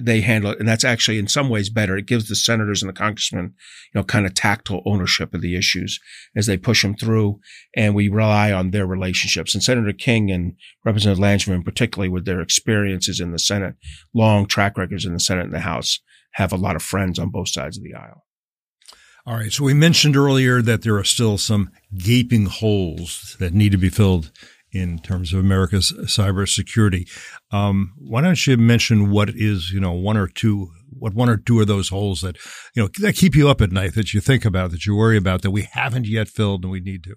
They 0.00 0.20
handle 0.20 0.52
it. 0.52 0.58
And 0.58 0.68
that's 0.68 0.84
actually 0.84 1.18
in 1.18 1.28
some 1.28 1.48
ways 1.48 1.70
better. 1.70 1.96
It 1.96 2.06
gives 2.06 2.28
the 2.28 2.36
senators 2.36 2.82
and 2.82 2.88
the 2.88 2.98
congressmen, 2.98 3.54
you 3.94 4.00
know, 4.00 4.04
kind 4.04 4.26
of 4.26 4.34
tactile 4.34 4.82
ownership 4.84 5.34
of 5.34 5.40
the 5.40 5.56
issues 5.56 6.00
as 6.36 6.46
they 6.46 6.56
push 6.56 6.82
them 6.82 6.96
through. 6.96 7.38
And 7.76 7.94
we 7.94 8.08
rely 8.08 8.52
on 8.52 8.70
their 8.70 8.86
relationships. 8.86 9.54
And 9.54 9.62
Senator 9.62 9.92
King 9.92 10.30
and 10.30 10.54
Representative 10.84 11.22
Langevin, 11.22 11.64
particularly 11.64 12.08
with 12.08 12.24
their 12.24 12.40
experiences 12.40 13.20
in 13.20 13.32
the 13.32 13.38
Senate, 13.38 13.74
long 14.14 14.46
track 14.46 14.76
records 14.76 15.04
in 15.04 15.12
the 15.12 15.20
Senate 15.20 15.44
and 15.44 15.54
the 15.54 15.60
House, 15.60 16.00
have 16.32 16.52
a 16.52 16.56
lot 16.56 16.76
of 16.76 16.82
friends 16.82 17.18
on 17.18 17.30
both 17.30 17.48
sides 17.48 17.76
of 17.76 17.84
the 17.84 17.94
aisle. 17.94 18.24
All 19.28 19.34
right. 19.34 19.52
So 19.52 19.62
we 19.62 19.74
mentioned 19.74 20.16
earlier 20.16 20.62
that 20.62 20.80
there 20.80 20.96
are 20.96 21.04
still 21.04 21.36
some 21.36 21.70
gaping 21.94 22.46
holes 22.46 23.36
that 23.38 23.52
need 23.52 23.72
to 23.72 23.76
be 23.76 23.90
filled 23.90 24.32
in 24.72 25.00
terms 25.00 25.34
of 25.34 25.38
America's 25.38 25.92
cybersecurity. 26.04 27.06
Um, 27.50 27.92
why 27.98 28.22
don't 28.22 28.46
you 28.46 28.56
mention 28.56 29.10
what 29.10 29.28
is, 29.28 29.70
you 29.70 29.80
know, 29.80 29.92
one 29.92 30.16
or 30.16 30.28
two, 30.28 30.70
what 30.98 31.12
one 31.12 31.28
or 31.28 31.36
two 31.36 31.60
of 31.60 31.66
those 31.66 31.90
holes 31.90 32.22
that, 32.22 32.38
you 32.74 32.82
know, 32.82 32.88
that 33.00 33.16
keep 33.16 33.36
you 33.36 33.50
up 33.50 33.60
at 33.60 33.70
night, 33.70 33.94
that 33.96 34.14
you 34.14 34.22
think 34.22 34.46
about, 34.46 34.70
that 34.70 34.86
you 34.86 34.96
worry 34.96 35.18
about, 35.18 35.42
that 35.42 35.50
we 35.50 35.68
haven't 35.72 36.06
yet 36.06 36.28
filled 36.28 36.64
and 36.64 36.70
we 36.70 36.80
need 36.80 37.04
to? 37.04 37.14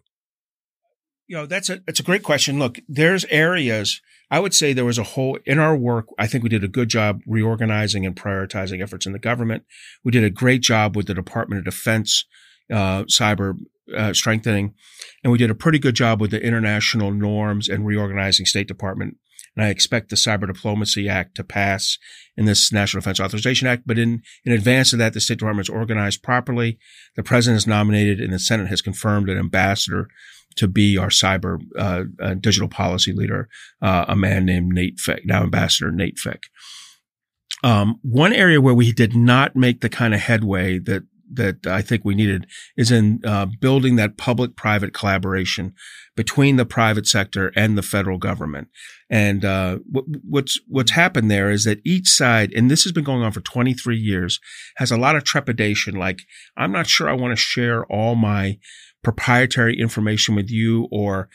You 1.32 1.38
know, 1.38 1.46
that's 1.46 1.70
a, 1.70 1.82
it's 1.88 2.02
a 2.02 2.04
great 2.04 2.24
question. 2.24 2.60
Look, 2.60 2.80
there's 2.90 3.24
areas 3.30 4.02
I 4.30 4.42
would 4.42 4.54
say 4.54 4.74
there 4.74 4.84
was 4.84 4.98
a 4.98 5.04
whole, 5.04 5.40
in 5.46 5.60
our 5.60 5.78
work, 5.78 6.08
I 6.20 6.28
think 6.28 6.44
we 6.44 6.50
did 6.50 6.66
a 6.66 6.68
good 6.68 6.90
job 6.90 7.22
reorganizing 7.26 8.06
and 8.06 8.14
prioritizing 8.14 8.84
efforts 8.84 9.06
in 9.06 9.14
the 9.14 9.20
government. 9.20 9.64
We 10.04 10.12
did 10.12 10.26
a 10.26 10.30
great 10.30 10.60
job 10.60 10.98
with 10.98 11.08
the 11.08 11.14
Department 11.14 11.60
of 11.60 11.64
Defense, 11.74 12.26
uh, 12.70 13.04
cyber 13.04 13.58
uh, 13.96 14.12
strengthening. 14.12 14.74
And 15.24 15.32
we 15.32 15.38
did 15.38 15.50
a 15.50 15.56
pretty 15.56 15.80
good 15.80 15.96
job 15.96 16.20
with 16.20 16.32
the 16.32 16.46
international 16.46 17.12
norms 17.12 17.70
and 17.70 17.86
reorganizing 17.86 18.46
State 18.46 18.68
Department. 18.68 19.16
And 19.56 19.66
I 19.66 19.70
expect 19.70 20.10
the 20.10 20.18
Cyber 20.18 20.48
Diplomacy 20.48 21.08
Act 21.08 21.36
to 21.36 21.46
pass 21.46 21.98
in 22.36 22.44
this 22.44 22.74
National 22.74 23.00
Defense 23.00 23.22
Authorization 23.22 23.70
Act. 23.70 23.84
But 23.86 23.98
in, 23.98 24.22
in 24.44 24.52
advance 24.52 24.92
of 24.92 25.00
that, 25.00 25.14
the 25.14 25.22
State 25.22 25.40
Department 25.40 25.70
is 25.70 25.74
organized 25.74 26.24
properly. 26.24 26.78
The 27.16 27.24
president 27.24 27.56
has 27.56 27.68
nominated 27.68 28.20
and 28.20 28.34
the 28.34 28.40
Senate 28.40 28.68
has 28.68 28.82
confirmed 28.82 29.30
an 29.30 29.38
ambassador 29.38 30.10
to 30.56 30.68
be 30.68 30.98
our 30.98 31.10
cyber 31.10 31.60
uh, 31.78 32.04
uh, 32.22 32.34
digital 32.36 32.68
policy 32.68 33.14
leader, 33.14 33.50
uh, 33.82 34.06
a 34.08 34.16
man 34.16 34.46
named 34.46 34.74
Nate 34.74 35.00
Fick, 35.00 35.26
now 35.26 35.44
Ambassador 35.44 35.92
Nate 35.92 36.20
Fick. 36.20 36.44
Um, 37.64 38.00
one 38.02 38.34
area 38.34 38.60
where 38.60 38.74
we 38.74 38.92
did 38.92 39.16
not 39.16 39.56
make 39.56 39.82
the 39.82 39.90
kind 39.90 40.14
of 40.14 40.22
headway 40.22 40.80
that 40.80 41.04
that 41.34 41.66
I 41.66 41.82
think 41.82 42.04
we 42.04 42.16
needed 42.16 42.46
is 42.76 42.92
in 42.92 43.22
uh, 43.26 43.46
building 43.46 43.96
that 43.96 44.18
public-private 44.18 44.94
collaboration 44.94 45.74
between 46.16 46.58
the 46.58 46.66
private 46.66 47.08
sector 47.08 47.54
and 47.56 47.78
the 47.78 47.82
federal 47.82 48.18
government. 48.18 48.68
And 49.10 49.46
uh, 49.46 49.80
what's 50.28 50.60
what's 50.68 50.92
happened 50.92 51.32
there 51.32 51.50
is 51.50 51.64
that 51.64 51.80
each 51.86 52.10
side, 52.10 52.52
and 52.54 52.70
this 52.70 52.84
has 52.84 52.92
been 52.92 53.04
going 53.04 53.24
on 53.24 53.32
for 53.32 53.42
23 53.42 53.98
years, 53.98 54.40
has 54.78 54.92
a 54.92 54.98
lot 54.98 55.16
of 55.16 55.24
trepidation. 55.24 55.96
Like, 55.96 56.22
I'm 56.58 56.72
not 56.72 56.88
sure 56.88 57.10
I 57.10 57.14
want 57.14 57.32
to 57.32 57.42
share 57.42 57.86
all 57.86 58.16
my 58.16 58.58
proprietary 59.04 59.80
information 59.80 60.36
with 60.36 60.50
you 60.50 60.88
or 60.92 61.30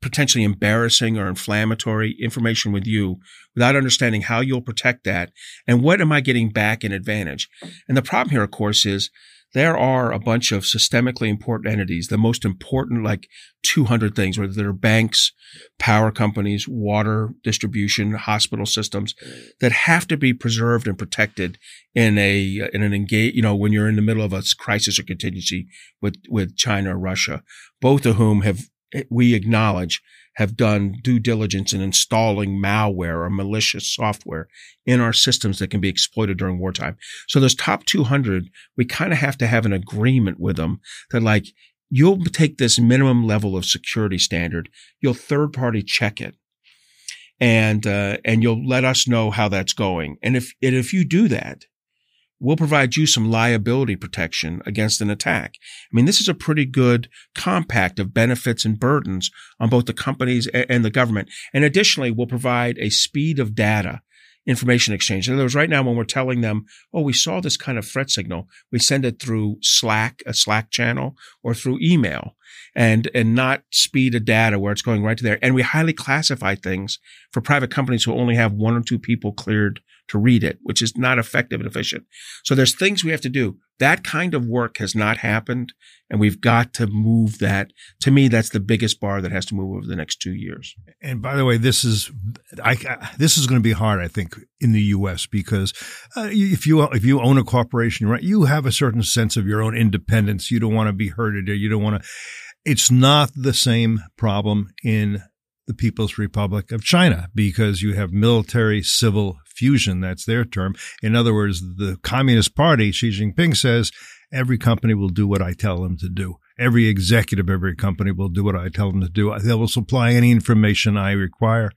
potentially 0.00 0.44
embarrassing 0.44 1.18
or 1.18 1.26
inflammatory 1.28 2.16
information 2.20 2.70
with 2.70 2.86
you 2.86 3.18
without 3.54 3.74
understanding 3.74 4.22
how 4.22 4.40
you'll 4.40 4.62
protect 4.62 5.04
that 5.04 5.32
and 5.66 5.82
what 5.82 6.00
am 6.00 6.12
I 6.12 6.20
getting 6.20 6.50
back 6.50 6.84
in 6.84 6.92
advantage. 6.92 7.48
And 7.88 7.96
the 7.96 8.02
problem 8.02 8.30
here, 8.30 8.44
of 8.44 8.50
course, 8.50 8.86
is 8.86 9.10
there 9.54 9.76
are 9.76 10.12
a 10.12 10.18
bunch 10.18 10.52
of 10.52 10.64
systemically 10.64 11.28
important 11.28 11.72
entities, 11.72 12.08
the 12.08 12.18
most 12.18 12.44
important, 12.44 13.02
like 13.02 13.28
200 13.64 14.14
things, 14.14 14.38
whether 14.38 14.52
they're 14.52 14.72
banks, 14.72 15.32
power 15.78 16.10
companies, 16.10 16.66
water 16.68 17.30
distribution, 17.42 18.12
hospital 18.12 18.66
systems 18.66 19.14
that 19.60 19.72
have 19.72 20.06
to 20.08 20.16
be 20.16 20.34
preserved 20.34 20.86
and 20.86 20.98
protected 20.98 21.58
in 21.94 22.18
a, 22.18 22.68
in 22.72 22.82
an 22.82 22.92
engage, 22.92 23.34
you 23.34 23.42
know, 23.42 23.56
when 23.56 23.72
you're 23.72 23.88
in 23.88 23.96
the 23.96 24.02
middle 24.02 24.22
of 24.22 24.32
a 24.32 24.42
crisis 24.58 24.98
or 24.98 25.02
contingency 25.02 25.66
with, 26.02 26.16
with 26.28 26.56
China 26.56 26.94
or 26.94 26.98
Russia, 26.98 27.42
both 27.80 28.04
of 28.04 28.16
whom 28.16 28.42
have, 28.42 28.60
we 29.10 29.34
acknowledge 29.34 30.02
have 30.38 30.56
done 30.56 30.94
due 31.02 31.18
diligence 31.18 31.72
in 31.72 31.80
installing 31.80 32.62
malware 32.62 33.26
or 33.26 33.28
malicious 33.28 33.92
software 33.92 34.46
in 34.86 35.00
our 35.00 35.12
systems 35.12 35.58
that 35.58 35.68
can 35.68 35.80
be 35.80 35.88
exploited 35.88 36.38
during 36.38 36.60
wartime. 36.60 36.96
So 37.26 37.40
those 37.40 37.56
top 37.56 37.84
200, 37.86 38.48
we 38.76 38.84
kind 38.84 39.12
of 39.12 39.18
have 39.18 39.36
to 39.38 39.48
have 39.48 39.66
an 39.66 39.72
agreement 39.72 40.38
with 40.38 40.54
them 40.54 40.80
that 41.10 41.24
like, 41.24 41.46
you'll 41.90 42.22
take 42.24 42.56
this 42.56 42.78
minimum 42.78 43.26
level 43.26 43.56
of 43.56 43.64
security 43.64 44.16
standard, 44.16 44.68
you'll 45.00 45.12
third 45.12 45.52
party 45.52 45.82
check 45.82 46.20
it 46.20 46.36
and, 47.40 47.84
uh, 47.84 48.18
and 48.24 48.40
you'll 48.40 48.64
let 48.64 48.84
us 48.84 49.08
know 49.08 49.32
how 49.32 49.48
that's 49.48 49.72
going. 49.72 50.18
And 50.22 50.36
if, 50.36 50.52
and 50.62 50.76
if 50.76 50.92
you 50.92 51.04
do 51.04 51.26
that, 51.26 51.64
we'll 52.40 52.56
provide 52.56 52.96
you 52.96 53.06
some 53.06 53.30
liability 53.30 53.96
protection 53.96 54.62
against 54.64 55.00
an 55.00 55.10
attack. 55.10 55.54
I 55.92 55.96
mean, 55.96 56.04
this 56.04 56.20
is 56.20 56.28
a 56.28 56.34
pretty 56.34 56.64
good 56.64 57.08
compact 57.34 57.98
of 57.98 58.14
benefits 58.14 58.64
and 58.64 58.78
burdens 58.78 59.30
on 59.58 59.68
both 59.68 59.86
the 59.86 59.92
companies 59.92 60.46
and 60.48 60.84
the 60.84 60.90
government. 60.90 61.28
And 61.52 61.64
additionally, 61.64 62.10
we'll 62.10 62.26
provide 62.26 62.78
a 62.78 62.90
speed 62.90 63.38
of 63.38 63.54
data 63.54 64.02
information 64.46 64.94
exchange. 64.94 65.28
In 65.28 65.34
other 65.34 65.44
words, 65.44 65.54
right 65.54 65.68
now 65.68 65.82
when 65.82 65.94
we're 65.94 66.04
telling 66.04 66.40
them, 66.40 66.64
oh, 66.94 67.02
we 67.02 67.12
saw 67.12 67.40
this 67.40 67.58
kind 67.58 67.76
of 67.76 67.86
threat 67.86 68.10
signal, 68.10 68.48
we 68.72 68.78
send 68.78 69.04
it 69.04 69.20
through 69.20 69.58
Slack, 69.60 70.22
a 70.26 70.32
Slack 70.32 70.70
channel, 70.70 71.16
or 71.42 71.52
through 71.52 71.78
email 71.82 72.34
and 72.74 73.10
and 73.14 73.34
not 73.34 73.62
speed 73.70 74.14
of 74.14 74.24
data 74.24 74.58
where 74.58 74.72
it's 74.72 74.82
going 74.82 75.04
right 75.04 75.18
to 75.18 75.24
there. 75.24 75.38
And 75.42 75.54
we 75.54 75.62
highly 75.62 75.92
classify 75.92 76.54
things 76.54 76.98
for 77.30 77.42
private 77.42 77.70
companies 77.70 78.04
who 78.04 78.14
only 78.14 78.36
have 78.36 78.52
one 78.52 78.74
or 78.74 78.82
two 78.82 78.98
people 78.98 79.32
cleared 79.32 79.80
to 80.08 80.18
read 80.18 80.42
it, 80.42 80.58
which 80.62 80.82
is 80.82 80.96
not 80.96 81.18
effective 81.18 81.60
and 81.60 81.68
efficient. 81.68 82.04
So 82.44 82.54
there's 82.54 82.74
things 82.74 83.04
we 83.04 83.10
have 83.10 83.20
to 83.22 83.28
do. 83.28 83.58
That 83.78 84.02
kind 84.02 84.34
of 84.34 84.44
work 84.44 84.78
has 84.78 84.94
not 84.94 85.18
happened, 85.18 85.72
and 86.10 86.18
we've 86.18 86.40
got 86.40 86.72
to 86.74 86.88
move 86.88 87.38
that. 87.38 87.72
To 88.00 88.10
me, 88.10 88.26
that's 88.26 88.48
the 88.48 88.60
biggest 88.60 88.98
bar 88.98 89.20
that 89.22 89.30
has 89.30 89.46
to 89.46 89.54
move 89.54 89.76
over 89.76 89.86
the 89.86 89.94
next 89.94 90.16
two 90.16 90.32
years. 90.32 90.74
And 91.00 91.22
by 91.22 91.36
the 91.36 91.44
way, 91.44 91.58
this 91.58 91.84
is 91.84 92.10
I, 92.62 92.74
this 93.18 93.38
is 93.38 93.46
going 93.46 93.60
to 93.60 93.62
be 93.62 93.72
hard, 93.72 94.00
I 94.00 94.08
think, 94.08 94.34
in 94.60 94.72
the 94.72 94.82
U.S. 94.82 95.26
because 95.26 95.72
uh, 96.16 96.28
if 96.30 96.66
you 96.66 96.82
if 96.82 97.04
you 97.04 97.20
own 97.20 97.38
a 97.38 97.44
corporation, 97.44 98.08
right, 98.08 98.22
you 98.22 98.44
have 98.44 98.66
a 98.66 98.72
certain 98.72 99.04
sense 99.04 99.36
of 99.36 99.46
your 99.46 99.62
own 99.62 99.76
independence. 99.76 100.50
You 100.50 100.58
don't 100.58 100.74
want 100.74 100.88
to 100.88 100.92
be 100.92 101.08
hurted, 101.08 101.48
or 101.48 101.54
you 101.54 101.68
don't 101.68 101.82
want 101.82 102.02
to. 102.02 102.08
It's 102.64 102.90
not 102.90 103.30
the 103.36 103.54
same 103.54 104.00
problem 104.16 104.70
in 104.82 105.22
the 105.68 105.74
People's 105.74 106.18
Republic 106.18 106.72
of 106.72 106.82
China 106.82 107.28
because 107.34 107.82
you 107.82 107.92
have 107.92 108.10
military 108.10 108.82
civil 108.82 109.38
fusion. 109.58 110.00
That's 110.00 110.24
their 110.24 110.44
term. 110.44 110.74
In 111.02 111.14
other 111.14 111.34
words, 111.34 111.60
the 111.60 111.98
Communist 112.02 112.54
Party, 112.54 112.92
Xi 112.92 113.10
Jinping 113.10 113.56
says, 113.56 113.90
every 114.32 114.58
company 114.58 114.94
will 114.94 115.08
do 115.08 115.26
what 115.26 115.42
I 115.42 115.52
tell 115.52 115.82
them 115.82 115.96
to 115.98 116.08
do. 116.08 116.36
Every 116.58 116.88
executive, 116.88 117.50
every 117.50 117.76
company 117.76 118.12
will 118.12 118.28
do 118.28 118.44
what 118.44 118.56
I 118.56 118.68
tell 118.68 118.90
them 118.90 119.00
to 119.00 119.08
do. 119.08 119.36
They 119.38 119.54
will 119.54 119.68
supply 119.68 120.12
any 120.12 120.30
information 120.30 120.96
I 120.96 121.12
require 121.12 121.70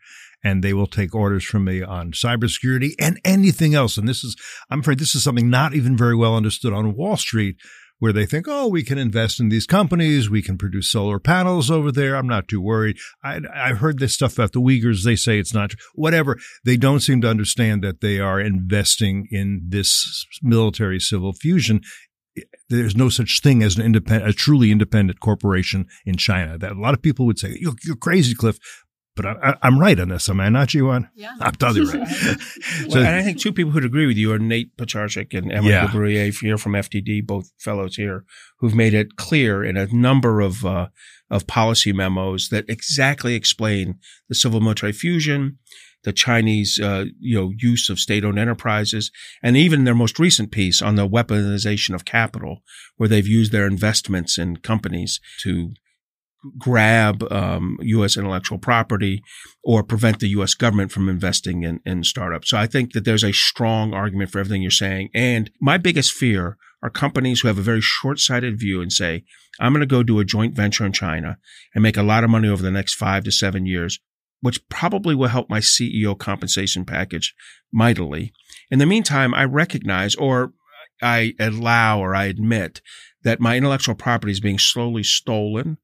and 0.43 0.63
they 0.63 0.73
will 0.73 0.87
take 0.87 1.13
orders 1.13 1.43
from 1.43 1.65
me 1.65 1.83
on 1.83 2.11
cybersecurity 2.11 2.93
and 2.99 3.19
anything 3.23 3.75
else. 3.75 3.97
And 3.97 4.07
this 4.07 4.23
is, 4.23 4.35
I'm 4.69 4.79
afraid 4.79 4.99
this 4.99 5.15
is 5.15 5.23
something 5.23 5.49
not 5.49 5.73
even 5.73 5.95
very 5.95 6.15
well 6.15 6.35
understood 6.35 6.73
on 6.73 6.95
Wall 6.95 7.17
Street 7.17 7.57
where 8.01 8.11
they 8.11 8.25
think, 8.25 8.47
oh, 8.49 8.67
we 8.67 8.81
can 8.81 8.97
invest 8.97 9.39
in 9.39 9.49
these 9.49 9.67
companies. 9.67 10.27
We 10.27 10.41
can 10.41 10.57
produce 10.57 10.91
solar 10.91 11.19
panels 11.19 11.69
over 11.69 11.91
there. 11.91 12.15
I'm 12.15 12.27
not 12.27 12.47
too 12.47 12.59
worried. 12.59 12.97
I, 13.23 13.41
I 13.53 13.73
heard 13.73 13.99
this 13.99 14.15
stuff 14.15 14.33
about 14.33 14.53
the 14.53 14.59
Uyghurs. 14.59 15.03
They 15.03 15.15
say 15.15 15.37
it's 15.37 15.53
not 15.53 15.73
whatever. 15.93 16.39
They 16.65 16.77
don't 16.77 17.01
seem 17.01 17.21
to 17.21 17.29
understand 17.29 17.83
that 17.83 18.01
they 18.01 18.19
are 18.19 18.39
investing 18.39 19.27
in 19.29 19.61
this 19.69 20.25
military 20.41 20.99
civil 20.99 21.31
fusion 21.31 21.81
there's 22.69 22.95
no 22.95 23.09
such 23.09 23.41
thing 23.41 23.61
as 23.61 23.77
an 23.77 23.83
independent, 23.83 24.29
a 24.29 24.33
truly 24.33 24.71
independent 24.71 25.19
corporation 25.19 25.85
in 26.05 26.15
China. 26.15 26.57
That 26.57 26.71
a 26.71 26.79
lot 26.79 26.93
of 26.93 27.01
people 27.01 27.25
would 27.25 27.37
say, 27.37 27.57
"You're, 27.59 27.75
you're 27.83 27.97
crazy, 27.97 28.33
Cliff," 28.33 28.57
but 29.21 29.43
I, 29.43 29.67
am 29.67 29.79
right 29.79 29.99
on 29.99 30.09
this, 30.09 30.29
am 30.29 30.39
I 30.39 30.49
not, 30.49 30.69
Jiwon? 30.69 31.09
Yeah. 31.15 31.33
I'm 31.39 31.53
totally 31.53 31.85
right. 31.85 32.07
so, 32.07 32.87
well, 32.89 32.97
and 32.99 33.15
I 33.15 33.23
think 33.23 33.39
two 33.39 33.53
people 33.53 33.71
who'd 33.71 33.85
agree 33.85 34.07
with 34.07 34.17
you 34.17 34.31
are 34.33 34.39
Nate 34.39 34.75
Picarsic 34.77 35.37
and 35.37 35.51
Emma 35.51 35.69
yeah. 35.69 36.31
here 36.31 36.57
from 36.57 36.73
FDD, 36.73 37.25
both 37.25 37.51
fellows 37.59 37.95
here, 37.95 38.25
who've 38.59 38.75
made 38.75 38.93
it 38.93 39.15
clear 39.15 39.63
in 39.63 39.77
a 39.77 39.87
number 39.87 40.41
of 40.41 40.65
uh, 40.65 40.87
of 41.29 41.47
policy 41.47 41.93
memos 41.93 42.49
that 42.49 42.69
exactly 42.69 43.35
explain 43.35 43.99
the 44.27 44.35
civil 44.35 44.59
military 44.59 44.91
fusion, 44.91 45.57
the 46.03 46.11
Chinese, 46.11 46.79
uh, 46.79 47.05
you 47.19 47.39
know, 47.39 47.53
use 47.57 47.89
of 47.89 47.99
state-owned 47.99 48.39
enterprises, 48.39 49.11
and 49.41 49.55
even 49.55 49.83
their 49.83 49.95
most 49.95 50.19
recent 50.19 50.51
piece 50.51 50.81
on 50.81 50.95
the 50.95 51.07
weaponization 51.07 51.93
of 51.93 52.05
capital, 52.05 52.63
where 52.97 53.07
they've 53.07 53.27
used 53.27 53.51
their 53.51 53.67
investments 53.67 54.37
in 54.37 54.57
companies 54.57 55.19
to 55.39 55.73
grab 56.57 57.23
um, 57.31 57.77
U.S. 57.81 58.17
intellectual 58.17 58.57
property 58.57 59.21
or 59.63 59.83
prevent 59.83 60.19
the 60.19 60.29
U.S. 60.29 60.53
government 60.53 60.91
from 60.91 61.07
investing 61.07 61.63
in, 61.63 61.79
in 61.85 62.03
startups. 62.03 62.49
So 62.49 62.57
I 62.57 62.67
think 62.67 62.93
that 62.93 63.05
there's 63.05 63.23
a 63.23 63.31
strong 63.31 63.93
argument 63.93 64.31
for 64.31 64.39
everything 64.39 64.61
you're 64.61 64.71
saying. 64.71 65.09
And 65.13 65.51
my 65.59 65.77
biggest 65.77 66.13
fear 66.13 66.57
are 66.83 66.89
companies 66.89 67.41
who 67.41 67.47
have 67.47 67.59
a 67.59 67.63
very 67.63 67.81
short-sighted 67.81 68.59
view 68.59 68.81
and 68.81 68.91
say, 68.91 69.23
I'm 69.59 69.71
going 69.71 69.81
to 69.81 69.85
go 69.85 70.01
do 70.01 70.19
a 70.19 70.25
joint 70.25 70.55
venture 70.55 70.85
in 70.85 70.93
China 70.93 71.37
and 71.75 71.83
make 71.83 71.97
a 71.97 72.03
lot 72.03 72.23
of 72.23 72.29
money 72.29 72.47
over 72.47 72.63
the 72.63 72.71
next 72.71 72.95
five 72.95 73.23
to 73.25 73.31
seven 73.31 73.65
years, 73.65 73.99
which 74.41 74.67
probably 74.69 75.13
will 75.13 75.27
help 75.27 75.49
my 75.49 75.59
CEO 75.59 76.17
compensation 76.17 76.85
package 76.85 77.35
mightily. 77.71 78.33
In 78.71 78.79
the 78.79 78.87
meantime, 78.87 79.33
I 79.35 79.43
recognize 79.43 80.15
or 80.15 80.53
I 81.03 81.33
allow 81.39 81.99
or 81.99 82.15
I 82.15 82.25
admit 82.25 82.81
that 83.23 83.39
my 83.39 83.57
intellectual 83.57 83.95
property 83.95 84.31
is 84.31 84.39
being 84.39 84.59
slowly 84.59 85.03
stolen 85.03 85.77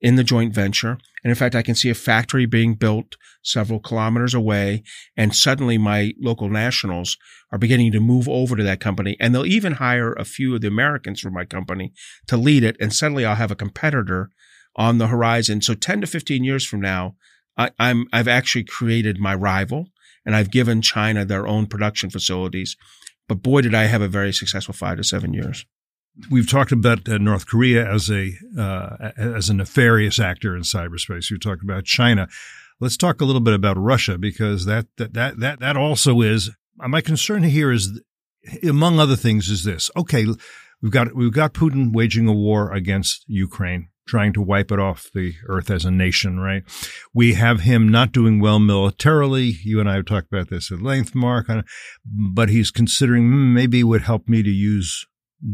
in 0.00 0.16
the 0.16 0.24
joint 0.24 0.54
venture. 0.54 0.98
And 1.22 1.30
in 1.30 1.34
fact, 1.34 1.54
I 1.54 1.62
can 1.62 1.74
see 1.74 1.90
a 1.90 1.94
factory 1.94 2.46
being 2.46 2.74
built 2.74 3.16
several 3.42 3.80
kilometers 3.80 4.34
away. 4.34 4.82
And 5.16 5.34
suddenly 5.34 5.78
my 5.78 6.12
local 6.20 6.48
nationals 6.48 7.16
are 7.52 7.58
beginning 7.58 7.92
to 7.92 8.00
move 8.00 8.28
over 8.28 8.56
to 8.56 8.62
that 8.62 8.80
company. 8.80 9.16
And 9.20 9.34
they'll 9.34 9.46
even 9.46 9.74
hire 9.74 10.12
a 10.12 10.24
few 10.24 10.54
of 10.54 10.62
the 10.62 10.68
Americans 10.68 11.20
from 11.20 11.34
my 11.34 11.44
company 11.44 11.92
to 12.28 12.36
lead 12.36 12.64
it. 12.64 12.76
And 12.80 12.92
suddenly 12.92 13.24
I'll 13.24 13.34
have 13.36 13.50
a 13.50 13.56
competitor 13.56 14.30
on 14.76 14.98
the 14.98 15.08
horizon. 15.08 15.60
So 15.60 15.74
10 15.74 16.02
to 16.02 16.06
15 16.06 16.44
years 16.44 16.64
from 16.64 16.80
now, 16.80 17.16
I, 17.56 17.70
I'm, 17.78 18.06
I've 18.12 18.28
actually 18.28 18.64
created 18.64 19.18
my 19.18 19.34
rival 19.34 19.88
and 20.24 20.34
I've 20.34 20.50
given 20.50 20.82
China 20.82 21.24
their 21.24 21.46
own 21.46 21.66
production 21.66 22.10
facilities. 22.10 22.76
But 23.28 23.42
boy, 23.42 23.62
did 23.62 23.74
I 23.74 23.84
have 23.84 24.02
a 24.02 24.08
very 24.08 24.32
successful 24.32 24.74
five 24.74 24.96
to 24.98 25.04
seven 25.04 25.34
years. 25.34 25.66
We've 26.30 26.48
talked 26.48 26.72
about 26.72 27.08
uh, 27.08 27.18
North 27.18 27.46
Korea 27.46 27.88
as 27.88 28.10
a 28.10 28.32
uh, 28.58 29.12
as 29.16 29.48
a 29.48 29.54
nefarious 29.54 30.18
actor 30.18 30.56
in 30.56 30.62
cyberspace. 30.62 31.30
We 31.30 31.38
talked 31.38 31.62
about 31.62 31.84
China. 31.84 32.28
Let's 32.80 32.96
talk 32.96 33.20
a 33.20 33.24
little 33.24 33.40
bit 33.40 33.54
about 33.54 33.76
Russia 33.76 34.18
because 34.18 34.64
that 34.66 34.86
that 34.96 35.14
that 35.14 35.40
that, 35.40 35.60
that 35.60 35.76
also 35.76 36.20
is 36.20 36.50
my 36.76 37.00
concern 37.00 37.42
here 37.44 37.70
is 37.70 38.00
among 38.62 38.98
other 38.98 39.16
things 39.16 39.48
is 39.48 39.64
this. 39.64 39.90
Okay, 39.96 40.26
we've 40.82 40.92
got 40.92 41.14
we've 41.14 41.32
got 41.32 41.54
Putin 41.54 41.92
waging 41.92 42.28
a 42.28 42.32
war 42.32 42.72
against 42.72 43.24
Ukraine 43.26 43.88
trying 44.10 44.32
to 44.32 44.42
wipe 44.42 44.72
it 44.72 44.80
off 44.80 45.08
the 45.14 45.34
earth 45.46 45.70
as 45.70 45.84
a 45.84 45.90
nation, 45.90 46.40
right? 46.40 46.64
We 47.14 47.34
have 47.34 47.60
him 47.60 47.88
not 47.88 48.10
doing 48.10 48.40
well 48.40 48.58
militarily. 48.58 49.54
You 49.62 49.78
and 49.78 49.88
I 49.88 49.94
have 49.94 50.06
talked 50.06 50.32
about 50.32 50.50
this 50.50 50.72
at 50.72 50.82
length, 50.82 51.14
Mark, 51.14 51.46
but 52.04 52.48
he's 52.48 52.72
considering 52.72 53.30
hmm, 53.30 53.54
maybe 53.54 53.80
it 53.80 53.84
would 53.84 54.02
help 54.02 54.28
me 54.28 54.42
to 54.42 54.50
use 54.50 55.06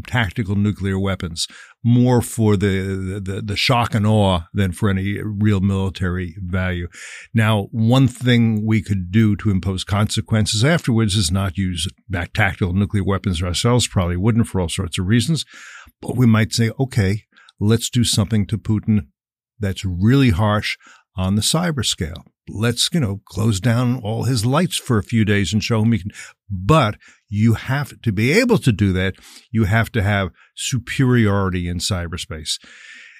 tactical 0.05 0.55
nuclear 0.55 0.99
weapons, 0.99 1.47
more 1.83 2.21
for 2.21 2.57
the, 2.57 3.21
the, 3.23 3.41
the 3.41 3.55
shock 3.55 3.93
and 3.93 4.05
awe 4.05 4.41
than 4.53 4.71
for 4.71 4.89
any 4.89 5.19
real 5.21 5.59
military 5.59 6.35
value. 6.39 6.87
Now, 7.33 7.67
one 7.71 8.07
thing 8.07 8.65
we 8.65 8.81
could 8.81 9.11
do 9.11 9.35
to 9.37 9.49
impose 9.49 9.83
consequences 9.83 10.63
afterwards 10.65 11.15
is 11.15 11.31
not 11.31 11.57
use 11.57 11.87
back 12.09 12.33
tactical 12.33 12.73
nuclear 12.73 13.03
weapons 13.03 13.41
ourselves. 13.41 13.87
Probably 13.87 14.17
wouldn't 14.17 14.47
for 14.47 14.61
all 14.61 14.69
sorts 14.69 14.97
of 14.97 15.07
reasons, 15.07 15.45
but 16.01 16.15
we 16.15 16.25
might 16.25 16.53
say, 16.53 16.71
okay, 16.79 17.23
let's 17.59 17.89
do 17.89 18.03
something 18.03 18.45
to 18.47 18.57
Putin 18.57 19.07
that's 19.59 19.85
really 19.85 20.29
harsh 20.29 20.77
on 21.15 21.35
the 21.35 21.41
cyber 21.41 21.85
scale. 21.85 22.25
Let's, 22.49 22.89
you 22.93 22.99
know, 22.99 23.21
close 23.25 23.59
down 23.59 23.99
all 24.03 24.23
his 24.23 24.45
lights 24.45 24.77
for 24.77 24.97
a 24.97 25.03
few 25.03 25.25
days 25.25 25.51
and 25.51 25.63
show 25.63 25.81
him 25.81 25.91
he 25.91 25.99
can. 25.99 26.11
But 26.49 26.95
you 27.29 27.55
have 27.55 27.99
to 28.01 28.11
be 28.11 28.31
able 28.31 28.57
to 28.59 28.71
do 28.71 28.93
that. 28.93 29.15
You 29.51 29.65
have 29.65 29.91
to 29.93 30.01
have 30.01 30.29
superiority 30.55 31.67
in 31.67 31.79
cyberspace. 31.79 32.57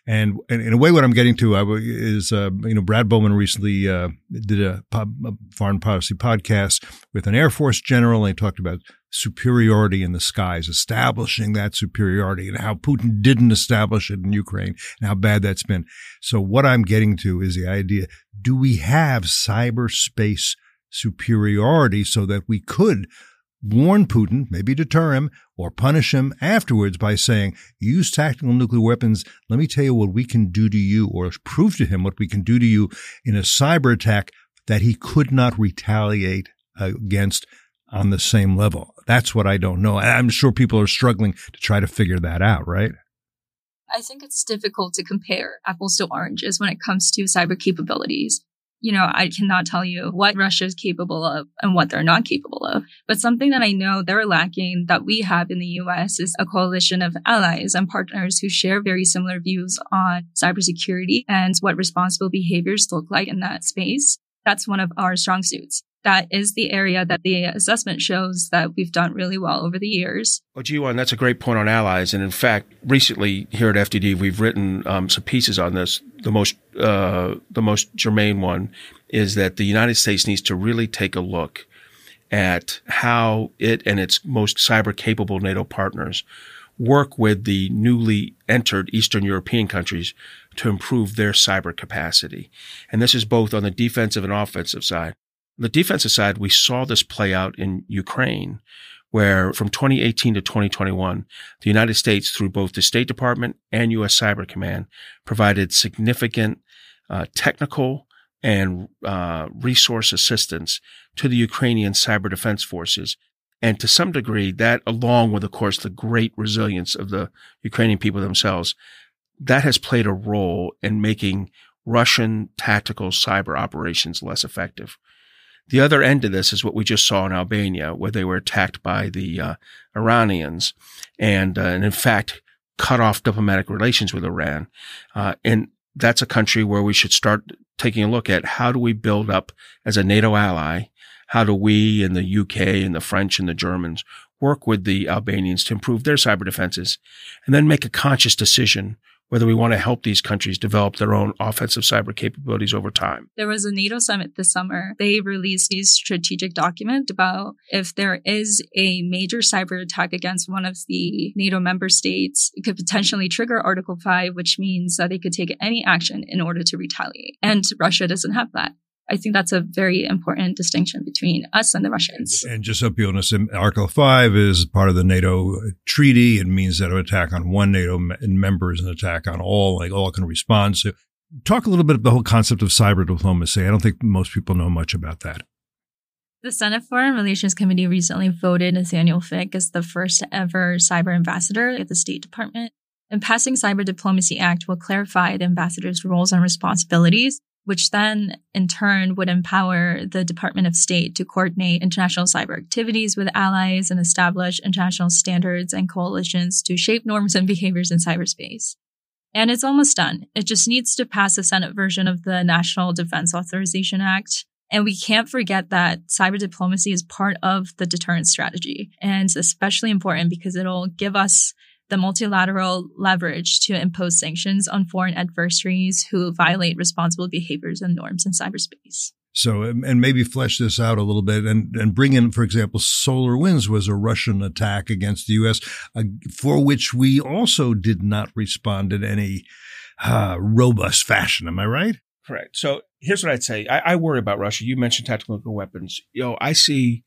And, 0.10 0.40
and 0.50 0.62
in 0.62 0.72
a 0.72 0.78
way, 0.78 0.92
what 0.92 1.04
I'm 1.04 1.12
getting 1.12 1.36
to 1.38 1.76
is, 1.76 2.32
uh, 2.32 2.50
you 2.64 2.74
know, 2.74 2.82
Brad 2.82 3.10
Bowman 3.10 3.34
recently 3.34 3.90
uh, 3.90 4.10
did 4.32 4.62
a, 4.62 4.82
a, 4.94 5.06
foreign 5.54 5.82
policy 5.82 6.16
podcast 6.16 6.86
with 7.14 7.28
an 7.28 7.36
Air 7.36 7.50
Force 7.50 7.82
general, 7.82 8.24
and 8.24 8.30
he 8.30 8.34
talked 8.34 8.58
about 8.58 8.80
superiority 9.12 10.04
in 10.04 10.14
the 10.14 10.22
skies, 10.22 10.70
establishing 10.70 11.52
that 11.54 11.76
superiority, 11.76 12.48
and 12.48 12.58
how 12.58 12.76
Putin 12.76 13.22
didn't 13.22 13.52
establish 13.52 14.10
it 14.10 14.20
in 14.24 14.32
Ukraine, 14.32 14.76
and 15.02 15.10
how 15.10 15.16
bad 15.16 15.42
that's 15.42 15.64
been. 15.64 15.84
So, 16.22 16.40
what 16.40 16.66
I'm 16.66 16.84
getting 16.84 17.18
to 17.18 17.42
is 17.42 17.58
the 17.58 17.68
idea: 17.68 18.08
Do 18.42 18.56
we 18.56 18.78
have 18.78 19.24
cyberspace 19.24 20.56
superiority 20.90 22.06
so 22.06 22.26
that 22.26 22.44
we 22.48 22.62
could 22.62 23.08
warn 23.62 24.06
Putin, 24.06 24.46
maybe 24.50 24.76
deter 24.76 25.14
him, 25.14 25.32
or 25.58 25.72
punish 25.72 26.14
him 26.14 26.34
afterwards 26.42 26.98
by 26.98 27.16
saying, 27.16 27.56
use 27.80 28.12
tactical 28.12 28.54
nuclear 28.54 28.82
weapons. 28.82 29.24
Let 29.50 29.60
me 29.60 29.68
tell 29.68 29.84
you 29.84 29.96
what 29.96 30.14
we 30.14 30.26
can 30.26 30.52
do 30.52 30.70
to 30.70 30.78
you, 30.78 31.08
or 31.08 31.32
prove 31.44 31.78
to 31.78 31.86
him 31.86 32.04
what 32.04 32.20
we 32.20 32.28
can 32.28 32.42
do 32.42 32.60
to 32.60 32.66
you 32.66 32.90
in 33.26 33.36
a 33.36 33.42
cyber 33.42 33.94
attack 33.94 34.32
that 34.68 34.82
he 34.82 34.94
could 34.94 35.32
not 35.32 35.58
retaliate 35.58 36.50
against 36.80 37.48
on 37.90 38.10
the 38.10 38.20
same 38.20 38.56
level. 38.56 38.94
That's 39.08 39.34
what 39.34 39.48
I 39.48 39.58
don't 39.58 39.82
know. 39.82 39.98
I'm 39.98 40.30
sure 40.30 40.52
people 40.52 40.80
are 40.80 40.88
struggling 40.88 41.34
to 41.34 41.60
try 41.60 41.80
to 41.80 41.88
figure 41.88 42.20
that 42.20 42.42
out, 42.42 42.68
right? 42.68 42.92
I 43.90 44.02
think 44.02 44.22
it's 44.22 44.44
difficult 44.44 44.94
to 44.96 45.04
compare 45.04 45.60
apples 45.66 45.96
to 45.96 46.08
oranges 46.12 46.60
when 46.60 46.70
it 46.70 46.80
comes 46.86 47.10
to 47.12 47.24
cyber 47.24 47.58
capabilities 47.58 48.44
you 48.80 48.92
know, 48.92 49.10
I 49.12 49.30
cannot 49.30 49.66
tell 49.66 49.84
you 49.84 50.10
what 50.12 50.36
Russia 50.36 50.66
is 50.66 50.76
capable 50.76 51.26
of 51.26 51.48
and 51.62 51.74
what 51.74 51.90
they're 51.90 52.04
not 52.04 52.26
capable 52.26 52.66
of. 52.66 52.84
But 53.08 53.20
something 53.20 53.50
that 53.52 53.62
I 53.62 53.72
know 53.72 54.04
they're 54.04 54.26
lacking 54.26 54.86
that 54.88 55.06
we 55.06 55.22
have 55.22 55.50
in 55.50 55.60
the 55.60 55.66
US 55.82 56.20
is 56.20 56.36
a 56.38 56.46
coalition 56.46 57.02
of 57.02 57.18
allies 57.26 57.74
and 57.74 57.88
partners 57.88 58.40
who 58.40 58.50
share 58.50 58.82
very 58.82 59.04
similar 59.04 59.40
views 59.40 59.80
on 59.92 60.28
cybersecurity 60.42 61.24
and 61.28 61.56
what 61.62 61.76
responsible 61.76 62.30
behaviors 62.30 62.88
look 62.92 63.06
like 63.10 63.28
in 63.28 63.40
that 63.40 63.64
space. 63.64 64.20
That's 64.46 64.68
one 64.68 64.80
of 64.80 64.92
our 64.98 65.16
strong 65.16 65.44
suits 65.44 65.84
that 66.08 66.26
is 66.32 66.54
the 66.54 66.72
area 66.72 67.06
that 67.06 67.24
the 67.24 67.44
assessment 67.44 68.02
shows 68.02 68.48
that 68.54 68.78
we've 68.78 68.94
done 68.94 69.14
really 69.14 69.38
well 69.38 69.66
over 69.66 69.78
the 69.78 69.90
years. 69.90 70.42
Well, 70.56 70.64
Jiwon, 70.64 70.96
that's 70.96 71.12
a 71.12 71.18
great 71.18 71.42
point 71.42 71.60
on 71.60 71.68
allies. 71.68 72.14
And 72.14 72.24
in 72.24 72.32
fact, 72.32 72.72
recently 72.86 73.46
here 73.50 73.70
at 73.70 73.76
FDD, 73.76 74.16
we've 74.16 74.40
written 74.40 74.88
um, 74.88 75.10
some 75.10 75.26
pieces 75.26 75.60
on 75.60 75.74
this. 75.74 76.02
The 76.24 76.32
most, 76.32 76.56
uh, 76.80 77.36
the 77.52 77.62
most 77.62 77.94
germane 77.96 78.40
one 78.40 78.72
is 79.10 79.36
that 79.36 79.58
the 79.58 79.66
United 79.66 79.96
States 79.96 80.26
needs 80.26 80.42
to 80.44 80.56
really 80.56 80.88
take 80.88 81.18
a 81.18 81.20
look 81.20 81.68
at 82.32 82.80
how 82.88 83.52
it 83.60 83.84
and 83.86 84.00
its 84.00 84.24
most 84.24 84.58
cyber 84.58 84.96
capable 84.96 85.42
NATO 85.42 85.66
partners 85.66 86.24
work 86.80 87.18
with 87.18 87.44
the 87.44 87.68
newly 87.70 88.34
entered 88.48 88.90
Eastern 88.94 89.26
European 89.26 89.68
countries 89.68 90.14
to 90.56 90.70
improve 90.70 91.18
their 91.18 91.34
cyber 91.34 91.76
capacity. 91.76 92.50
And 92.94 93.02
this 93.02 93.14
is 93.14 93.26
both 93.26 93.54
on 93.54 93.64
the 93.64 93.72
defensive 93.72 94.24
and 94.24 94.32
offensive 94.32 94.86
side. 94.86 95.14
The 95.58 95.70
defensive 95.70 96.12
side, 96.12 96.38
we 96.38 96.50
saw 96.50 96.86
this 96.86 97.04
play 97.04 97.34
out 97.34 97.58
in 97.58 97.84
Ukraine, 97.88 98.60
where 99.10 99.54
from 99.54 99.70
2018 99.70 100.36
to 100.36 100.42
2021, 100.42 101.26
the 101.62 101.70
United 101.70 101.96
States, 101.96 102.30
through 102.30 102.50
both 102.50 102.74
the 102.74 102.82
State 102.82 103.08
Department 103.08 103.56
and 103.72 103.92
U.S. 103.94 104.20
Cyber 104.20 104.48
Command, 104.48 104.86
provided 105.26 105.74
significant 105.74 106.60
uh, 107.10 107.26
technical 107.36 108.08
and 108.44 108.90
uh, 109.04 109.48
resource 109.54 110.14
assistance 110.14 110.80
to 111.16 111.28
the 111.28 111.36
Ukrainian 111.36 111.94
cyber 111.94 112.30
defense 112.30 112.64
forces. 112.64 113.18
And 113.62 113.80
to 113.80 113.88
some 113.88 114.12
degree, 114.12 114.52
that 114.52 114.84
along 114.86 115.32
with, 115.32 115.44
of 115.44 115.52
course, 115.52 115.80
the 115.80 115.90
great 115.90 116.34
resilience 116.38 116.94
of 116.94 117.10
the 117.10 117.32
Ukrainian 117.64 117.98
people 117.98 118.22
themselves, 118.22 118.76
that 119.40 119.64
has 119.64 119.78
played 119.78 120.06
a 120.06 120.14
role 120.14 120.76
in 120.84 121.02
making 121.02 121.50
Russian 121.86 122.50
tactical 122.58 123.10
cyber 123.10 123.58
operations 123.58 124.22
less 124.22 124.44
effective. 124.44 124.98
The 125.70 125.82
other 125.82 126.02
end 126.02 126.24
of 126.24 126.32
this 126.32 126.54
is 126.54 126.64
what 126.64 126.74
we 126.74 126.84
just 126.84 127.06
saw 127.06 127.26
in 127.26 127.34
Albania, 127.34 127.94
where 127.94 128.12
they 128.12 128.24
were 128.24 128.38
attacked 128.38 128.82
by 128.82 129.10
the 129.10 129.42
uh, 129.42 129.56
Iranians 129.96 130.74
and, 131.20 131.58
uh, 131.58 131.62
and, 131.62 131.84
in 131.84 131.92
fact, 131.92 132.42
cut 132.78 133.00
off 133.00 133.24
diplomatic 133.24 133.70
relations 133.70 134.14
with 134.14 134.24
Iran. 134.24 134.68
Uh, 135.14 135.36
and 135.44 135.70
that's 135.96 136.22
a 136.22 136.28
country 136.28 136.64
where 136.64 136.84
we 136.84 136.94
should 136.94 137.12
start 137.12 137.52
taking 137.78 138.04
a 138.04 138.10
look 138.10 138.30
at 138.30 138.46
how 138.46 138.72
do 138.72 138.80
we 138.80 138.94
build 138.94 139.30
up 139.30 139.52
as 139.86 139.98
a 139.98 140.04
NATO 140.04 140.36
ally? 140.36 140.90
How 141.28 141.44
do 141.44 141.54
we 141.54 142.04
and 142.04 142.16
the 142.16 142.38
UK 142.40 142.58
and 142.86 142.96
the 142.96 143.02
French 143.02 143.40
and 143.40 143.50
the 143.50 143.54
Germans 143.54 144.06
work 144.40 144.68
with 144.68 144.84
the 144.84 145.10
Albanians 145.10 145.64
to 145.66 145.74
improve 145.74 146.04
their 146.04 146.16
cyber 146.16 146.46
defenses 146.46 147.00
and 147.46 147.54
then 147.54 147.68
make 147.68 147.84
a 147.84 147.90
conscious 147.90 148.36
decision 148.36 148.98
whether 149.30 149.46
we 149.46 149.54
want 149.54 149.74
to 149.74 149.78
help 149.78 150.04
these 150.04 150.22
countries 150.22 150.58
develop 150.58 150.96
their 150.96 151.14
own 151.14 151.34
offensive 151.40 151.84
cyber 151.84 152.16
capabilities 152.16 152.74
over 152.74 152.90
time. 152.90 153.30
There 153.36 153.48
was 153.48 153.66
a 153.66 153.72
NATO 153.72 154.00
summit 154.00 154.36
this 154.36 154.52
summer. 154.52 154.94
They 155.00 155.22
released 155.22 155.74
a 155.74 155.84
strategic 155.84 156.54
document 156.54 157.10
about 157.10 157.56
if 157.70 157.94
there 157.96 158.22
is 158.26 158.64
a 158.76 159.02
major 159.04 159.40
cyber 159.40 159.82
attack 159.82 160.14
against 160.14 160.50
one 160.50 160.66
of 160.66 160.78
the 160.88 161.34
NATO 161.36 161.60
member 161.60 161.90
states, 161.90 162.52
it 162.56 162.64
could 162.64 162.78
potentially 162.78 163.28
trigger 163.28 163.60
Article 163.60 163.98
5, 164.02 164.34
which 164.34 164.58
means 164.60 164.98
that 164.98 165.10
they 165.10 165.20
could 165.20 165.34
take 165.34 165.56
any 165.62 165.84
action 165.86 166.24
in 166.28 166.42
order 166.42 166.64
to 166.64 166.78
retaliate. 166.78 167.38
And 167.42 167.64
Russia 167.80 168.08
doesn't 168.08 168.34
have 168.34 168.52
that. 168.54 168.74
I 169.10 169.18
think 169.18 169.34
that's 169.34 169.52
a 169.52 169.62
very 169.62 170.06
important 170.06 170.58
distinction 170.58 171.04
between 171.06 171.46
us 171.54 171.74
and 171.74 171.86
the 171.86 171.90
Russians. 171.90 172.44
And 172.44 172.62
just 172.62 172.82
so 172.82 172.90
people 172.90 173.14
know, 173.14 173.22
Article 173.54 173.88
5 173.88 174.36
is 174.36 174.66
part 174.66 174.90
of 174.90 174.96
the 174.96 175.04
NATO 175.04 175.56
treaty. 175.86 176.40
It 176.40 176.48
means 176.48 176.80
that 176.80 176.92
an 176.92 176.98
attack 176.98 177.32
on 177.32 177.50
one 177.50 177.72
NATO 177.72 177.98
member 178.22 178.74
is 178.74 178.82
an 178.82 178.90
attack 178.90 179.28
on 179.28 179.40
all, 179.40 179.78
like 179.78 179.94
all 179.94 180.12
can 180.12 180.26
respond. 180.26 180.78
So 180.78 180.92
talk 181.46 181.66
a 181.66 181.70
little 181.70 181.86
bit 181.86 181.96
about 181.96 182.04
the 182.04 182.12
whole 182.12 182.24
concept 182.24 182.62
of 182.62 182.70
cyber 182.70 183.08
diplomacy. 183.08 183.66
I 183.66 183.70
don't 183.70 183.82
think 183.82 184.04
most 184.04 184.34
people 184.34 184.56
know 184.56 184.70
much 184.70 184.94
about 184.94 185.22
that. 185.22 185.44
The 186.44 186.52
Senate 186.52 186.84
Foreign 186.84 187.16
Relations 187.16 187.54
Committee 187.54 187.88
recently 187.88 188.30
voted 188.30 188.74
Nathaniel 188.74 189.22
Fick 189.22 189.56
as 189.56 189.72
the 189.72 189.82
first 189.82 190.24
ever 190.32 190.76
cyber 190.76 191.16
ambassador 191.16 191.70
at 191.70 191.88
the 191.88 191.96
State 191.96 192.22
Department. 192.22 192.74
And 193.10 193.22
passing 193.22 193.56
Cyber 193.56 193.86
Diplomacy 193.86 194.38
Act 194.38 194.68
will 194.68 194.76
clarify 194.76 195.38
the 195.38 195.46
ambassador's 195.46 196.04
roles 196.04 196.34
and 196.34 196.44
responsibilities 196.44 197.40
which 197.68 197.92
then 197.92 198.38
in 198.54 198.68
turn 198.68 199.14
would 199.16 199.28
empower 199.28 200.06
the 200.06 200.24
Department 200.24 200.68
of 200.68 200.76
State 200.76 201.16
to 201.16 201.26
coordinate 201.26 201.84
international 201.84 202.26
cyber 202.26 202.58
activities 202.58 203.18
with 203.18 203.28
allies 203.36 203.92
and 203.92 204.00
establish 204.00 204.62
international 204.62 205.10
standards 205.10 205.74
and 205.74 205.92
coalitions 205.92 206.62
to 206.64 206.78
shape 206.78 207.06
norms 207.06 207.36
and 207.36 207.46
behaviors 207.46 207.92
in 207.92 207.98
cyberspace. 207.98 208.78
And 209.34 209.52
it's 209.52 209.66
almost 209.66 209.98
done. 209.98 210.28
It 210.34 210.46
just 210.46 210.66
needs 210.70 210.96
to 210.96 211.06
pass 211.06 211.36
the 211.36 211.44
Senate 211.44 211.76
version 211.76 212.08
of 212.08 212.24
the 212.24 212.42
National 212.42 212.94
Defense 212.94 213.36
Authorization 213.36 214.00
Act. 214.00 214.46
And 214.72 214.86
we 214.86 214.98
can't 214.98 215.28
forget 215.28 215.70
that 215.70 216.08
cyber 216.08 216.40
diplomacy 216.40 216.94
is 216.94 217.04
part 217.04 217.36
of 217.44 217.68
the 217.78 217.86
deterrence 217.86 218.32
strategy. 218.32 218.92
And 219.02 219.26
it's 219.26 219.36
especially 219.36 219.92
important 219.92 220.30
because 220.30 220.56
it'll 220.56 220.88
give 220.88 221.18
us 221.18 221.54
the 221.90 221.98
multilateral 221.98 222.90
leverage 222.98 223.60
to 223.62 223.80
impose 223.80 224.20
sanctions 224.20 224.68
on 224.68 224.86
foreign 224.86 225.14
adversaries 225.14 226.08
who 226.12 226.34
violate 226.34 226.78
responsible 226.78 227.30
behaviors 227.30 227.82
and 227.82 227.96
norms 227.96 228.26
in 228.26 228.32
cyberspace. 228.32 229.12
So, 229.34 229.62
and 229.62 230.02
maybe 230.02 230.24
flesh 230.24 230.58
this 230.58 230.80
out 230.80 230.98
a 230.98 231.04
little 231.04 231.22
bit 231.22 231.46
and, 231.46 231.76
and 231.76 231.94
bring 231.94 232.14
in, 232.14 232.32
for 232.32 232.42
example, 232.42 232.80
SolarWinds 232.80 233.68
was 233.68 233.88
a 233.88 233.94
Russian 233.94 234.42
attack 234.42 234.90
against 234.90 235.28
the 235.28 235.34
U.S., 235.34 235.60
uh, 235.96 236.04
for 236.36 236.64
which 236.64 236.92
we 236.92 237.20
also 237.20 237.76
did 237.76 238.02
not 238.02 238.32
respond 238.34 238.92
in 238.92 239.04
any 239.04 239.46
uh, 240.04 240.38
robust 240.40 241.04
fashion. 241.06 241.48
Am 241.48 241.60
I 241.60 241.68
right? 241.68 241.96
Correct. 242.26 242.58
So 242.58 242.82
here's 243.00 243.24
what 243.24 243.32
I'd 243.32 243.44
say. 243.44 243.68
I, 243.68 243.94
I 243.94 243.96
worry 243.96 244.18
about 244.18 244.40
Russia. 244.40 244.66
You 244.66 244.76
mentioned 244.76 245.06
tactical 245.06 245.40
weapons. 245.46 246.02
You 246.14 246.24
know, 246.24 246.38
I 246.42 246.54
see 246.54 247.04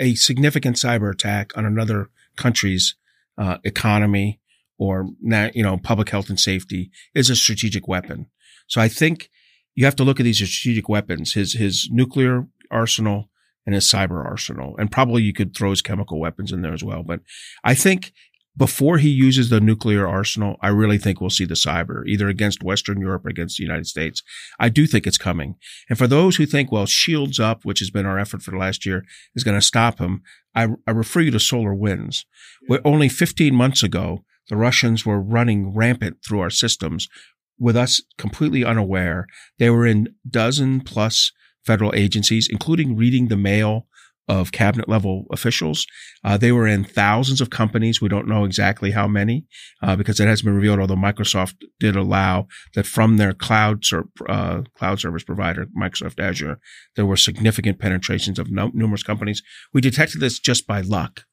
a 0.00 0.16
significant 0.16 0.74
cyber 0.74 1.10
attack 1.12 1.56
on 1.56 1.64
another 1.64 2.10
country's 2.36 2.96
uh, 3.38 3.58
economy 3.64 4.40
or 4.78 5.08
you 5.22 5.62
know 5.62 5.78
public 5.78 6.10
health 6.10 6.28
and 6.28 6.38
safety 6.38 6.90
is 7.14 7.30
a 7.30 7.36
strategic 7.36 7.88
weapon. 7.88 8.26
So 8.66 8.80
I 8.80 8.88
think 8.88 9.30
you 9.74 9.84
have 9.84 9.96
to 9.96 10.04
look 10.04 10.20
at 10.20 10.24
these 10.24 10.38
strategic 10.38 10.88
weapons, 10.88 11.34
his 11.34 11.54
his 11.54 11.88
nuclear 11.90 12.46
arsenal 12.70 13.30
and 13.64 13.74
his 13.74 13.84
cyber 13.84 14.24
arsenal, 14.24 14.76
and 14.78 14.90
probably 14.90 15.22
you 15.22 15.32
could 15.32 15.54
throw 15.54 15.70
his 15.70 15.82
chemical 15.82 16.20
weapons 16.20 16.52
in 16.52 16.62
there 16.62 16.72
as 16.72 16.84
well. 16.84 17.02
But 17.02 17.20
I 17.64 17.74
think 17.74 18.12
before 18.58 18.98
he 18.98 19.08
uses 19.08 19.50
the 19.50 19.60
nuclear 19.60 20.06
arsenal, 20.06 20.56
I 20.60 20.68
really 20.68 20.98
think 20.98 21.20
we'll 21.20 21.30
see 21.30 21.44
the 21.44 21.54
cyber 21.54 22.04
either 22.06 22.26
against 22.28 22.62
Western 22.62 23.00
Europe 23.00 23.24
or 23.24 23.28
against 23.28 23.56
the 23.56 23.62
United 23.62 23.86
States. 23.86 24.22
I 24.58 24.68
do 24.68 24.86
think 24.86 25.06
it's 25.06 25.16
coming. 25.16 25.54
And 25.88 25.96
for 25.96 26.08
those 26.08 26.36
who 26.36 26.44
think, 26.44 26.72
well, 26.72 26.84
shields 26.84 27.38
up, 27.38 27.64
which 27.64 27.78
has 27.78 27.90
been 27.90 28.04
our 28.04 28.18
effort 28.18 28.42
for 28.42 28.50
the 28.50 28.58
last 28.58 28.84
year, 28.84 29.04
is 29.36 29.44
going 29.44 29.56
to 29.56 29.64
stop 29.64 30.00
him, 30.00 30.22
I, 30.56 30.68
I 30.88 30.90
refer 30.90 31.20
you 31.20 31.30
to 31.30 31.38
SolarWinds. 31.38 32.24
Where 32.66 32.84
only 32.84 33.08
15 33.08 33.54
months 33.54 33.84
ago, 33.84 34.24
the 34.48 34.56
Russians 34.56 35.06
were 35.06 35.20
running 35.20 35.72
rampant 35.72 36.18
through 36.26 36.40
our 36.40 36.50
systems 36.50 37.08
with 37.60 37.76
us 37.76 38.02
completely 38.16 38.64
unaware. 38.64 39.26
They 39.58 39.70
were 39.70 39.86
in 39.86 40.14
dozen 40.28 40.80
plus 40.80 41.30
federal 41.64 41.94
agencies, 41.94 42.48
including 42.50 42.96
reading 42.96 43.28
the 43.28 43.36
mail 43.36 43.86
of 44.28 44.52
cabinet 44.52 44.88
level 44.88 45.24
officials. 45.32 45.86
Uh, 46.22 46.36
they 46.36 46.52
were 46.52 46.66
in 46.66 46.84
thousands 46.84 47.40
of 47.40 47.50
companies. 47.50 48.00
We 48.00 48.08
don't 48.08 48.28
know 48.28 48.44
exactly 48.44 48.90
how 48.90 49.08
many 49.08 49.46
uh, 49.82 49.96
because 49.96 50.20
it 50.20 50.28
hasn't 50.28 50.44
been 50.44 50.54
revealed. 50.54 50.80
Although 50.80 50.96
Microsoft 50.96 51.54
did 51.80 51.96
allow 51.96 52.46
that 52.74 52.86
from 52.86 53.16
their 53.16 53.32
cloud 53.32 53.84
ser- 53.84 54.08
uh, 54.28 54.62
cloud 54.76 55.00
service 55.00 55.24
provider, 55.24 55.66
Microsoft 55.76 56.20
Azure, 56.20 56.58
there 56.94 57.06
were 57.06 57.16
significant 57.16 57.78
penetrations 57.78 58.38
of 58.38 58.50
no- 58.50 58.70
numerous 58.74 59.02
companies. 59.02 59.42
We 59.72 59.80
detected 59.80 60.20
this 60.20 60.38
just 60.38 60.66
by 60.66 60.82
luck. 60.82 61.24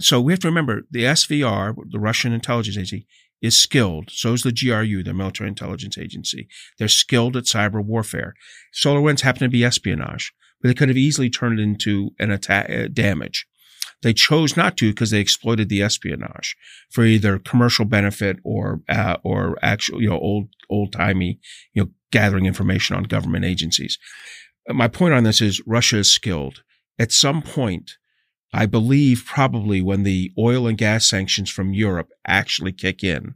So 0.00 0.20
we 0.20 0.32
have 0.32 0.40
to 0.40 0.48
remember 0.48 0.82
the 0.90 1.04
SVR, 1.04 1.74
the 1.90 2.00
Russian 2.00 2.32
intelligence 2.32 2.76
agency, 2.76 3.06
is 3.42 3.58
skilled. 3.58 4.10
So 4.10 4.32
is 4.32 4.42
the 4.42 4.52
GRU, 4.52 5.02
the 5.02 5.12
military 5.12 5.48
intelligence 5.48 5.98
agency. 5.98 6.48
They're 6.78 6.88
skilled 6.88 7.36
at 7.36 7.44
cyber 7.44 7.84
warfare. 7.84 8.34
SolarWinds 8.74 9.20
happen 9.20 9.42
to 9.42 9.48
be 9.48 9.64
espionage 9.64 10.32
they 10.64 10.74
could 10.74 10.88
have 10.88 10.96
easily 10.96 11.30
turned 11.30 11.60
it 11.60 11.62
into 11.62 12.10
an 12.18 12.30
attack 12.30 12.70
uh, 12.70 12.88
damage. 12.92 13.46
They 14.02 14.12
chose 14.12 14.56
not 14.56 14.76
to 14.78 14.90
because 14.90 15.10
they 15.10 15.20
exploited 15.20 15.68
the 15.68 15.82
espionage 15.82 16.56
for 16.90 17.04
either 17.04 17.38
commercial 17.38 17.84
benefit 17.84 18.38
or 18.44 18.80
uh, 18.88 19.18
or 19.22 19.56
actual 19.62 20.02
you 20.02 20.10
know 20.10 20.18
old 20.18 20.48
old 20.68 20.92
timey 20.92 21.38
you 21.72 21.84
know 21.84 21.90
gathering 22.10 22.46
information 22.46 22.96
on 22.96 23.04
government 23.04 23.44
agencies. 23.44 23.98
My 24.68 24.88
point 24.88 25.14
on 25.14 25.24
this 25.24 25.40
is 25.40 25.62
Russia 25.66 25.98
is 25.98 26.12
skilled. 26.12 26.62
At 26.98 27.12
some 27.12 27.42
point, 27.42 27.92
I 28.52 28.66
believe 28.66 29.24
probably 29.26 29.82
when 29.82 30.02
the 30.04 30.32
oil 30.38 30.66
and 30.66 30.78
gas 30.78 31.06
sanctions 31.06 31.50
from 31.50 31.74
Europe 31.74 32.08
actually 32.26 32.72
kick 32.72 33.02
in, 33.02 33.34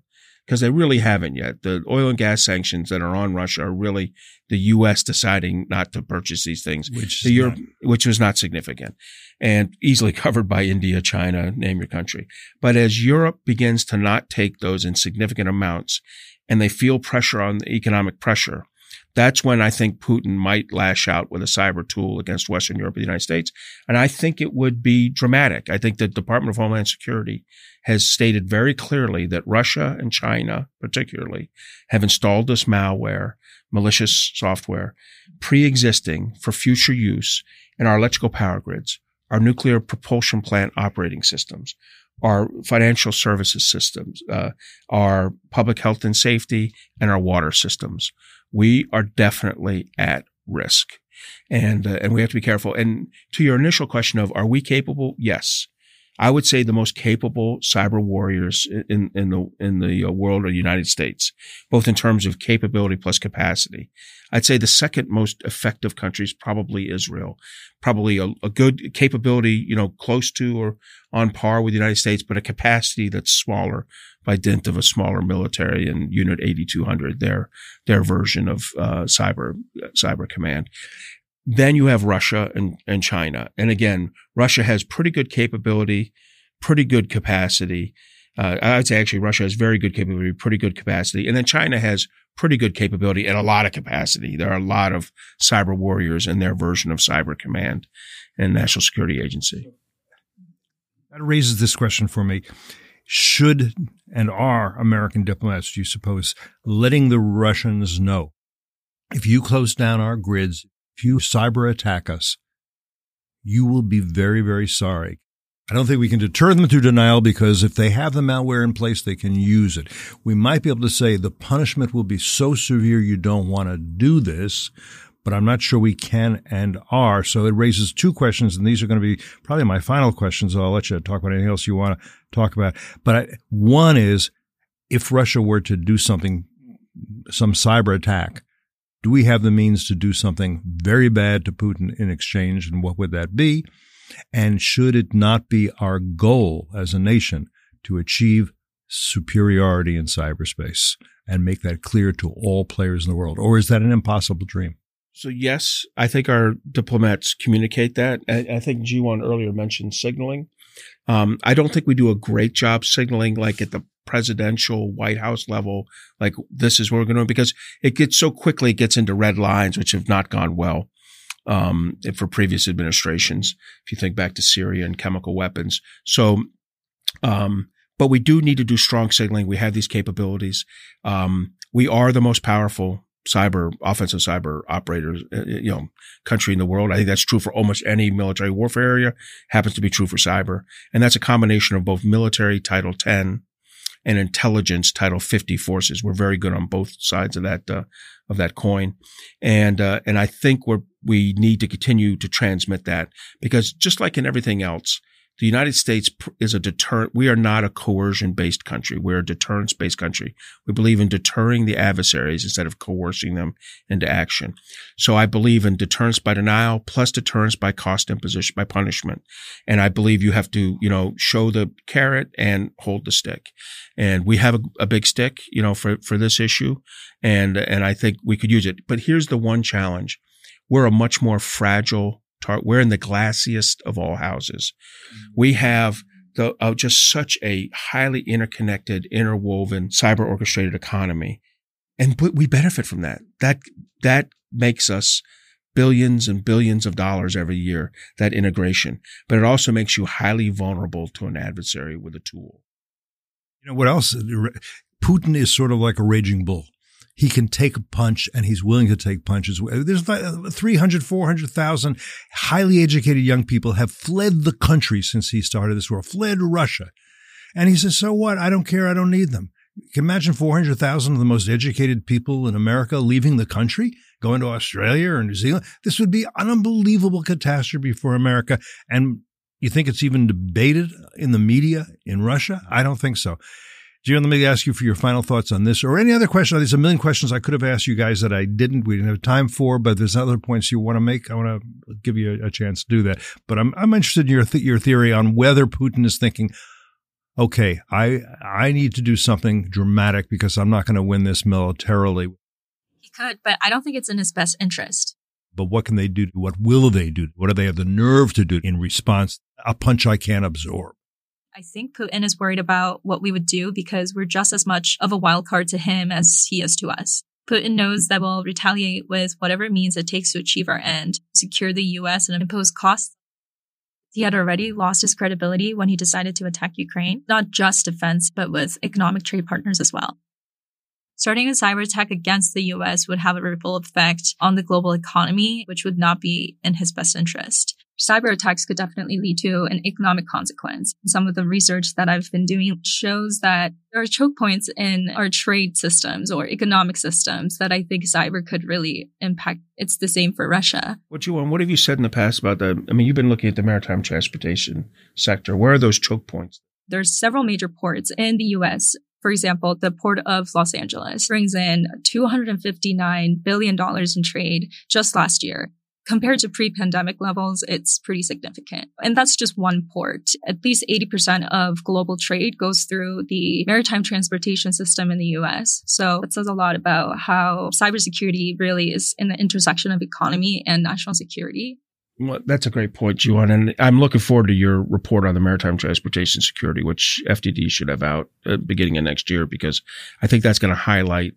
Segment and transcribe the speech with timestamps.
[0.49, 1.62] because they really haven't yet.
[1.62, 4.14] The oil and gas sanctions that are on Russia are really
[4.49, 5.03] the U.S.
[5.03, 8.94] deciding not to purchase these things, which, the Europe, which was not significant
[9.42, 12.26] and easily covered by India, China, name your country.
[12.62, 16.01] But as Europe begins to not take those in significant amounts
[16.49, 18.64] and they feel pressure on the economic pressure,
[19.19, 22.95] That's when I think Putin might lash out with a cyber tool against Western Europe
[22.95, 23.51] and the United States.
[23.89, 25.69] And I think it would be dramatic.
[25.69, 27.45] I think the Department of Homeland Security
[27.83, 31.51] has stated very clearly that Russia and China, particularly,
[31.89, 33.33] have installed this malware,
[33.73, 34.95] malicious software,
[35.41, 37.43] pre-existing for future use
[37.77, 39.01] in our electrical power grids,
[39.33, 41.75] our nuclear propulsion plant operating systems,
[42.23, 44.51] our financial services systems, uh,
[44.91, 48.12] our public health and safety, and our water systems.
[48.53, 50.99] We are definitely at risk,
[51.51, 52.74] and uh, and we have to be careful.
[52.74, 55.14] And to your initial question of are we capable?
[55.18, 55.68] Yes.
[56.19, 60.45] I would say the most capable cyber warriors in, in the in the uh, world
[60.45, 61.33] are the United States,
[61.71, 63.91] both in terms of capability plus capacity.
[64.33, 67.39] I'd say the second most effective country is probably Israel,
[67.81, 70.77] probably a, a good capability, you know, close to or
[71.12, 73.87] on par with the United States, but a capacity that's smaller
[74.25, 77.49] by dint of a smaller military and Unit 8200, their
[77.87, 79.55] their version of uh, cyber
[79.97, 80.69] cyber command.
[81.51, 83.49] Then you have Russia and, and China.
[83.57, 86.12] And again, Russia has pretty good capability,
[86.61, 87.94] pretty good capacity.
[88.36, 91.26] Uh, I would say actually Russia has very good capability, pretty good capacity.
[91.26, 94.36] And then China has pretty good capability and a lot of capacity.
[94.36, 97.86] There are a lot of cyber warriors in their version of Cyber Command
[98.36, 99.72] and National Security Agency.
[101.11, 102.42] That raises this question for me.
[103.07, 103.72] Should
[104.14, 108.34] and are American diplomats, do you suppose, letting the Russians know
[109.14, 110.66] if you close down our grids,
[110.99, 112.36] if you cyber attack us,
[113.44, 115.20] you will be very, very sorry.
[115.70, 118.64] I don't think we can deter them through denial because if they have the malware
[118.64, 119.86] in place, they can use it.
[120.24, 123.68] We might be able to say the punishment will be so severe you don't want
[123.68, 124.70] to do this,
[125.24, 127.22] but I'm not sure we can and are.
[127.22, 130.57] So it raises two questions, and these are going to be probably my final questions.
[130.57, 132.74] I'll let you talk about anything else you want to talk about.
[133.05, 134.30] But I, one is
[134.90, 136.44] if Russia were to do something,
[137.30, 138.42] some cyber attack,
[139.03, 142.68] do we have the means to do something very bad to Putin in exchange?
[142.70, 143.64] And what would that be?
[144.32, 147.46] And should it not be our goal as a nation
[147.84, 148.53] to achieve
[148.88, 150.96] superiority in cyberspace
[151.26, 153.38] and make that clear to all players in the world?
[153.38, 154.76] Or is that an impossible dream?
[155.12, 158.20] So yes, I think our diplomats communicate that.
[158.28, 160.49] I, think Jiwon earlier mentioned signaling.
[161.09, 165.18] Um, I don't think we do a great job signaling like at the presidential White
[165.18, 165.86] House level,
[166.18, 167.52] like this is what we're going to do because
[167.82, 170.88] it gets so quickly, it gets into red lines, which have not gone well.
[171.46, 173.56] Um, for previous administrations,
[173.86, 175.80] if you think back to Syria and chemical weapons.
[176.04, 176.44] So,
[177.22, 179.46] um, but we do need to do strong signaling.
[179.46, 180.66] We have these capabilities.
[181.04, 185.88] Um, we are the most powerful cyber offensive cyber operators, uh, you know,
[186.24, 186.92] country in the world.
[186.92, 189.14] I think that's true for almost any military warfare area.
[189.48, 193.42] Happens to be true for cyber, and that's a combination of both military Title 10
[194.05, 196.03] and intelligence Title 50 forces.
[196.03, 197.84] We're very good on both sides of that uh,
[198.30, 198.94] of that coin,
[199.40, 204.01] and uh, and I think we we need to continue to transmit that because just
[204.01, 205.01] like in everything else,
[205.39, 206.11] the United States
[206.41, 207.14] is a deterrent.
[207.14, 208.99] We are not a coercion based country.
[208.99, 210.34] We're a deterrence based country.
[210.66, 213.55] We believe in deterring the adversaries instead of coercing them
[213.89, 214.55] into action.
[214.97, 219.22] So I believe in deterrence by denial plus deterrence by cost imposition, by punishment.
[219.66, 223.51] And I believe you have to, you know, show the carrot and hold the stick.
[223.97, 226.76] And we have a, a big stick, you know, for, for this issue.
[227.22, 228.86] And, and I think we could use it.
[228.89, 230.20] But here's the one challenge.
[230.68, 234.72] We're a much more fragile tar- we're in the glassiest of all houses.
[235.36, 236.03] We have
[236.36, 241.41] the, uh, just such a highly interconnected, interwoven, cyber orchestrated economy.
[241.99, 243.22] And we benefit from that.
[243.41, 243.61] That,
[244.03, 245.22] that makes us
[245.74, 249.01] billions and billions of dollars every year, that integration.
[249.28, 252.62] But it also makes you highly vulnerable to an adversary with a tool.
[253.62, 254.14] You know what else?
[255.03, 256.66] Putin is sort of like a raging bull
[257.19, 259.61] he can take a punch and he's willing to take punches.
[259.61, 261.99] There's uh, 300, 400,000
[262.33, 266.91] highly educated young people have fled the country since he started this war, fled Russia.
[267.57, 268.39] And he says, so what?
[268.39, 268.87] I don't care.
[268.87, 269.51] I don't need them.
[269.75, 274.41] You can imagine 400,000 of the most educated people in America leaving the country, going
[274.41, 275.64] to Australia or New Zealand.
[275.83, 278.61] This would be an unbelievable catastrophe for America.
[278.89, 279.23] And
[279.59, 282.62] you think it's even debated in the media in Russia?
[282.71, 283.39] I don't think so.
[284.09, 286.56] Jiwon, let me ask you for your final thoughts on this or any other question.
[286.56, 288.86] There's a million questions I could have asked you guys that I didn't.
[288.86, 291.30] We didn't have time for, but there's other points you want to make.
[291.30, 293.18] I want to give you a, a chance to do that.
[293.46, 296.50] But I'm, I'm interested in your, th- your theory on whether Putin is thinking,
[297.38, 301.44] okay, I, I need to do something dramatic because I'm not going to win this
[301.44, 302.28] militarily.
[303.00, 305.16] He could, but I don't think it's in his best interest.
[305.54, 306.28] But what can they do?
[306.32, 307.28] What will they do?
[307.36, 309.38] What do they have the nerve to do in response?
[309.66, 310.94] A punch I can't absorb.
[311.59, 314.96] I think Putin is worried about what we would do because we're just as much
[315.00, 317.24] of a wild card to him as he is to us.
[317.50, 321.72] Putin knows that we'll retaliate with whatever means it takes to achieve our end, secure
[321.72, 323.16] the US and impose costs.
[324.12, 328.30] He had already lost his credibility when he decided to attack Ukraine, not just defense,
[328.30, 330.16] but with economic trade partners as well.
[331.16, 334.92] Starting a cyber attack against the US would have a ripple effect on the global
[334.92, 337.74] economy, which would not be in his best interest.
[338.01, 340.94] Cyber attacks could definitely lead to an economic consequence.
[341.07, 345.09] Some of the research that I've been doing shows that there are choke points in
[345.14, 349.61] our trade systems or economic systems that I think cyber could really impact.
[349.76, 350.99] It's the same for Russia.
[351.09, 351.51] What you want?
[351.51, 352.82] What have you said in the past about the?
[352.88, 355.57] I mean, you've been looking at the maritime transportation sector.
[355.57, 356.61] Where are those choke points?
[356.86, 358.96] There's several major ports in the U.S.
[359.20, 365.42] For example, the Port of Los Angeles brings in $259 billion in trade just last
[365.42, 365.72] year.
[366.09, 368.90] Compared to pre-pandemic levels, it's pretty significant.
[369.02, 370.30] And that's just one port.
[370.46, 375.82] At least 80% of global trade goes through the maritime transportation system in the US.
[375.84, 380.62] So it says a lot about how cybersecurity really is in the intersection of economy
[380.66, 381.78] and national security.
[382.18, 383.52] Well, that's a great point, Jiwon.
[383.52, 387.90] And I'm looking forward to your report on the maritime transportation security, which FDD should
[387.90, 389.82] have out at beginning of next year, because
[390.22, 391.34] I think that's going to highlight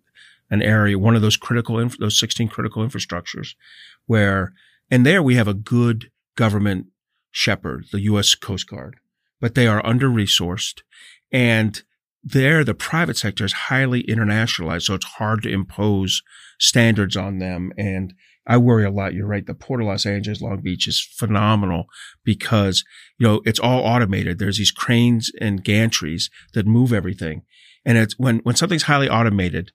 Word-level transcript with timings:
an 0.50 0.60
area, 0.60 0.98
one 0.98 1.16
of 1.16 1.22
those 1.22 1.36
critical, 1.36 1.78
inf- 1.78 1.98
those 1.98 2.18
16 2.18 2.48
critical 2.48 2.86
infrastructures 2.86 3.54
where, 4.12 4.52
and 4.90 5.06
there 5.06 5.22
we 5.22 5.36
have 5.36 5.48
a 5.48 5.54
good 5.54 6.10
government 6.36 6.88
shepherd, 7.30 7.86
the 7.92 8.00
U.S. 8.02 8.34
Coast 8.34 8.68
Guard, 8.68 8.96
but 9.40 9.54
they 9.54 9.66
are 9.66 9.84
under 9.86 10.10
resourced 10.10 10.82
and 11.32 11.82
there 12.22 12.62
the 12.62 12.74
private 12.74 13.16
sector 13.16 13.46
is 13.46 13.54
highly 13.54 14.02
internationalized. 14.02 14.82
So 14.82 14.92
it's 14.92 15.16
hard 15.16 15.42
to 15.44 15.48
impose 15.48 16.22
standards 16.60 17.16
on 17.16 17.38
them 17.38 17.72
and 17.78 18.12
I 18.46 18.58
worry 18.58 18.84
a 18.84 18.90
lot. 18.90 19.14
You're 19.14 19.26
right. 19.26 19.46
The 19.46 19.54
Port 19.54 19.80
of 19.80 19.86
Los 19.86 20.04
Angeles, 20.04 20.42
Long 20.42 20.60
Beach 20.60 20.86
is 20.86 21.00
phenomenal 21.00 21.86
because, 22.22 22.84
you 23.18 23.26
know, 23.26 23.40
it's 23.46 23.60
all 23.60 23.80
automated. 23.80 24.38
There's 24.38 24.58
these 24.58 24.72
cranes 24.72 25.32
and 25.40 25.64
gantries 25.64 26.24
that 26.52 26.66
move 26.66 26.92
everything. 26.92 27.44
And 27.86 27.96
it's 27.96 28.18
when, 28.18 28.40
when 28.40 28.56
something's 28.56 28.82
highly 28.82 29.08
automated, 29.08 29.70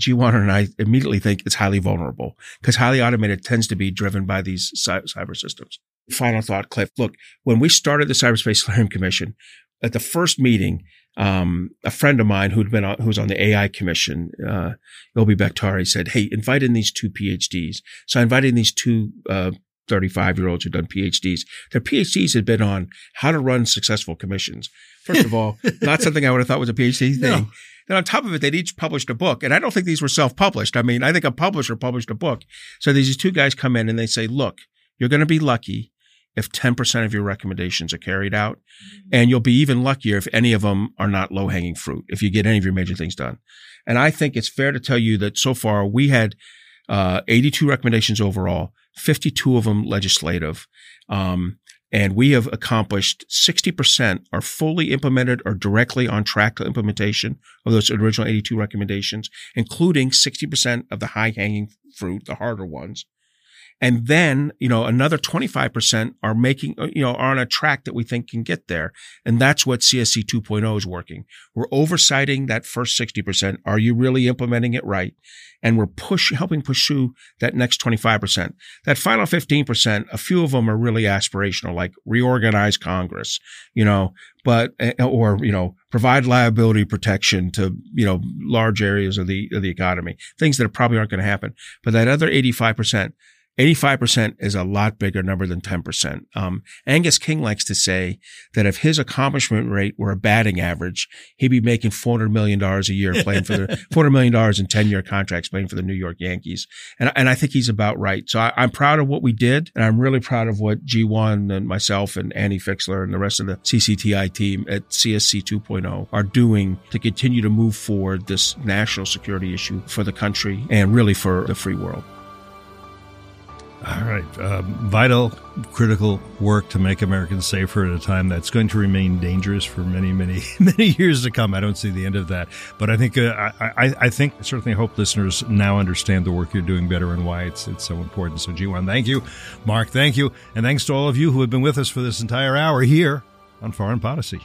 G. 0.00 0.12
Warner 0.12 0.40
and 0.40 0.50
I 0.50 0.68
immediately 0.78 1.18
think 1.18 1.42
it's 1.46 1.56
highly 1.56 1.78
vulnerable 1.78 2.36
because 2.60 2.76
highly 2.76 3.02
automated 3.02 3.44
tends 3.44 3.66
to 3.68 3.76
be 3.76 3.90
driven 3.90 4.26
by 4.26 4.42
these 4.42 4.72
cyber 4.76 5.36
systems. 5.36 5.78
Final 6.10 6.42
thought, 6.42 6.70
Cliff. 6.70 6.90
Look, 6.98 7.14
when 7.44 7.60
we 7.60 7.68
started 7.68 8.08
the 8.08 8.14
Cyberspace 8.14 8.64
Solarium 8.64 8.88
Commission, 8.88 9.36
at 9.82 9.92
the 9.92 10.00
first 10.00 10.38
meeting, 10.38 10.82
um, 11.16 11.70
a 11.84 11.90
friend 11.90 12.20
of 12.20 12.26
mine 12.26 12.50
who'd 12.50 12.70
been 12.70 12.84
on, 12.84 12.96
who 12.98 13.06
was 13.06 13.18
on 13.18 13.28
the 13.28 13.42
AI 13.42 13.68
commission, 13.68 14.30
uh, 14.46 14.72
Yll 15.16 15.26
Bajraktari 15.26 15.86
said, 15.86 16.08
Hey, 16.08 16.28
invite 16.32 16.62
in 16.62 16.72
these 16.72 16.92
two 16.92 17.10
PhDs. 17.10 17.78
So 18.06 18.20
I 18.20 18.22
invited 18.22 18.48
in 18.48 18.54
these 18.54 18.72
two, 18.72 19.10
uh, 19.28 19.52
35 19.88 20.38
year 20.38 20.48
olds 20.48 20.64
who'd 20.64 20.72
done 20.72 20.86
PhDs. 20.86 21.40
Their 21.72 21.80
PhDs 21.80 22.32
had 22.34 22.44
been 22.44 22.62
on 22.62 22.88
how 23.14 23.32
to 23.32 23.40
run 23.40 23.66
successful 23.66 24.14
commissions. 24.14 24.70
First 25.02 25.24
of 25.24 25.34
all, 25.34 25.58
not 25.82 26.00
something 26.00 26.24
I 26.24 26.30
would 26.30 26.38
have 26.38 26.46
thought 26.46 26.60
was 26.60 26.68
a 26.68 26.74
PhD 26.74 27.18
thing. 27.18 27.20
No. 27.20 27.46
Then 27.90 27.96
on 27.96 28.04
top 28.04 28.24
of 28.24 28.32
it, 28.32 28.40
they'd 28.40 28.54
each 28.54 28.76
published 28.76 29.10
a 29.10 29.14
book. 29.14 29.42
And 29.42 29.52
I 29.52 29.58
don't 29.58 29.74
think 29.74 29.84
these 29.84 30.00
were 30.00 30.06
self-published. 30.06 30.76
I 30.76 30.82
mean, 30.82 31.02
I 31.02 31.12
think 31.12 31.24
a 31.24 31.32
publisher 31.32 31.74
published 31.74 32.08
a 32.08 32.14
book. 32.14 32.42
So 32.78 32.92
these 32.92 33.16
two 33.16 33.32
guys 33.32 33.52
come 33.52 33.74
in 33.74 33.88
and 33.88 33.98
they 33.98 34.06
say, 34.06 34.28
look, 34.28 34.58
you're 34.96 35.08
going 35.08 35.18
to 35.18 35.26
be 35.26 35.40
lucky 35.40 35.90
if 36.36 36.52
10% 36.52 37.04
of 37.04 37.12
your 37.12 37.24
recommendations 37.24 37.92
are 37.92 37.98
carried 37.98 38.32
out. 38.32 38.58
Mm-hmm. 38.58 39.08
And 39.10 39.28
you'll 39.28 39.40
be 39.40 39.54
even 39.54 39.82
luckier 39.82 40.18
if 40.18 40.28
any 40.32 40.52
of 40.52 40.62
them 40.62 40.90
are 40.98 41.08
not 41.08 41.32
low 41.32 41.48
hanging 41.48 41.74
fruit, 41.74 42.04
if 42.06 42.22
you 42.22 42.30
get 42.30 42.46
any 42.46 42.58
of 42.58 42.64
your 42.64 42.72
major 42.72 42.94
things 42.94 43.16
done. 43.16 43.38
And 43.88 43.98
I 43.98 44.12
think 44.12 44.36
it's 44.36 44.48
fair 44.48 44.70
to 44.70 44.78
tell 44.78 44.98
you 44.98 45.18
that 45.18 45.36
so 45.36 45.52
far 45.52 45.84
we 45.84 46.10
had 46.10 46.36
uh, 46.88 47.22
82 47.26 47.68
recommendations 47.68 48.20
overall, 48.20 48.72
52 48.94 49.56
of 49.56 49.64
them 49.64 49.82
legislative. 49.84 50.68
Um, 51.08 51.58
and 51.92 52.14
we 52.14 52.30
have 52.30 52.48
accomplished 52.52 53.24
60% 53.28 54.24
are 54.32 54.40
fully 54.40 54.92
implemented 54.92 55.42
or 55.44 55.54
directly 55.54 56.06
on 56.06 56.24
track 56.24 56.56
to 56.56 56.64
implementation 56.64 57.38
of 57.66 57.72
those 57.72 57.90
original 57.90 58.28
82 58.28 58.56
recommendations, 58.56 59.28
including 59.54 60.10
60% 60.10 60.84
of 60.90 61.00
the 61.00 61.08
high 61.08 61.32
hanging 61.36 61.70
fruit, 61.96 62.26
the 62.26 62.36
harder 62.36 62.66
ones. 62.66 63.06
And 63.80 64.06
then, 64.06 64.52
you 64.58 64.68
know, 64.68 64.84
another 64.84 65.16
25% 65.16 66.14
are 66.22 66.34
making, 66.34 66.74
uh, 66.78 66.88
you 66.94 67.00
know, 67.00 67.14
are 67.14 67.30
on 67.30 67.38
a 67.38 67.46
track 67.46 67.84
that 67.84 67.94
we 67.94 68.04
think 68.04 68.28
can 68.28 68.42
get 68.42 68.68
there. 68.68 68.92
And 69.24 69.40
that's 69.40 69.64
what 69.64 69.80
CSC 69.80 70.24
2.0 70.24 70.76
is 70.76 70.86
working. 70.86 71.24
We're 71.54 71.68
oversighting 71.68 72.46
that 72.48 72.66
first 72.66 73.00
60%. 73.00 73.56
Are 73.64 73.78
you 73.78 73.94
really 73.94 74.28
implementing 74.28 74.74
it 74.74 74.84
right? 74.84 75.14
And 75.62 75.78
we're 75.78 75.86
push, 75.86 76.32
helping 76.32 76.60
pursue 76.62 77.14
that 77.40 77.54
next 77.54 77.80
25%. 77.80 78.52
That 78.84 78.98
final 78.98 79.24
15%, 79.24 80.06
a 80.12 80.18
few 80.18 80.44
of 80.44 80.50
them 80.50 80.68
are 80.68 80.76
really 80.76 81.02
aspirational, 81.02 81.74
like 81.74 81.92
reorganize 82.04 82.76
Congress, 82.76 83.40
you 83.74 83.84
know, 83.84 84.12
but, 84.44 84.72
eh, 84.78 84.92
or, 85.02 85.38
you 85.40 85.52
know, 85.52 85.74
provide 85.90 86.24
liability 86.26 86.84
protection 86.84 87.50
to, 87.52 87.76
you 87.94 88.06
know, 88.06 88.20
large 88.40 88.82
areas 88.82 89.18
of 89.18 89.26
the, 89.26 89.48
of 89.52 89.62
the 89.62 89.70
economy, 89.70 90.16
things 90.38 90.56
that 90.58 90.68
probably 90.70 90.98
aren't 90.98 91.10
going 91.10 91.20
to 91.20 91.26
happen. 91.26 91.54
But 91.82 91.92
that 91.92 92.08
other 92.08 92.30
85%, 92.30 93.12
85% 93.60 94.36
is 94.38 94.54
a 94.54 94.64
lot 94.64 94.98
bigger 94.98 95.22
number 95.22 95.46
than 95.46 95.60
10%. 95.60 96.22
Um, 96.34 96.62
Angus 96.86 97.18
King 97.18 97.42
likes 97.42 97.62
to 97.66 97.74
say 97.74 98.18
that 98.54 98.64
if 98.64 98.78
his 98.78 98.98
accomplishment 98.98 99.70
rate 99.70 99.94
were 99.98 100.10
a 100.10 100.16
batting 100.16 100.58
average, 100.58 101.08
he'd 101.36 101.48
be 101.48 101.60
making 101.60 101.90
$400 101.90 102.30
million 102.30 102.62
a 102.62 102.80
year 102.92 103.12
playing 103.22 103.44
for 103.44 103.58
the 103.58 103.66
$400 103.92 104.12
million 104.12 104.34
in 104.58 104.66
10 104.66 104.88
year 104.88 105.02
contracts 105.02 105.50
playing 105.50 105.68
for 105.68 105.74
the 105.74 105.82
New 105.82 105.92
York 105.92 106.16
Yankees. 106.18 106.66
And, 106.98 107.12
and 107.14 107.28
I 107.28 107.34
think 107.34 107.52
he's 107.52 107.68
about 107.68 107.98
right. 107.98 108.28
So 108.28 108.40
I, 108.40 108.52
am 108.56 108.70
proud 108.70 108.98
of 108.98 109.08
what 109.08 109.22
we 109.22 109.32
did. 109.32 109.70
And 109.74 109.84
I'm 109.84 110.00
really 110.00 110.20
proud 110.20 110.48
of 110.48 110.58
what 110.58 110.86
Jiwon 110.86 111.54
and 111.54 111.68
myself 111.68 112.16
and 112.16 112.32
Annie 112.32 112.58
Fixler 112.58 113.04
and 113.04 113.12
the 113.12 113.18
rest 113.18 113.40
of 113.40 113.46
the 113.46 113.56
CCTI 113.56 114.32
team 114.32 114.64
at 114.70 114.88
CSC 114.88 115.42
2.0 115.42 116.08
are 116.12 116.22
doing 116.22 116.80
to 116.90 116.98
continue 116.98 117.42
to 117.42 117.50
move 117.50 117.76
forward 117.76 118.26
this 118.26 118.56
national 118.58 119.04
security 119.04 119.52
issue 119.52 119.82
for 119.86 120.02
the 120.02 120.12
country 120.12 120.64
and 120.70 120.94
really 120.94 121.14
for 121.14 121.44
the 121.44 121.54
free 121.54 121.74
world. 121.74 122.04
All 123.86 124.02
right. 124.02 124.38
Um, 124.38 124.74
vital, 124.90 125.30
critical 125.72 126.20
work 126.38 126.68
to 126.70 126.78
make 126.78 127.00
Americans 127.00 127.46
safer 127.46 127.86
at 127.86 127.92
a 127.92 127.98
time 127.98 128.28
that's 128.28 128.50
going 128.50 128.68
to 128.68 128.78
remain 128.78 129.18
dangerous 129.20 129.64
for 129.64 129.80
many, 129.80 130.12
many, 130.12 130.42
many 130.60 130.94
years 130.98 131.22
to 131.22 131.30
come. 131.30 131.54
I 131.54 131.60
don't 131.60 131.78
see 131.78 131.88
the 131.88 132.04
end 132.04 132.14
of 132.14 132.28
that. 132.28 132.48
But 132.76 132.90
I 132.90 132.98
think, 132.98 133.16
uh, 133.16 133.52
I, 133.58 133.94
I, 133.98 134.10
think, 134.10 134.34
certainly 134.42 134.72
hope 134.72 134.98
listeners 134.98 135.42
now 135.48 135.78
understand 135.78 136.26
the 136.26 136.32
work 136.32 136.52
you're 136.52 136.62
doing 136.62 136.88
better 136.88 137.14
and 137.14 137.24
why 137.24 137.44
it's, 137.44 137.68
it's 137.68 137.84
so 137.84 137.96
important. 137.96 138.42
So, 138.42 138.52
Jiwon, 138.52 138.84
thank 138.84 139.06
you. 139.06 139.22
Mark, 139.64 139.88
thank 139.88 140.14
you. 140.14 140.30
And 140.54 140.64
thanks 140.64 140.84
to 140.86 140.92
all 140.92 141.08
of 141.08 141.16
you 141.16 141.32
who 141.32 141.40
have 141.40 141.48
been 141.48 141.62
with 141.62 141.78
us 141.78 141.88
for 141.88 142.02
this 142.02 142.20
entire 142.20 142.56
hour 142.56 142.82
here 142.82 143.22
on 143.62 143.72
Foreign 143.72 144.00
Policy. 144.00 144.40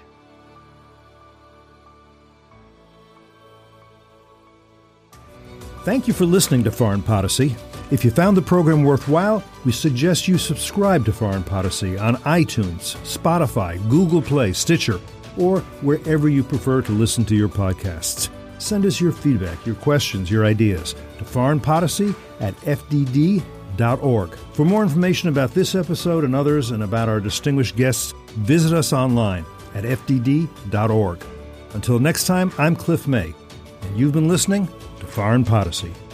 Thank 5.85 6.07
you 6.07 6.15
for 6.15 6.25
listening 6.25 6.63
to 6.63 6.71
Foreign 6.71 7.03
Policy. 7.03 7.55
If 7.91 8.03
you 8.03 8.09
found 8.09 8.35
the 8.35 8.41
program 8.41 8.83
worthwhile, 8.83 9.43
we 9.65 9.71
suggest 9.71 10.27
you 10.27 10.39
subscribe 10.39 11.05
to 11.05 11.13
Foreign 11.13 11.43
Policy 11.43 11.95
on 11.95 12.15
iTunes, 12.23 12.97
Spotify, 13.03 13.77
Google 13.87 14.23
Play, 14.23 14.51
Stitcher, 14.51 14.99
or 15.37 15.59
wherever 15.83 16.27
you 16.27 16.43
prefer 16.43 16.81
to 16.81 16.91
listen 16.91 17.23
to 17.25 17.35
your 17.35 17.49
podcasts. 17.49 18.29
Send 18.57 18.83
us 18.87 18.99
your 18.99 19.11
feedback, 19.11 19.63
your 19.63 19.75
questions, 19.75 20.31
your 20.31 20.43
ideas 20.43 20.95
to 21.19 21.23
foreignpolicy 21.23 22.15
at 22.39 22.55
fdd.org. 22.61 24.35
For 24.53 24.65
more 24.65 24.81
information 24.81 25.29
about 25.29 25.51
this 25.51 25.75
episode 25.75 26.23
and 26.23 26.35
others 26.35 26.71
and 26.71 26.81
about 26.81 27.09
our 27.09 27.19
distinguished 27.19 27.75
guests, 27.75 28.11
visit 28.37 28.73
us 28.73 28.91
online 28.91 29.45
at 29.75 29.83
fdd.org. 29.83 31.23
Until 31.75 31.99
next 31.99 32.25
time, 32.25 32.51
I'm 32.57 32.75
Cliff 32.75 33.07
May, 33.07 33.35
and 33.83 33.99
you've 33.99 34.13
been 34.13 34.27
listening 34.27 34.67
Foreign 35.15 35.45
Policy. 35.45 36.04